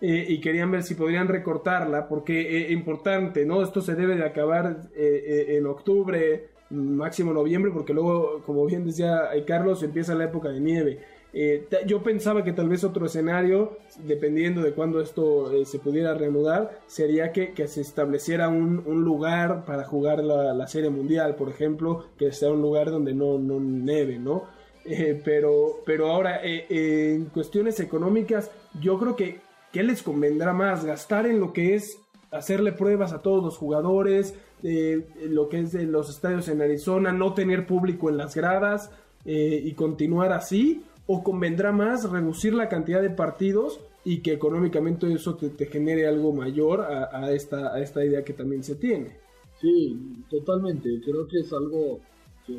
Eh, 0.00 0.24
y 0.26 0.40
querían 0.40 0.70
ver 0.70 0.84
si 0.84 0.94
podrían 0.94 1.28
recortarla, 1.28 2.08
porque 2.08 2.64
es 2.64 2.70
importante, 2.70 3.44
¿no? 3.44 3.62
Esto 3.62 3.82
se 3.82 3.94
debe 3.94 4.16
de 4.16 4.24
acabar 4.24 4.88
en 4.96 5.66
octubre, 5.66 6.48
máximo 6.70 7.34
noviembre, 7.34 7.70
porque 7.70 7.92
luego, 7.92 8.40
como 8.46 8.64
bien 8.64 8.86
decía 8.86 9.28
Carlos, 9.46 9.82
empieza 9.82 10.14
la 10.14 10.24
época 10.24 10.48
de 10.48 10.60
nieve. 10.60 11.00
Eh, 11.32 11.68
yo 11.86 12.02
pensaba 12.02 12.42
que 12.42 12.52
tal 12.52 12.68
vez 12.68 12.82
otro 12.82 13.06
escenario, 13.06 13.78
dependiendo 14.04 14.62
de 14.62 14.72
cuándo 14.72 15.00
esto 15.00 15.52
eh, 15.52 15.64
se 15.64 15.78
pudiera 15.78 16.14
reanudar, 16.14 16.80
sería 16.86 17.32
que, 17.32 17.52
se 17.68 17.80
estableciera 17.80 18.48
un, 18.48 18.82
lugar 19.04 19.64
para 19.64 19.84
jugar 19.84 20.24
la, 20.24 20.66
Serie 20.66 20.90
Mundial, 20.90 21.36
por 21.36 21.48
ejemplo, 21.48 22.06
que 22.18 22.32
sea 22.32 22.50
un 22.50 22.60
lugar 22.60 22.90
donde 22.90 23.14
no, 23.14 23.38
no 23.38 23.60
neve, 23.60 24.18
¿no? 24.18 24.44
Eh, 24.84 25.20
pero, 25.24 25.80
pero 25.84 26.10
ahora, 26.10 26.40
en 26.42 27.26
cuestiones 27.26 27.78
económicas, 27.80 28.50
yo 28.80 28.98
creo 28.98 29.14
que 29.14 29.38
¿qué 29.72 29.82
les 29.82 30.02
convendrá 30.02 30.52
más? 30.52 30.84
Gastar 30.84 31.26
en 31.26 31.38
lo 31.38 31.52
que 31.52 31.74
es 31.74 31.98
hacerle 32.30 32.72
pruebas 32.72 33.12
a 33.12 33.22
todos 33.22 33.42
los 33.42 33.56
jugadores, 33.56 34.34
lo 34.62 35.48
que 35.48 35.60
es 35.60 35.72
de 35.72 35.84
los 35.84 36.10
estadios 36.10 36.48
en 36.48 36.62
Arizona, 36.62 37.12
no 37.12 37.34
tener 37.34 37.66
público 37.66 38.08
en 38.08 38.16
las 38.16 38.34
gradas 38.34 38.90
y 39.24 39.72
continuar 39.72 40.32
así 40.32 40.84
o 41.12 41.24
convendrá 41.24 41.72
más 41.72 42.08
reducir 42.08 42.54
la 42.54 42.68
cantidad 42.68 43.02
de 43.02 43.10
partidos 43.10 43.80
y 44.04 44.22
que 44.22 44.32
económicamente 44.32 45.12
eso 45.12 45.34
te, 45.34 45.66
genere 45.66 46.06
algo 46.06 46.32
mayor 46.32 46.82
a, 46.82 47.32
esta, 47.32 47.74
a 47.74 47.80
esta 47.80 48.04
idea 48.04 48.22
que 48.22 48.32
también 48.32 48.62
se 48.62 48.76
tiene. 48.76 49.18
Sí, 49.60 50.24
totalmente. 50.30 50.88
Creo 51.04 51.26
que 51.26 51.40
es 51.40 51.52
algo 51.52 51.98
que, 52.46 52.54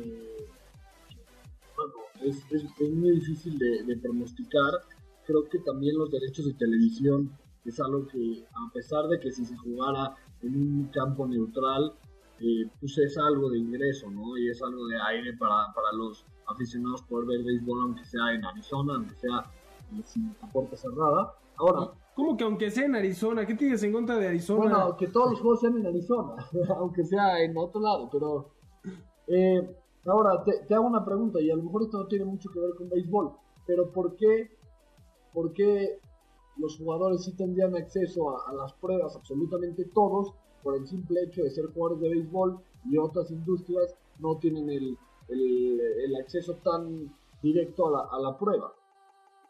bueno, 1.76 1.94
es, 2.26 2.90
muy 2.92 3.12
difícil 3.12 3.58
de, 3.58 3.96
pronosticar. 3.96 4.82
Creo 5.26 5.48
que 5.48 5.60
también 5.60 5.96
los 5.96 6.10
derechos 6.10 6.44
de 6.44 6.52
televisión 6.52 7.32
es 7.64 7.80
algo 7.80 8.06
que, 8.06 8.44
a 8.52 8.70
pesar 8.74 9.08
de 9.08 9.18
que 9.18 9.32
si 9.32 9.46
se 9.46 9.56
jugara 9.56 10.14
en 10.42 10.56
un 10.56 10.90
campo 10.92 11.26
neutral, 11.26 11.94
eh, 12.38 12.68
pues 12.78 12.98
es 12.98 13.16
algo 13.16 13.48
de 13.48 13.60
ingreso, 13.60 14.10
¿no? 14.10 14.36
Y 14.36 14.50
es 14.50 14.60
algo 14.62 14.86
de 14.88 15.00
aire 15.00 15.32
para, 15.38 15.72
para 15.72 15.90
los 15.96 16.26
aficionados 16.52 17.02
por 17.02 17.26
ver 17.26 17.42
béisbol, 17.42 17.82
aunque 17.82 18.04
sea 18.04 18.32
en 18.32 18.44
Arizona, 18.44 18.94
aunque 18.94 19.14
sea 19.16 19.50
eh, 19.92 20.02
sin 20.04 20.34
puerta 20.52 20.76
cerrada. 20.76 21.34
Ahora, 21.56 21.92
¿Cómo 22.14 22.36
que 22.36 22.44
aunque 22.44 22.70
sea 22.70 22.84
en 22.84 22.94
Arizona? 22.94 23.46
¿Qué 23.46 23.54
tienes 23.54 23.82
en 23.82 23.92
contra 23.92 24.18
de 24.18 24.28
Arizona? 24.28 24.60
Bueno, 24.60 24.96
que 24.96 25.06
todos 25.08 25.30
los 25.30 25.40
juegos 25.40 25.60
sean 25.60 25.78
en 25.78 25.86
Arizona, 25.86 26.34
aunque 26.76 27.04
sea 27.04 27.42
en 27.42 27.56
otro 27.56 27.80
lado, 27.80 28.08
pero... 28.10 28.50
Eh, 29.28 29.76
ahora, 30.04 30.44
te, 30.44 30.74
hago 30.74 30.86
una 30.86 31.04
pregunta, 31.04 31.40
y 31.40 31.50
a 31.50 31.56
lo 31.56 31.62
mejor 31.62 31.84
esto 31.84 31.98
no 31.98 32.06
tiene 32.06 32.24
mucho 32.24 32.50
que 32.50 32.60
ver 32.60 32.74
con 32.76 32.90
béisbol, 32.90 33.32
pero 33.66 33.90
¿por 33.92 34.16
qué, 34.16 34.50
por 35.32 35.52
qué 35.54 36.00
los 36.56 36.76
jugadores 36.76 37.24
sí 37.24 37.32
tendrían 37.34 37.74
acceso 37.76 38.36
a, 38.36 38.50
a, 38.50 38.52
las 38.52 38.74
pruebas, 38.74 39.16
absolutamente 39.16 39.86
todos, 39.86 40.34
por 40.62 40.76
el 40.76 40.86
simple 40.86 41.22
hecho 41.22 41.42
de 41.42 41.50
ser 41.50 41.66
jugadores 41.72 42.02
de 42.02 42.10
béisbol, 42.10 42.58
y 42.90 42.98
otras 42.98 43.30
industrias 43.30 43.96
no 44.18 44.36
tienen 44.36 44.68
el, 44.68 44.98
el, 45.32 46.16
acceso 46.16 46.56
tan 46.56 47.12
directo 47.42 47.88
a 47.88 48.20
la, 48.20 48.38
prueba. 48.38 48.72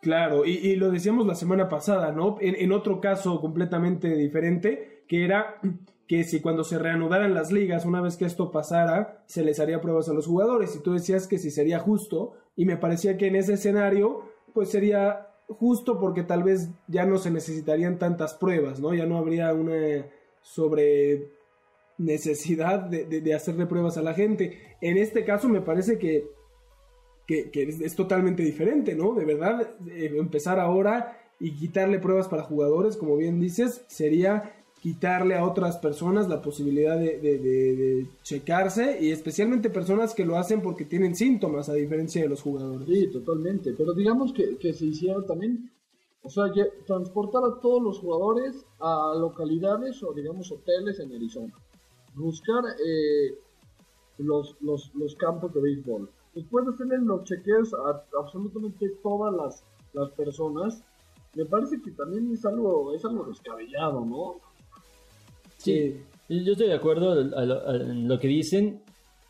Claro, 0.00 0.44
y, 0.44 0.74
lo 0.76 0.90
decíamos 0.90 1.26
la 1.26 1.34
semana 1.34 1.68
pasada, 1.68 2.12
¿no? 2.12 2.36
En, 2.40 2.72
otro 2.72 3.00
caso 3.00 3.40
completamente 3.40 4.14
diferente, 4.14 5.04
que 5.06 5.24
era 5.24 5.60
que 6.08 6.24
si 6.24 6.40
cuando 6.40 6.64
se 6.64 6.78
reanudaran 6.78 7.34
las 7.34 7.52
ligas, 7.52 7.84
una 7.84 8.00
vez 8.00 8.16
que 8.16 8.24
esto 8.24 8.50
pasara, 8.50 9.22
se 9.26 9.44
les 9.44 9.60
haría 9.60 9.80
pruebas 9.80 10.08
a 10.08 10.14
los 10.14 10.26
jugadores. 10.26 10.74
Y 10.76 10.82
tú 10.82 10.92
decías 10.92 11.28
que 11.28 11.38
si 11.38 11.50
sería 11.50 11.78
justo, 11.78 12.34
y 12.56 12.64
me 12.64 12.76
parecía 12.76 13.16
que 13.16 13.28
en 13.28 13.36
ese 13.36 13.54
escenario, 13.54 14.22
pues 14.52 14.70
sería 14.70 15.28
justo 15.48 15.98
porque 15.98 16.22
tal 16.22 16.42
vez 16.42 16.70
ya 16.88 17.04
no 17.04 17.18
se 17.18 17.30
necesitarían 17.30 17.98
tantas 17.98 18.34
pruebas, 18.34 18.80
¿no? 18.80 18.94
Ya 18.94 19.06
no 19.06 19.18
habría 19.18 19.52
una 19.52 20.06
sobre 20.40 21.30
necesidad 22.02 22.80
de, 22.80 23.34
hacerle 23.34 23.66
pruebas 23.66 23.96
a 23.96 24.02
la 24.02 24.14
gente. 24.14 24.58
En 24.80 24.98
este 24.98 25.24
caso 25.24 25.48
me 25.48 25.60
parece 25.60 25.98
que, 25.98 26.30
es, 27.28 27.96
totalmente 27.96 28.42
diferente, 28.42 28.94
¿no? 28.94 29.14
De 29.14 29.24
verdad, 29.24 29.74
eh, 29.88 30.12
empezar 30.16 30.58
ahora 30.58 31.18
y 31.40 31.52
quitarle 31.56 31.98
pruebas 31.98 32.28
para 32.28 32.42
jugadores, 32.42 32.96
como 32.96 33.16
bien 33.16 33.40
dices, 33.40 33.84
sería 33.88 34.54
quitarle 34.80 35.36
a 35.36 35.44
otras 35.44 35.78
personas 35.78 36.28
la 36.28 36.42
posibilidad 36.42 36.98
de, 36.98 38.06
checarse 38.22 38.98
y 39.00 39.12
especialmente 39.12 39.70
personas 39.70 40.12
que 40.12 40.24
lo 40.24 40.36
hacen 40.36 40.60
porque 40.60 40.84
tienen 40.84 41.14
síntomas 41.14 41.68
a 41.68 41.74
diferencia 41.74 42.20
de 42.22 42.28
los 42.28 42.42
jugadores. 42.42 42.88
Sí, 42.88 43.08
totalmente, 43.12 43.74
pero 43.78 43.94
digamos 43.94 44.32
que, 44.32 44.56
que 44.58 44.72
se 44.72 44.86
hiciera 44.86 45.24
también, 45.24 45.70
o 46.22 46.28
sea, 46.28 46.44
transportar 46.84 47.42
a 47.44 47.60
todos 47.60 47.80
los 47.80 48.00
jugadores 48.00 48.66
a 48.80 49.14
localidades 49.16 50.02
o 50.02 50.12
digamos 50.12 50.50
hoteles 50.50 50.98
en 50.98 51.12
Arizona 51.12 51.54
buscar 52.14 52.62
eh, 52.64 53.38
los, 54.18 54.56
los, 54.60 54.94
los, 54.94 55.14
campos 55.16 55.52
de 55.54 55.60
béisbol. 55.60 56.10
Después 56.34 56.64
de 56.66 56.72
hacerle 56.72 56.98
los 56.98 57.24
chequeos 57.24 57.74
a 57.74 58.04
absolutamente 58.20 58.90
todas 59.02 59.34
las, 59.34 59.64
las 59.92 60.10
personas, 60.12 60.82
me 61.34 61.44
parece 61.44 61.80
que 61.80 61.90
también 61.92 62.30
es 62.32 62.44
algo, 62.44 62.94
es 62.94 63.04
algo 63.04 63.24
descabellado, 63.24 64.04
¿no? 64.04 64.36
Sí, 65.56 65.96
yo 66.28 66.52
estoy 66.52 66.68
de 66.68 66.74
acuerdo 66.74 67.20
en 67.20 68.08
lo 68.08 68.18
que 68.18 68.28
dicen. 68.28 68.80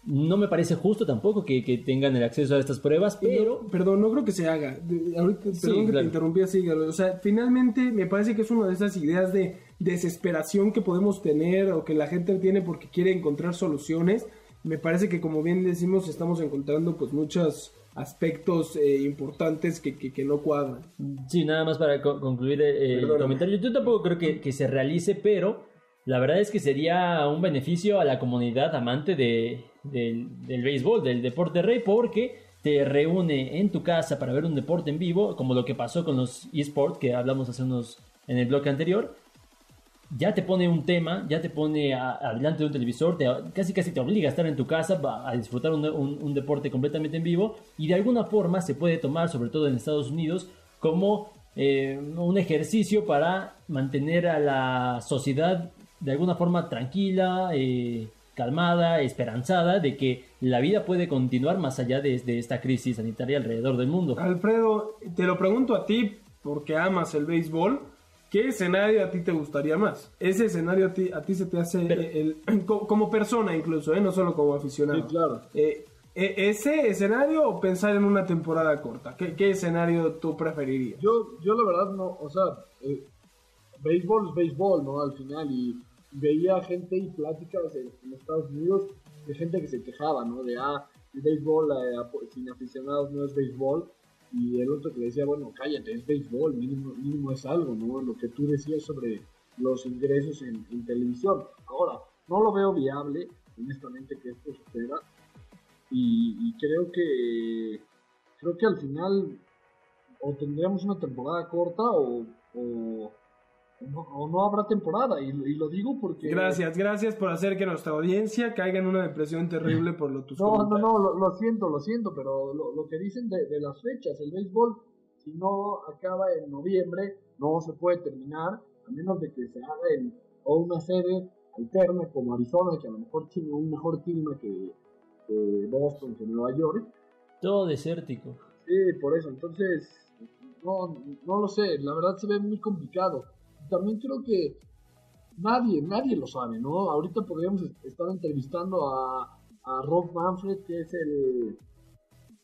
No 0.05 0.37
me 0.37 0.49
parece 0.49 0.75
justo 0.75 1.07
tampoco 1.07 1.45
que, 1.45 1.63
tengan 1.87 2.17
el 2.17 2.25
acceso 2.25 2.57
a 2.57 2.59
estas 2.59 2.81
pruebas, 2.81 3.17
pero... 3.21 3.61
perdón, 3.71 4.01
no 4.01 4.11
creo 4.11 4.25
que 4.25 4.33
se 4.33 4.49
haga. 4.49 4.77
Ahorita, 5.17 5.51
perdón 5.63 5.87
que 5.87 5.93
te 5.93 6.03
interrumpí 6.03 6.41
así, 6.41 6.69
O 6.69 6.91
sea, 6.91 7.21
finalmente 7.23 7.93
me 7.93 8.07
parece 8.07 8.35
que 8.35 8.43
es 8.43 8.51
una 8.51 8.67
de 8.67 8.73
esas 8.73 8.97
ideas 8.97 9.33
de 9.33 9.61
desesperación 9.83 10.73
que 10.73 10.81
podemos 10.81 11.23
tener 11.23 11.73
o 11.73 11.85
que 11.85 11.95
la 11.95 12.07
gente 12.07 12.35
tiene 12.39 12.63
porque 12.63 12.89
quiere 12.89 13.13
encontrar 13.13 13.55
soluciones. 13.55 14.27
Me 14.63 14.79
parece 14.79 15.09
que 15.09 15.21
como 15.21 15.43
bien 15.43 15.65
decimos 15.65 16.09
estamos 16.09 16.41
encontrando 16.41 16.97
pues 16.97 17.13
muchos 17.13 17.75
aspectos 17.95 18.77
eh, 18.77 19.03
importantes 19.03 19.81
que, 19.81 19.97
que, 19.97 20.25
no 20.25 20.39
cuadran. 20.39 20.83
Sí, 21.29 21.45
nada 21.45 21.65
más 21.65 21.79
para 21.79 22.01
concluir 22.01 22.63
eh, 22.63 23.01
el 23.01 23.09
comentario. 23.09 23.59
Yo 23.59 23.73
tampoco 23.73 24.03
creo 24.03 24.19
que, 24.19 24.41
que 24.41 24.53
se 24.53 24.67
realice, 24.67 25.15
pero 25.15 25.65
la 26.05 26.19
verdad 26.19 26.41
es 26.41 26.51
que 26.51 26.59
sería 26.59 27.27
un 27.29 27.43
beneficio 27.43 28.01
a 28.01 28.05
la 28.05 28.19
comunidad 28.19 28.75
amante 28.75 29.15
de, 29.15 29.65
del, 29.85 30.63
béisbol, 30.63 31.03
del 31.03 31.23
deporte 31.23 31.63
rey, 31.63 31.81
porque 31.85 32.39
te 32.63 32.85
reúne 32.85 33.61
en 33.61 33.71
tu 33.71 33.83
casa 33.83 34.19
para 34.19 34.33
ver 34.33 34.45
un 34.45 34.55
deporte 34.55 34.91
en 34.91 34.99
vivo, 34.99 35.37
como 35.37 35.55
lo 35.55 35.65
que 35.65 35.75
pasó 35.75 36.05
con 36.05 36.17
los 36.17 36.49
esports 36.53 36.99
que 36.99 37.15
hablamos 37.15 37.49
hace 37.49 37.63
unos 37.63 37.99
en 38.27 38.39
el 38.39 38.47
bloque 38.47 38.69
anterior. 38.69 39.15
Ya 40.17 40.35
te 40.35 40.43
pone 40.43 40.69
un 40.69 40.85
tema, 40.85 41.27
ya 41.29 41.41
te 41.41 41.49
pone 41.49 41.95
adelante 41.95 42.61
de 42.61 42.67
un 42.67 42.73
televisor, 42.73 43.17
te, 43.17 43.27
casi 43.55 43.73
casi 43.73 43.93
te 43.93 44.01
obliga 44.01 44.29
a 44.29 44.31
estar 44.31 44.47
en 44.47 44.57
tu 44.57 44.67
casa 44.67 45.01
a 45.25 45.37
disfrutar 45.37 45.73
un, 45.73 46.35
deporte 46.35 46.71
completamente 46.71 47.17
en 47.17 47.23
vivo 47.23 47.57
y 47.79 47.89
de 47.89 47.95
alguna 47.95 48.25
forma 48.25 48.61
se 48.61 48.75
puede 48.75 48.99
tomar, 48.99 49.29
sobre 49.29 49.51
todo 49.51 49.69
en 49.69 49.77
Estados 49.77 50.11
Unidos, 50.11 50.49
como 50.81 51.31
eh, 51.57 51.99
un 52.17 52.37
ejercicio 52.39 53.07
para 53.07 53.57
mantener 53.69 54.27
a 54.27 54.39
la 54.39 55.01
sociedad 55.01 55.71
de 56.01 56.13
alguna 56.13 56.35
forma 56.35 56.69
tranquila, 56.69 57.51
eh, 57.55 58.09
calmada, 58.35 59.01
esperanzada 59.03 59.79
de 59.79 59.97
que 59.97 60.25
la 60.41 60.61
vida 60.61 60.85
puede 60.85 61.07
continuar 61.07 61.59
más 61.59 61.79
allá 61.79 62.01
de, 62.01 62.19
de, 62.19 62.39
esta 62.39 62.61
crisis 62.61 62.97
sanitaria 62.97 63.39
alrededor 63.39 63.77
del 63.77 63.89
mundo. 63.89 64.19
Alfredo, 64.19 64.97
te 65.15 65.25
lo 65.25 65.39
pregunto 65.39 65.75
a 65.75 65.87
ti 65.87 66.19
porque 66.43 66.77
amas 66.77 67.15
el 67.15 67.27
béisbol. 67.27 67.92
¿Qué 68.33 68.49
escenario 68.49 69.05
a 69.05 69.11
ti 69.11 69.21
te 69.21 69.31
gustaría 69.31 69.77
más? 69.77 70.11
Ese 70.19 70.47
escenario 70.47 70.87
a 70.87 70.95
ti, 70.95 71.13
a 71.13 71.21
ti 71.21 71.35
se 71.35 71.45
te 71.45 71.59
hace 71.61 71.83
el, 71.83 72.41
como 72.67 73.11
persona 73.11 73.55
incluso, 73.55 73.93
¿eh? 73.93 74.01
no 74.01 74.11
solo 74.11 74.33
como 74.33 74.55
aficionado. 74.55 75.03
Sí, 75.03 75.07
claro. 75.07 75.43
Eh, 75.53 75.85
¿Ese 76.15 76.89
escenario 76.89 77.47
o 77.47 77.61
pensar 77.61 77.95
en 77.95 78.05
una 78.05 78.25
temporada 78.25 78.81
corta? 78.81 79.15
¿Qué, 79.19 79.37
qué 79.37 79.51
escenario 79.51 80.15
tú 80.15 80.35
preferirías? 80.35 80.99
Yo, 80.99 81.39
yo 81.43 81.53
la 81.53 81.65
verdad 81.65 81.93
no, 81.93 82.17
o 82.21 82.31
sea, 82.31 82.43
eh, 82.81 83.07
béisbol 83.83 84.31
es 84.31 84.35
béisbol, 84.35 84.83
¿no? 84.83 85.03
Al 85.03 85.13
final, 85.13 85.51
y 85.51 85.79
veía 86.13 86.59
gente 86.63 86.97
y 86.97 87.11
pláticas 87.11 87.77
en, 87.77 87.93
en, 88.03 88.15
Estados 88.15 88.51
Unidos 88.51 88.87
de 89.27 89.35
gente 89.35 89.61
que 89.61 89.69
se 89.69 89.83
quejaba, 89.83 90.25
¿no? 90.25 90.43
De, 90.43 90.57
ah, 90.59 90.87
el 91.13 91.21
béisbol 91.21 91.71
eh, 91.71 92.29
sin 92.33 92.49
aficionados 92.49 93.13
no 93.13 93.27
es 93.27 93.35
béisbol 93.35 93.91
y 94.33 94.61
el 94.61 94.71
otro 94.71 94.93
que 94.93 95.01
decía, 95.01 95.27
bueno, 95.27 95.53
cállate, 95.55 95.93
es 95.93 96.07
béisbol, 96.07 96.55
mínimo, 96.55 96.95
mínimo 96.95 97.33
es 97.33 97.45
algo, 97.45 97.75
¿no? 97.75 98.01
Lo 98.01 98.17
que 98.17 98.29
tú 98.29 98.47
decías 98.47 98.83
sobre 98.83 99.23
los 99.59 99.85
ingresos 99.85 100.43
en, 100.43 100.65
televisión. 100.87 101.45
Ahora, 101.67 102.01
no 102.29 102.43
lo 102.43 102.53
veo 102.53 102.73
viable, 102.73 103.29
honestamente, 103.59 104.19
que 104.19 104.31
esto 104.31 104.53
suceda. 104.55 104.97
Y, 105.91 106.55
creo 106.59 106.91
que 106.91 107.81
creo 108.39 108.57
que 108.57 108.67
al 108.67 108.79
final 108.79 109.39
o 110.21 110.33
tendríamos 110.35 110.85
una 110.85 110.99
temporada 110.99 111.49
corta 111.49 111.83
o 111.83 112.25
no 113.91 114.45
habrá 114.45 114.67
temporada. 114.67 115.21
Y, 115.21 115.33
lo 115.33 115.69
digo 115.69 115.99
porque. 116.01 116.29
Gracias, 116.29 116.77
gracias 116.77 117.17
por 117.17 117.31
hacer 117.31 117.57
que 117.57 117.67
nuestra 117.67 117.93
audiencia 117.93 118.55
caiga 118.55 118.79
en 118.79 118.87
una 118.87 119.03
depresión 119.03 119.49
terrible 119.49 119.93
por 119.93 120.11
lo 120.11 120.25
tus 120.25 120.39
No, 120.39 120.67
no, 120.69 120.79
no, 120.79 120.99
lo, 120.99 121.33
siento, 121.33 121.69
lo 121.69 121.81
siento, 121.81 122.15
pero 122.15 122.55
lo, 122.55 122.89
que 122.89 122.99
dicen 122.99 123.29
de, 123.29 123.61
las 123.61 123.81
fechas, 123.83 124.21
el 124.21 124.31
béisbol, 124.31 124.77
si 125.19 125.33
no 125.33 125.81
acaba 125.89 126.27
en 126.33 126.51
noviembre, 126.51 127.17
no 127.39 127.61
se 127.61 127.73
puede 127.73 127.99
terminar, 127.99 128.61
a 128.87 128.91
menos 128.91 129.21
de 129.21 129.33
que 129.33 129.47
se 129.49 129.59
haga 129.59 129.95
en 129.97 130.15
o 130.45 130.57
una 130.57 130.81
sede 130.81 131.29
alterna 131.57 132.09
como 132.13 132.35
Arizona, 132.35 132.79
que 132.81 132.89
a 132.89 132.91
lo 132.91 132.99
mejor 132.99 133.29
tiene 133.29 133.51
un 133.53 133.71
mejor 133.71 134.03
clima 134.03 134.37
que, 134.41 134.73
Boston, 135.69 136.15
que 136.17 136.27
Nueva 136.27 136.57
York. 136.57 136.87
Todo 137.41 137.67
desértico. 137.67 138.37
Sí, 138.67 138.75
por 139.01 139.17
eso, 139.17 139.29
entonces, 139.29 139.89
no, 140.63 141.03
no 141.25 141.41
lo 141.41 141.49
sé, 141.49 141.79
la 141.79 141.95
verdad 141.95 142.17
se 142.17 142.27
ve 142.27 142.39
muy 142.39 142.59
complicado 142.59 143.25
también 143.73 143.99
creo 143.99 144.23
que 144.23 144.59
nadie, 145.39 145.81
nadie 145.83 146.15
lo 146.15 146.27
sabe, 146.27 146.61
¿no? 146.61 146.91
Ahorita 146.91 147.23
podríamos 147.23 147.63
estar 147.83 148.07
entrevistando 148.11 148.77
a, 148.95 149.39
Rob 149.85 150.13
Manfred, 150.13 150.59
que 150.67 150.81
es 150.81 150.93
el, 150.93 151.57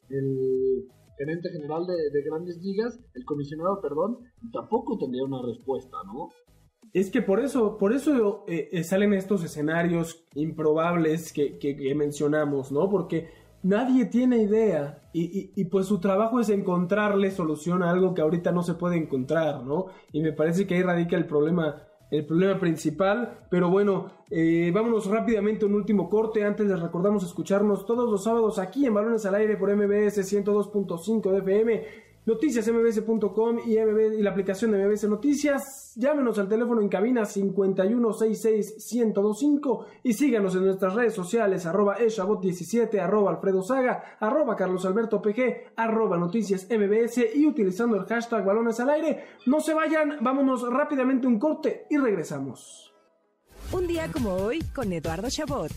el 0.08 0.88
gerente 1.18 1.50
general 1.50 1.84
de, 1.84 2.22
Grandes 2.22 2.58
Ligas, 2.62 3.00
el 3.14 3.24
comisionado, 3.24 3.80
perdón, 3.80 4.18
y 4.40 4.50
tampoco 4.52 4.96
tendría 4.96 5.24
una 5.24 5.42
respuesta, 5.42 5.96
¿no? 6.06 6.28
Es 6.92 7.10
que 7.10 7.20
por 7.20 7.40
eso, 7.40 7.76
por 7.76 7.92
eso 7.92 8.44
eh, 8.46 8.68
eh, 8.70 8.84
salen 8.84 9.14
estos 9.14 9.42
escenarios 9.42 10.24
improbables 10.36 11.32
que, 11.32 11.58
que, 11.58 11.94
mencionamos, 11.96 12.70
¿no? 12.70 12.88
Porque 12.88 13.28
nadie 13.62 14.06
tiene 14.06 14.38
idea 14.38 15.02
y, 15.12 15.52
y, 15.54 15.64
pues 15.64 15.86
su 15.86 16.00
trabajo 16.00 16.40
es 16.40 16.48
encontrarle 16.48 17.30
solución 17.30 17.82
a 17.82 17.90
algo 17.90 18.14
que 18.14 18.22
ahorita 18.22 18.52
no 18.52 18.62
se 18.62 18.74
puede 18.74 18.96
encontrar, 18.96 19.64
¿no? 19.64 19.86
Y 20.12 20.20
me 20.20 20.32
parece 20.32 20.66
que 20.66 20.76
ahí 20.76 20.82
radica 20.82 21.16
el 21.16 21.26
problema, 21.26 21.82
el 22.10 22.24
problema 22.24 22.58
principal. 22.60 23.38
Pero 23.50 23.70
bueno, 23.70 24.12
eh, 24.30 24.70
vámonos 24.72 25.06
rápidamente 25.06 25.64
un 25.64 25.74
último 25.74 26.08
corte. 26.08 26.44
Antes 26.44 26.66
les 26.66 26.80
recordamos 26.80 27.24
escucharnos 27.24 27.86
todos 27.86 28.08
los 28.08 28.24
sábados 28.24 28.58
aquí 28.58 28.86
en 28.86 28.94
Balones 28.94 29.26
al 29.26 29.34
Aire 29.34 29.56
por 29.56 29.74
MBS 29.74 30.18
102.5 30.18 31.30
de 31.32 31.38
FM 31.38 32.07
noticiasmbs.com 32.28 33.58
y, 33.66 33.78
y 33.78 34.22
la 34.22 34.30
aplicación 34.30 34.70
de 34.72 34.86
MBS 34.86 35.08
Noticias. 35.08 35.94
Llámenos 35.96 36.38
al 36.38 36.48
teléfono 36.48 36.82
en 36.82 36.90
cabina 36.90 37.22
5166-1025 37.22 39.86
y 40.02 40.12
síganos 40.12 40.54
en 40.54 40.66
nuestras 40.66 40.92
redes 40.94 41.14
sociales 41.14 41.64
arroba 41.64 41.96
eshabot17, 41.98 43.00
arroba 43.00 43.30
alfredo 43.30 43.62
saga, 43.62 44.18
arroba 44.20 44.56
carlos 44.56 44.84
alberto 44.84 45.22
pg, 45.22 45.72
arroba 45.74 46.18
noticias 46.18 46.66
y 47.34 47.46
utilizando 47.46 47.96
el 47.96 48.04
hashtag 48.04 48.44
balones 48.44 48.78
al 48.78 48.90
aire. 48.90 49.24
No 49.46 49.60
se 49.60 49.72
vayan, 49.72 50.18
vámonos 50.20 50.70
rápidamente 50.70 51.26
un 51.26 51.38
corte 51.38 51.86
y 51.88 51.96
regresamos. 51.96 52.92
Un 53.72 53.86
día 53.86 54.12
como 54.12 54.34
hoy 54.34 54.62
con 54.74 54.92
Eduardo 54.92 55.30
Chabot. 55.30 55.72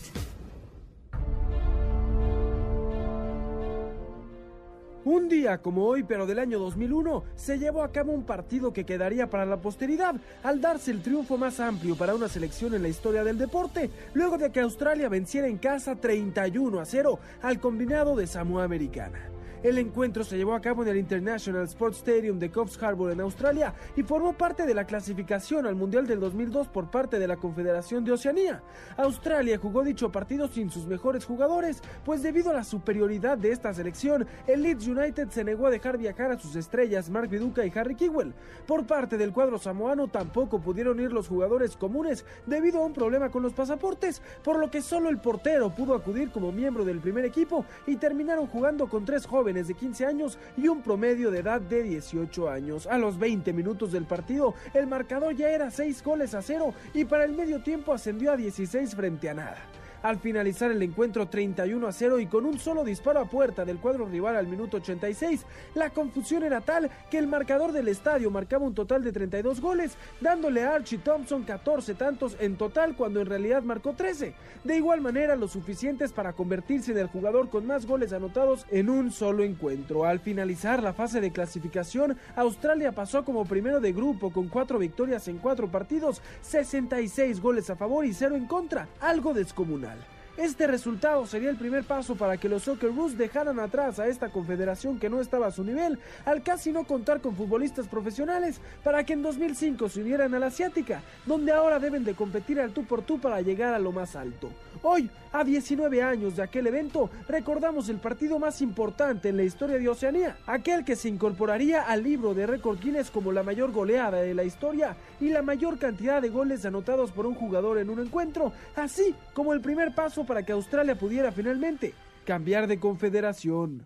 Un 5.04 5.28
día 5.28 5.58
como 5.58 5.86
hoy, 5.86 6.04
pero 6.04 6.26
del 6.26 6.38
año 6.38 6.60
2001, 6.60 7.24
se 7.34 7.58
llevó 7.58 7.82
a 7.82 7.90
cabo 7.90 8.12
un 8.12 8.22
partido 8.22 8.72
que 8.72 8.84
quedaría 8.84 9.28
para 9.28 9.44
la 9.44 9.56
posteridad, 9.56 10.14
al 10.44 10.60
darse 10.60 10.92
el 10.92 11.02
triunfo 11.02 11.36
más 11.36 11.58
amplio 11.58 11.96
para 11.96 12.14
una 12.14 12.28
selección 12.28 12.72
en 12.74 12.82
la 12.82 12.88
historia 12.88 13.24
del 13.24 13.36
deporte, 13.36 13.90
luego 14.14 14.38
de 14.38 14.52
que 14.52 14.60
Australia 14.60 15.08
venciera 15.08 15.48
en 15.48 15.58
casa 15.58 15.96
31 15.96 16.78
a 16.78 16.84
0 16.84 17.18
al 17.42 17.58
combinado 17.58 18.14
de 18.14 18.28
Samoa 18.28 18.62
Americana. 18.62 19.31
El 19.62 19.78
encuentro 19.78 20.24
se 20.24 20.36
llevó 20.36 20.54
a 20.54 20.60
cabo 20.60 20.82
en 20.82 20.88
el 20.88 20.96
International 20.96 21.62
Sports 21.62 21.98
Stadium 21.98 22.40
de 22.40 22.50
Coffs 22.50 22.82
Harbour 22.82 23.12
en 23.12 23.20
Australia 23.20 23.72
y 23.94 24.02
formó 24.02 24.32
parte 24.32 24.66
de 24.66 24.74
la 24.74 24.86
clasificación 24.86 25.66
al 25.66 25.76
Mundial 25.76 26.04
del 26.04 26.18
2002 26.18 26.66
por 26.66 26.90
parte 26.90 27.20
de 27.20 27.28
la 27.28 27.36
Confederación 27.36 28.04
de 28.04 28.10
Oceanía. 28.10 28.60
Australia 28.96 29.60
jugó 29.62 29.84
dicho 29.84 30.10
partido 30.10 30.48
sin 30.48 30.68
sus 30.68 30.84
mejores 30.86 31.24
jugadores, 31.24 31.80
pues 32.04 32.24
debido 32.24 32.50
a 32.50 32.54
la 32.54 32.64
superioridad 32.64 33.38
de 33.38 33.52
esta 33.52 33.72
selección, 33.72 34.26
el 34.48 34.62
Leeds 34.62 34.88
United 34.88 35.28
se 35.28 35.44
negó 35.44 35.68
a 35.68 35.70
dejar 35.70 35.96
viajar 35.96 36.32
a 36.32 36.40
sus 36.40 36.56
estrellas 36.56 37.08
Mark 37.08 37.28
Viduka 37.28 37.64
y 37.64 37.72
Harry 37.72 37.94
Kewell. 37.94 38.34
Por 38.66 38.84
parte 38.84 39.16
del 39.16 39.32
cuadro 39.32 39.58
samoano 39.58 40.08
tampoco 40.08 40.60
pudieron 40.60 40.98
ir 40.98 41.12
los 41.12 41.28
jugadores 41.28 41.76
comunes 41.76 42.24
debido 42.46 42.80
a 42.80 42.86
un 42.86 42.94
problema 42.94 43.30
con 43.30 43.44
los 43.44 43.52
pasaportes, 43.52 44.22
por 44.42 44.58
lo 44.58 44.72
que 44.72 44.82
solo 44.82 45.08
el 45.08 45.18
portero 45.18 45.72
pudo 45.72 45.94
acudir 45.94 46.32
como 46.32 46.50
miembro 46.50 46.84
del 46.84 46.98
primer 46.98 47.24
equipo 47.24 47.64
y 47.86 47.94
terminaron 47.94 48.48
jugando 48.48 48.88
con 48.88 49.04
tres 49.04 49.24
jóvenes 49.24 49.51
de 49.52 49.74
15 49.74 50.06
años 50.06 50.38
y 50.56 50.68
un 50.68 50.82
promedio 50.82 51.30
de 51.30 51.40
edad 51.40 51.60
de 51.60 51.82
18 51.82 52.48
años. 52.48 52.86
A 52.86 52.96
los 52.96 53.18
20 53.18 53.52
minutos 53.52 53.92
del 53.92 54.04
partido, 54.04 54.54
el 54.72 54.86
marcador 54.86 55.36
ya 55.36 55.50
era 55.50 55.70
6 55.70 56.02
goles 56.02 56.34
a 56.34 56.40
0 56.40 56.72
y 56.94 57.04
para 57.04 57.24
el 57.24 57.32
medio 57.32 57.62
tiempo 57.62 57.92
ascendió 57.92 58.32
a 58.32 58.36
16 58.36 58.94
frente 58.94 59.28
a 59.28 59.34
nada. 59.34 59.58
Al 60.02 60.18
finalizar 60.18 60.72
el 60.72 60.82
encuentro 60.82 61.28
31 61.28 61.86
a 61.86 61.92
0 61.92 62.18
y 62.18 62.26
con 62.26 62.44
un 62.44 62.58
solo 62.58 62.82
disparo 62.82 63.20
a 63.20 63.26
puerta 63.26 63.64
del 63.64 63.78
cuadro 63.78 64.04
rival 64.06 64.36
al 64.36 64.48
minuto 64.48 64.78
86, 64.78 65.46
la 65.74 65.90
confusión 65.90 66.42
era 66.42 66.60
tal 66.60 66.90
que 67.08 67.18
el 67.18 67.28
marcador 67.28 67.70
del 67.70 67.86
estadio 67.86 68.28
marcaba 68.28 68.66
un 68.66 68.74
total 68.74 69.04
de 69.04 69.12
32 69.12 69.60
goles, 69.60 69.96
dándole 70.20 70.64
a 70.64 70.74
Archie 70.74 70.98
Thompson 70.98 71.44
14 71.44 71.94
tantos 71.94 72.36
en 72.40 72.56
total 72.56 72.96
cuando 72.96 73.20
en 73.20 73.26
realidad 73.26 73.62
marcó 73.62 73.92
13. 73.92 74.34
De 74.64 74.76
igual 74.76 75.00
manera, 75.00 75.36
lo 75.36 75.46
suficientes 75.46 76.12
para 76.12 76.32
convertirse 76.32 76.90
en 76.90 76.98
el 76.98 77.06
jugador 77.06 77.48
con 77.48 77.66
más 77.66 77.86
goles 77.86 78.12
anotados 78.12 78.66
en 78.70 78.90
un 78.90 79.12
solo 79.12 79.44
encuentro. 79.44 80.04
Al 80.04 80.18
finalizar 80.18 80.82
la 80.82 80.94
fase 80.94 81.20
de 81.20 81.30
clasificación, 81.30 82.16
Australia 82.34 82.90
pasó 82.90 83.24
como 83.24 83.44
primero 83.44 83.78
de 83.80 83.92
grupo 83.92 84.32
con 84.32 84.48
4 84.48 84.80
victorias 84.80 85.28
en 85.28 85.38
4 85.38 85.68
partidos, 85.68 86.22
66 86.42 87.40
goles 87.40 87.70
a 87.70 87.76
favor 87.76 88.04
y 88.04 88.12
0 88.12 88.34
en 88.34 88.46
contra, 88.46 88.88
algo 89.00 89.32
descomunal. 89.32 89.91
Este 90.38 90.66
resultado 90.66 91.26
sería 91.26 91.50
el 91.50 91.58
primer 91.58 91.84
paso 91.84 92.14
para 92.14 92.38
que 92.38 92.48
los 92.48 92.62
Socceroos 92.62 93.18
dejaran 93.18 93.60
atrás 93.60 93.98
a 93.98 94.06
esta 94.06 94.30
confederación 94.30 94.98
que 94.98 95.10
no 95.10 95.20
estaba 95.20 95.48
a 95.48 95.50
su 95.50 95.62
nivel, 95.62 95.98
al 96.24 96.42
casi 96.42 96.72
no 96.72 96.84
contar 96.84 97.20
con 97.20 97.36
futbolistas 97.36 97.86
profesionales, 97.86 98.58
para 98.82 99.04
que 99.04 99.12
en 99.12 99.22
2005 99.22 99.90
se 99.90 100.00
unieran 100.00 100.34
a 100.34 100.38
la 100.38 100.46
asiática, 100.46 101.02
donde 101.26 101.52
ahora 101.52 101.78
deben 101.78 102.02
de 102.02 102.14
competir 102.14 102.58
al 102.60 102.72
tú 102.72 102.84
por 102.86 103.02
tú 103.02 103.20
para 103.20 103.42
llegar 103.42 103.74
a 103.74 103.78
lo 103.78 103.92
más 103.92 104.16
alto. 104.16 104.48
Hoy, 104.82 105.10
a 105.32 105.44
19 105.44 106.02
años 106.02 106.36
de 106.36 106.42
aquel 106.42 106.66
evento, 106.66 107.10
recordamos 107.28 107.90
el 107.90 107.98
partido 107.98 108.38
más 108.38 108.62
importante 108.62 109.28
en 109.28 109.36
la 109.36 109.42
historia 109.42 109.78
de 109.78 109.88
Oceanía, 109.88 110.38
aquel 110.46 110.82
que 110.82 110.96
se 110.96 111.10
incorporaría 111.10 111.82
al 111.82 112.02
libro 112.02 112.32
de 112.32 112.46
récord 112.46 112.80
Guinness 112.80 113.10
como 113.10 113.32
la 113.32 113.42
mayor 113.42 113.70
goleada 113.70 114.22
de 114.22 114.34
la 114.34 114.44
historia 114.44 114.96
y 115.20 115.28
la 115.28 115.42
mayor 115.42 115.78
cantidad 115.78 116.22
de 116.22 116.30
goles 116.30 116.64
anotados 116.64 117.12
por 117.12 117.26
un 117.26 117.34
jugador 117.34 117.76
en 117.78 117.90
un 117.90 118.00
encuentro, 118.00 118.52
así 118.74 119.14
como 119.34 119.52
el 119.52 119.60
primer 119.60 119.94
paso 119.94 120.21
para 120.24 120.44
que 120.44 120.52
Australia 120.52 120.94
pudiera 120.94 121.32
finalmente 121.32 121.94
cambiar 122.24 122.66
de 122.66 122.78
confederación. 122.78 123.82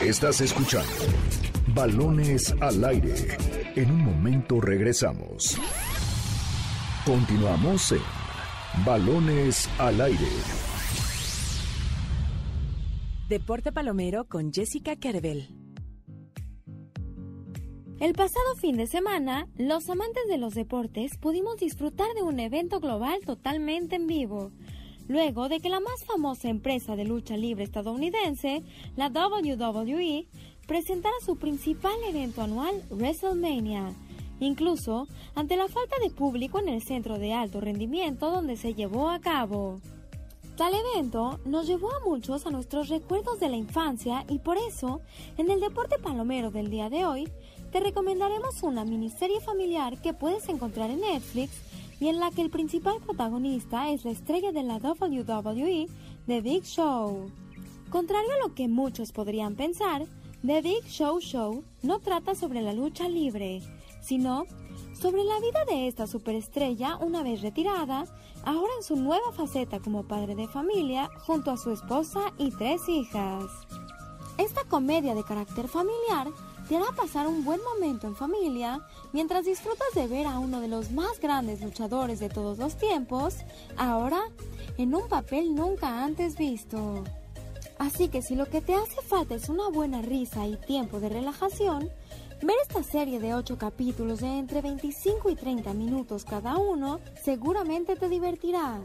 Estás 0.00 0.40
escuchando 0.40 0.90
Balones 1.68 2.54
al 2.60 2.84
aire. 2.84 3.14
En 3.74 3.90
un 3.90 4.04
momento 4.04 4.60
regresamos. 4.60 5.58
Continuamos 7.04 7.92
en 7.92 8.84
Balones 8.84 9.68
al 9.78 10.00
aire. 10.00 10.28
Deporte 13.28 13.72
Palomero 13.72 14.24
con 14.26 14.52
Jessica 14.52 14.96
Kerbel. 14.96 15.48
El 18.00 18.12
pasado 18.12 18.54
fin 18.60 18.76
de 18.76 18.86
semana, 18.86 19.46
los 19.56 19.88
amantes 19.88 20.24
de 20.28 20.36
los 20.36 20.54
deportes 20.54 21.16
pudimos 21.16 21.56
disfrutar 21.56 22.12
de 22.14 22.22
un 22.22 22.38
evento 22.38 22.80
global 22.80 23.20
totalmente 23.24 23.96
en 23.96 24.06
vivo, 24.06 24.50
luego 25.08 25.48
de 25.48 25.60
que 25.60 25.68
la 25.68 25.80
más 25.80 26.04
famosa 26.04 26.48
empresa 26.48 26.96
de 26.96 27.04
lucha 27.04 27.36
libre 27.36 27.64
estadounidense, 27.64 28.62
la 28.96 29.08
WWE, 29.08 30.26
presentara 30.66 31.14
su 31.24 31.36
principal 31.36 31.94
evento 32.08 32.42
anual, 32.42 32.82
WrestleMania, 32.90 33.92
incluso 34.40 35.06
ante 35.34 35.56
la 35.56 35.68
falta 35.68 35.96
de 36.02 36.10
público 36.10 36.58
en 36.58 36.68
el 36.68 36.82
centro 36.82 37.18
de 37.18 37.32
alto 37.32 37.60
rendimiento 37.60 38.30
donde 38.30 38.56
se 38.56 38.74
llevó 38.74 39.10
a 39.10 39.20
cabo. 39.20 39.80
Tal 40.56 40.72
evento 40.72 41.40
nos 41.44 41.66
llevó 41.66 41.92
a 41.92 42.04
muchos 42.04 42.46
a 42.46 42.50
nuestros 42.50 42.88
recuerdos 42.88 43.40
de 43.40 43.48
la 43.48 43.56
infancia 43.56 44.24
y 44.28 44.38
por 44.38 44.56
eso, 44.56 45.00
en 45.36 45.50
el 45.50 45.60
deporte 45.60 45.98
palomero 45.98 46.52
del 46.52 46.70
día 46.70 46.88
de 46.90 47.04
hoy, 47.04 47.28
te 47.72 47.80
recomendaremos 47.80 48.62
una 48.62 48.84
miniserie 48.84 49.40
familiar 49.40 50.00
que 50.00 50.14
puedes 50.14 50.48
encontrar 50.48 50.90
en 50.90 51.00
Netflix 51.00 51.50
y 52.00 52.08
en 52.08 52.20
la 52.20 52.30
que 52.30 52.42
el 52.42 52.50
principal 52.50 52.96
protagonista 53.04 53.90
es 53.90 54.04
la 54.04 54.10
estrella 54.10 54.52
de 54.52 54.62
la 54.62 54.76
WWE, 54.76 55.88
The 56.26 56.40
Big 56.40 56.64
Show. 56.64 57.30
Contrario 57.90 58.30
a 58.34 58.48
lo 58.48 58.54
que 58.54 58.68
muchos 58.68 59.12
podrían 59.12 59.54
pensar, 59.54 60.06
The 60.44 60.60
Big 60.60 60.84
Show 60.86 61.20
Show 61.20 61.64
no 61.82 62.00
trata 62.00 62.34
sobre 62.34 62.60
la 62.60 62.72
lucha 62.72 63.08
libre, 63.08 63.62
sino 64.02 64.44
sobre 65.00 65.24
la 65.24 65.40
vida 65.40 65.64
de 65.66 65.88
esta 65.88 66.06
superestrella 66.06 66.96
una 66.96 67.22
vez 67.22 67.42
retirada, 67.42 68.04
ahora 68.44 68.72
en 68.76 68.84
su 68.84 68.96
nueva 68.96 69.32
faceta 69.32 69.80
como 69.80 70.04
padre 70.04 70.34
de 70.34 70.48
familia 70.48 71.08
junto 71.26 71.50
a 71.50 71.56
su 71.56 71.70
esposa 71.70 72.32
y 72.38 72.50
tres 72.50 72.88
hijas. 72.88 73.44
Esta 74.38 74.64
comedia 74.64 75.14
de 75.14 75.24
carácter 75.24 75.68
familiar 75.68 76.28
te 76.68 76.76
hará 76.76 76.86
pasar 76.96 77.26
un 77.26 77.44
buen 77.44 77.60
momento 77.62 78.06
en 78.06 78.16
familia 78.16 78.80
mientras 79.12 79.44
disfrutas 79.44 79.88
de 79.94 80.06
ver 80.06 80.26
a 80.26 80.38
uno 80.38 80.60
de 80.60 80.68
los 80.68 80.90
más 80.90 81.20
grandes 81.20 81.60
luchadores 81.60 82.20
de 82.20 82.28
todos 82.28 82.58
los 82.58 82.76
tiempos, 82.76 83.36
ahora 83.76 84.20
en 84.78 84.94
un 84.94 85.08
papel 85.08 85.54
nunca 85.54 86.04
antes 86.04 86.36
visto. 86.36 87.04
Así 87.78 88.08
que 88.08 88.22
si 88.22 88.34
lo 88.34 88.46
que 88.46 88.60
te 88.60 88.74
hace 88.74 89.00
falta 89.02 89.34
es 89.34 89.48
una 89.48 89.68
buena 89.68 90.00
risa 90.00 90.46
y 90.46 90.56
tiempo 90.56 91.00
de 91.00 91.08
relajación, 91.08 91.90
ver 92.42 92.56
esta 92.62 92.82
serie 92.82 93.20
de 93.20 93.34
8 93.34 93.58
capítulos 93.58 94.20
de 94.20 94.38
entre 94.38 94.62
25 94.62 95.30
y 95.30 95.34
30 95.34 95.74
minutos 95.74 96.24
cada 96.24 96.56
uno 96.56 97.00
seguramente 97.22 97.96
te 97.96 98.08
divertirá. 98.08 98.80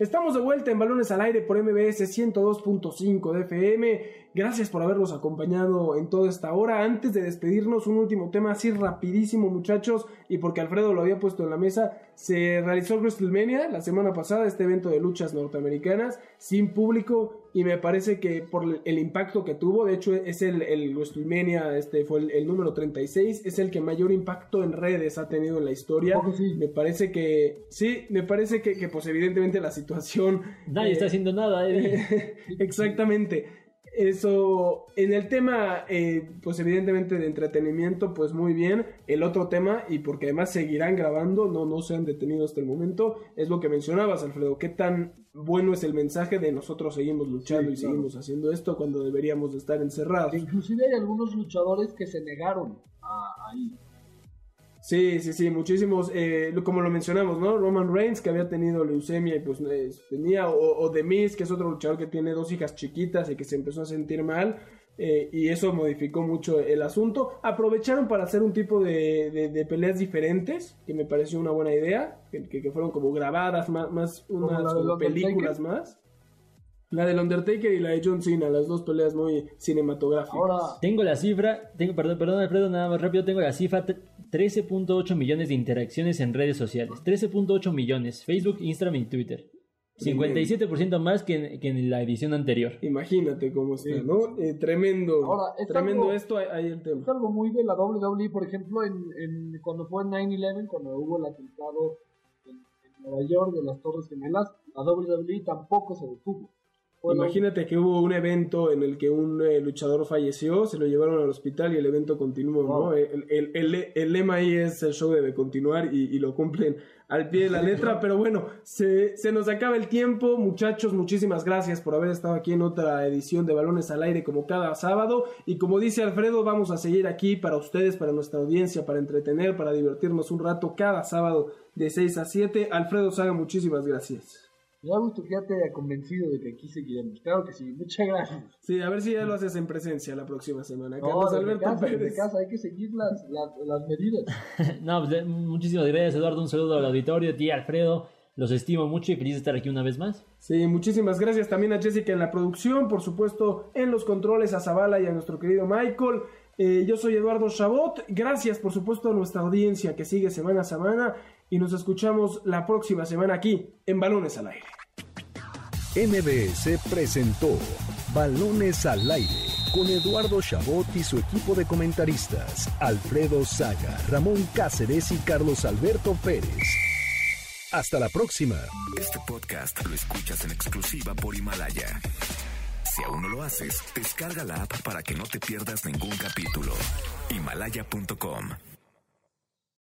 Estamos 0.00 0.34
de 0.34 0.40
vuelta 0.40 0.72
en 0.72 0.78
Balones 0.80 1.12
al 1.12 1.20
Aire 1.20 1.40
por 1.40 1.56
MBS 1.56 2.00
102.5 2.00 3.32
de 3.32 3.40
FM. 3.42 4.02
Gracias 4.34 4.68
por 4.68 4.82
habernos 4.82 5.12
acompañado 5.12 5.94
en 5.96 6.10
toda 6.10 6.28
esta 6.28 6.52
hora. 6.52 6.82
Antes 6.82 7.12
de 7.12 7.22
despedirnos, 7.22 7.86
un 7.86 7.98
último 7.98 8.28
tema 8.30 8.50
así 8.50 8.72
rapidísimo, 8.72 9.50
muchachos, 9.50 10.06
y 10.28 10.38
porque 10.38 10.60
Alfredo 10.60 10.94
lo 10.94 11.02
había 11.02 11.20
puesto 11.20 11.44
en 11.44 11.50
la 11.50 11.56
mesa, 11.58 11.96
se 12.16 12.60
realizó 12.64 12.96
WrestleMania 12.96 13.68
la 13.68 13.82
semana 13.82 14.12
pasada, 14.12 14.48
este 14.48 14.64
evento 14.64 14.90
de 14.90 14.98
luchas 14.98 15.32
norteamericanas, 15.32 16.18
sin 16.38 16.74
público, 16.74 17.43
y 17.54 17.62
me 17.62 17.78
parece 17.78 18.18
que 18.18 18.42
por 18.42 18.82
el 18.84 18.98
impacto 18.98 19.44
que 19.44 19.54
tuvo, 19.54 19.84
de 19.86 19.94
hecho 19.94 20.12
es 20.12 20.42
el, 20.42 20.60
el 20.60 20.92
WrestleMania, 20.94 21.78
este 21.78 22.04
fue 22.04 22.20
el, 22.36 22.46
número 22.48 22.74
36, 22.74 23.46
es 23.46 23.58
el 23.60 23.70
que 23.70 23.80
mayor 23.80 24.10
impacto 24.10 24.64
en 24.64 24.72
redes 24.72 25.18
ha 25.18 25.28
tenido 25.28 25.58
en 25.58 25.64
la 25.64 25.70
historia. 25.70 26.20
Me 26.58 26.66
parece 26.66 27.12
que, 27.12 27.64
sí, 27.68 28.06
me 28.10 28.24
parece 28.24 28.60
que, 28.60 28.76
que 28.76 28.88
pues 28.88 29.06
evidentemente 29.06 29.60
la 29.60 29.70
situación... 29.70 30.42
Nadie 30.66 30.92
está 30.92 31.04
eh, 31.04 31.08
haciendo 31.08 31.32
nada, 31.32 31.70
eh. 31.70 32.34
Exactamente 32.58 33.46
eso, 33.96 34.86
en 34.96 35.12
el 35.12 35.28
tema, 35.28 35.84
eh, 35.88 36.28
pues 36.42 36.58
evidentemente 36.58 37.16
de 37.16 37.26
entretenimiento, 37.26 38.12
pues 38.12 38.32
muy 38.32 38.52
bien. 38.52 38.86
El 39.06 39.22
otro 39.22 39.48
tema, 39.48 39.84
y 39.88 40.00
porque 40.00 40.26
además 40.26 40.52
seguirán 40.52 40.96
grabando, 40.96 41.46
no, 41.46 41.64
no 41.64 41.80
se 41.80 41.94
han 41.94 42.04
detenido 42.04 42.44
hasta 42.44 42.60
el 42.60 42.66
momento, 42.66 43.20
es 43.36 43.48
lo 43.48 43.60
que 43.60 43.68
mencionabas, 43.68 44.24
Alfredo. 44.24 44.58
¿Qué 44.58 44.68
tan 44.68 45.23
bueno 45.34 45.72
es 45.74 45.82
el 45.82 45.92
mensaje 45.92 46.38
de 46.38 46.52
nosotros 46.52 46.94
seguimos 46.94 47.28
luchando 47.28 47.70
y 47.70 47.76
seguimos 47.76 48.16
haciendo 48.16 48.52
esto 48.52 48.76
cuando 48.76 49.02
deberíamos 49.02 49.52
de 49.52 49.58
estar 49.58 49.82
encerrados? 49.82 50.34
Inclusive 50.34 50.86
hay 50.86 50.94
algunos 50.94 51.34
luchadores 51.34 51.92
que 51.92 52.06
se 52.06 52.22
negaron 52.22 52.78
a, 53.02 53.52
ir. 53.56 53.76
Sí, 54.80 55.18
sí, 55.18 55.32
sí, 55.32 55.50
muchísimos, 55.50 56.10
eh, 56.14 56.54
como 56.62 56.82
lo 56.82 56.90
mencionamos, 56.90 57.40
¿no? 57.40 57.56
Roman 57.56 57.92
Reigns, 57.92 58.20
que 58.20 58.30
había 58.30 58.48
tenido 58.48 58.84
leucemia 58.84 59.34
y 59.34 59.40
pues 59.40 59.62
tenía, 60.10 60.48
o, 60.48 60.78
o 60.78 60.90
Demis, 60.90 61.36
que 61.36 61.44
es 61.44 61.50
otro 61.50 61.70
luchador 61.70 61.96
que 61.96 62.06
tiene 62.06 62.32
dos 62.32 62.52
hijas 62.52 62.74
chiquitas 62.74 63.30
y 63.30 63.36
que 63.36 63.44
se 63.44 63.56
empezó 63.56 63.82
a 63.82 63.86
sentir 63.86 64.22
mal, 64.22 64.60
eh, 64.96 65.28
y 65.32 65.48
eso 65.48 65.72
modificó 65.72 66.22
mucho 66.22 66.60
el 66.60 66.82
asunto. 66.82 67.40
Aprovecharon 67.42 68.06
para 68.06 68.24
hacer 68.24 68.42
un 68.42 68.52
tipo 68.52 68.82
de, 68.82 69.50
de, 69.52 69.66
peleas 69.66 69.98
diferentes, 69.98 70.78
que 70.86 70.94
me 70.94 71.04
pareció 71.04 71.40
una 71.40 71.50
buena 71.50 71.74
idea, 71.74 72.20
que, 72.30 72.48
que 72.48 72.70
fueron 72.70 72.90
como 72.90 73.12
grabadas, 73.12 73.68
más, 73.68 73.90
más 73.90 74.24
unas 74.28 74.62
películas 74.98 75.58
más. 75.58 75.98
La 76.90 77.04
del 77.06 77.18
Undertaker 77.18 77.72
y 77.72 77.80
la 77.80 77.90
de 77.90 78.00
John 78.04 78.22
Cena, 78.22 78.48
las 78.48 78.68
dos 78.68 78.82
peleas 78.82 79.16
muy 79.16 79.48
cinematográficas. 79.56 80.78
tengo 80.80 81.02
la 81.02 81.16
cifra, 81.16 81.72
tengo, 81.76 81.96
perdón, 81.96 82.18
perdón 82.18 82.40
Alfredo, 82.40 82.70
nada 82.70 82.88
más 82.88 83.00
rápido, 83.00 83.24
tengo 83.24 83.40
la 83.40 83.52
cifra 83.52 83.84
13.8 83.84 85.16
millones 85.16 85.48
de 85.48 85.54
interacciones 85.54 86.20
en 86.20 86.34
redes 86.34 86.56
sociales. 86.56 87.02
13.8 87.04 87.72
millones, 87.72 88.24
Facebook, 88.24 88.58
Instagram 88.60 88.94
y 88.94 89.04
Twitter. 89.06 89.50
57% 89.98 90.98
más 90.98 91.22
que 91.22 91.58
en, 91.60 91.90
la 91.90 92.02
edición 92.02 92.34
anterior. 92.34 92.72
Imagínate 92.82 93.52
cómo 93.52 93.74
está, 93.74 94.02
¿no? 94.02 94.36
Eh, 94.38 94.54
tremendo. 94.54 95.20
tremendo 95.68 96.12
esto, 96.12 96.36
ahí 96.36 96.66
el 96.66 96.82
tema. 96.82 97.02
Es 97.02 97.08
algo 97.08 97.30
muy 97.30 97.50
de 97.50 97.62
la 97.62 97.74
WWE, 97.74 98.30
por 98.30 98.44
ejemplo, 98.44 98.82
en, 98.84 99.58
cuando 99.62 99.86
fue 99.86 100.02
en 100.02 100.10
9-11, 100.10 100.66
cuando 100.66 100.96
hubo 100.96 101.18
el 101.18 101.26
atentado 101.26 101.98
en, 102.46 102.56
en 102.56 103.02
Nueva 103.04 103.22
York 103.22 103.54
de 103.54 103.62
las 103.62 103.80
Torres 103.80 104.08
Gemelas, 104.08 104.50
la 104.74 104.82
WWE 104.82 105.40
tampoco 105.44 105.94
se 105.94 106.06
detuvo. 106.06 106.50
Imagínate 107.12 107.66
que 107.66 107.76
hubo 107.76 108.00
un 108.00 108.12
evento 108.12 108.72
en 108.72 108.82
el 108.82 108.96
que 108.96 109.10
un 109.10 109.42
eh, 109.42 109.60
luchador 109.60 110.06
falleció, 110.06 110.64
se 110.66 110.78
lo 110.78 110.86
llevaron 110.86 111.22
al 111.22 111.28
hospital 111.28 111.74
y 111.74 111.78
el 111.78 111.86
evento 111.86 112.16
continuó, 112.16 112.62
¿no? 112.62 112.94
El, 112.94 113.26
el, 113.28 113.92
el, 113.94 114.12
lema 114.12 114.36
ahí 114.36 114.54
es 114.54 114.82
el 114.82 114.94
show 114.94 115.10
debe 115.10 115.34
continuar 115.34 115.92
y, 115.92 116.18
lo 116.18 116.34
cumplen 116.34 116.76
al 117.08 117.28
pie 117.28 117.44
de 117.44 117.50
la 117.50 117.62
letra, 117.62 118.00
pero 118.00 118.16
bueno, 118.16 118.46
se, 118.62 119.16
se, 119.16 119.32
nos 119.32 119.48
acaba 119.48 119.76
el 119.76 119.88
tiempo, 119.88 120.36
muchachos, 120.38 120.92
muchísimas 120.92 121.44
gracias 121.44 121.80
por 121.80 121.94
haber 121.94 122.10
estado 122.10 122.34
aquí 122.34 122.52
en 122.52 122.62
otra 122.62 123.06
edición 123.06 123.46
de 123.46 123.54
Balones 123.54 123.90
al 123.90 124.02
Aire 124.02 124.24
como 124.24 124.46
cada 124.46 124.74
sábado 124.74 125.24
y 125.46 125.58
como 125.58 125.78
dice 125.78 126.02
Alfredo, 126.02 126.44
vamos 126.44 126.70
a 126.70 126.76
seguir 126.76 127.06
aquí 127.06 127.36
para 127.36 127.56
ustedes, 127.56 127.96
para 127.96 128.12
nuestra 128.12 128.40
audiencia, 128.40 128.86
para 128.86 128.98
entretener, 128.98 129.56
para 129.56 129.72
divertirnos 129.72 130.30
un 130.30 130.40
rato 130.40 130.74
cada 130.76 131.04
sábado 131.04 131.52
de 131.74 131.90
6 131.90 132.18
a 132.18 132.24
7. 132.24 132.68
Alfredo 132.70 133.10
Saga, 133.10 133.32
muchísimas 133.32 133.86
gracias. 133.86 134.43
Me 134.84 134.90
da 134.90 134.98
gusto 134.98 135.22
que 135.22 135.30
ya 135.30 135.40
te 135.40 135.54
haya 135.54 135.72
convencido 135.72 136.30
de 136.30 136.38
que 136.40 136.50
aquí 136.50 136.68
seguiremos. 136.68 137.18
Claro 137.20 137.42
que 137.46 137.54
sí, 137.54 137.64
muchas 137.72 138.06
gracias. 138.06 138.44
Sí, 138.60 138.82
a 138.82 138.90
ver 138.90 139.00
si 139.00 139.12
ya 139.14 139.24
lo 139.24 139.32
haces 139.32 139.56
en 139.56 139.66
presencia 139.66 140.14
la 140.14 140.26
próxima 140.26 140.62
semana. 140.62 140.98
No, 140.98 141.08
Carlos 141.08 141.32
Alberto 141.32 141.64
casa, 141.64 141.86
Pérez. 141.86 142.14
casa, 142.14 142.38
hay 142.38 142.48
que 142.48 142.58
seguir 142.58 142.90
las, 142.92 143.24
las, 143.30 143.88
medidas. 143.88 144.24
no, 144.82 145.02
pues, 145.06 145.24
muchísimas 145.24 145.86
gracias, 145.86 146.16
Eduardo. 146.16 146.42
Un 146.42 146.48
saludo 146.48 146.76
al 146.76 146.84
auditorio, 146.84 147.30
a 147.30 147.36
ti, 147.36 147.50
Alfredo. 147.50 148.08
Los 148.36 148.50
estimo 148.50 148.86
mucho 148.86 149.12
y 149.12 149.16
feliz 149.16 149.34
de 149.34 149.38
estar 149.38 149.56
aquí 149.56 149.70
una 149.70 149.82
vez 149.82 149.96
más. 149.96 150.22
Sí, 150.38 150.66
muchísimas 150.66 151.18
gracias 151.18 151.48
también 151.48 151.72
a 151.72 151.80
Jessica 151.80 152.12
en 152.12 152.18
la 152.18 152.30
producción, 152.30 152.88
por 152.88 153.00
supuesto 153.00 153.70
en 153.74 153.90
los 153.90 154.04
controles, 154.04 154.52
a 154.52 154.60
Zavala 154.60 155.00
y 155.00 155.06
a 155.06 155.12
nuestro 155.12 155.38
querido 155.38 155.66
Michael. 155.66 156.20
Eh, 156.58 156.84
yo 156.86 156.96
soy 156.96 157.14
Eduardo 157.14 157.48
Chabot. 157.48 158.04
Gracias, 158.08 158.58
por 158.58 158.72
supuesto, 158.72 159.10
a 159.10 159.14
nuestra 159.14 159.40
audiencia 159.40 159.96
que 159.96 160.04
sigue 160.04 160.30
semana 160.30 160.60
a 160.60 160.64
semana 160.64 161.14
y 161.54 161.58
nos 161.58 161.72
escuchamos 161.72 162.40
la 162.44 162.66
próxima 162.66 163.06
semana 163.06 163.34
aquí 163.34 163.64
en 163.86 164.00
Balones 164.00 164.36
al 164.38 164.48
Aire. 164.48 164.66
MBS 165.94 166.80
presentó 166.90 167.56
Balones 168.12 168.84
al 168.86 169.08
Aire 169.08 169.46
con 169.72 169.86
Eduardo 169.86 170.40
Chabot 170.42 170.84
y 170.96 171.04
su 171.04 171.16
equipo 171.16 171.54
de 171.54 171.64
comentaristas, 171.64 172.68
Alfredo 172.80 173.44
Saga, 173.44 173.96
Ramón 174.08 174.48
Cáceres 174.52 175.12
y 175.12 175.18
Carlos 175.18 175.64
Alberto 175.64 176.18
Pérez. 176.24 176.66
Hasta 177.70 178.00
la 178.00 178.08
próxima. 178.08 178.56
Este 179.00 179.20
podcast 179.24 179.80
lo 179.86 179.94
escuchas 179.94 180.44
en 180.44 180.50
exclusiva 180.50 181.14
por 181.14 181.36
Himalaya. 181.36 182.00
Si 182.82 183.00
aún 183.04 183.22
no 183.22 183.28
lo 183.28 183.42
haces, 183.44 183.80
descarga 183.94 184.42
la 184.42 184.56
app 184.56 184.82
para 184.82 185.04
que 185.04 185.14
no 185.14 185.22
te 185.22 185.38
pierdas 185.38 185.84
ningún 185.84 186.16
capítulo. 186.16 186.72
Himalaya.com 187.30 188.73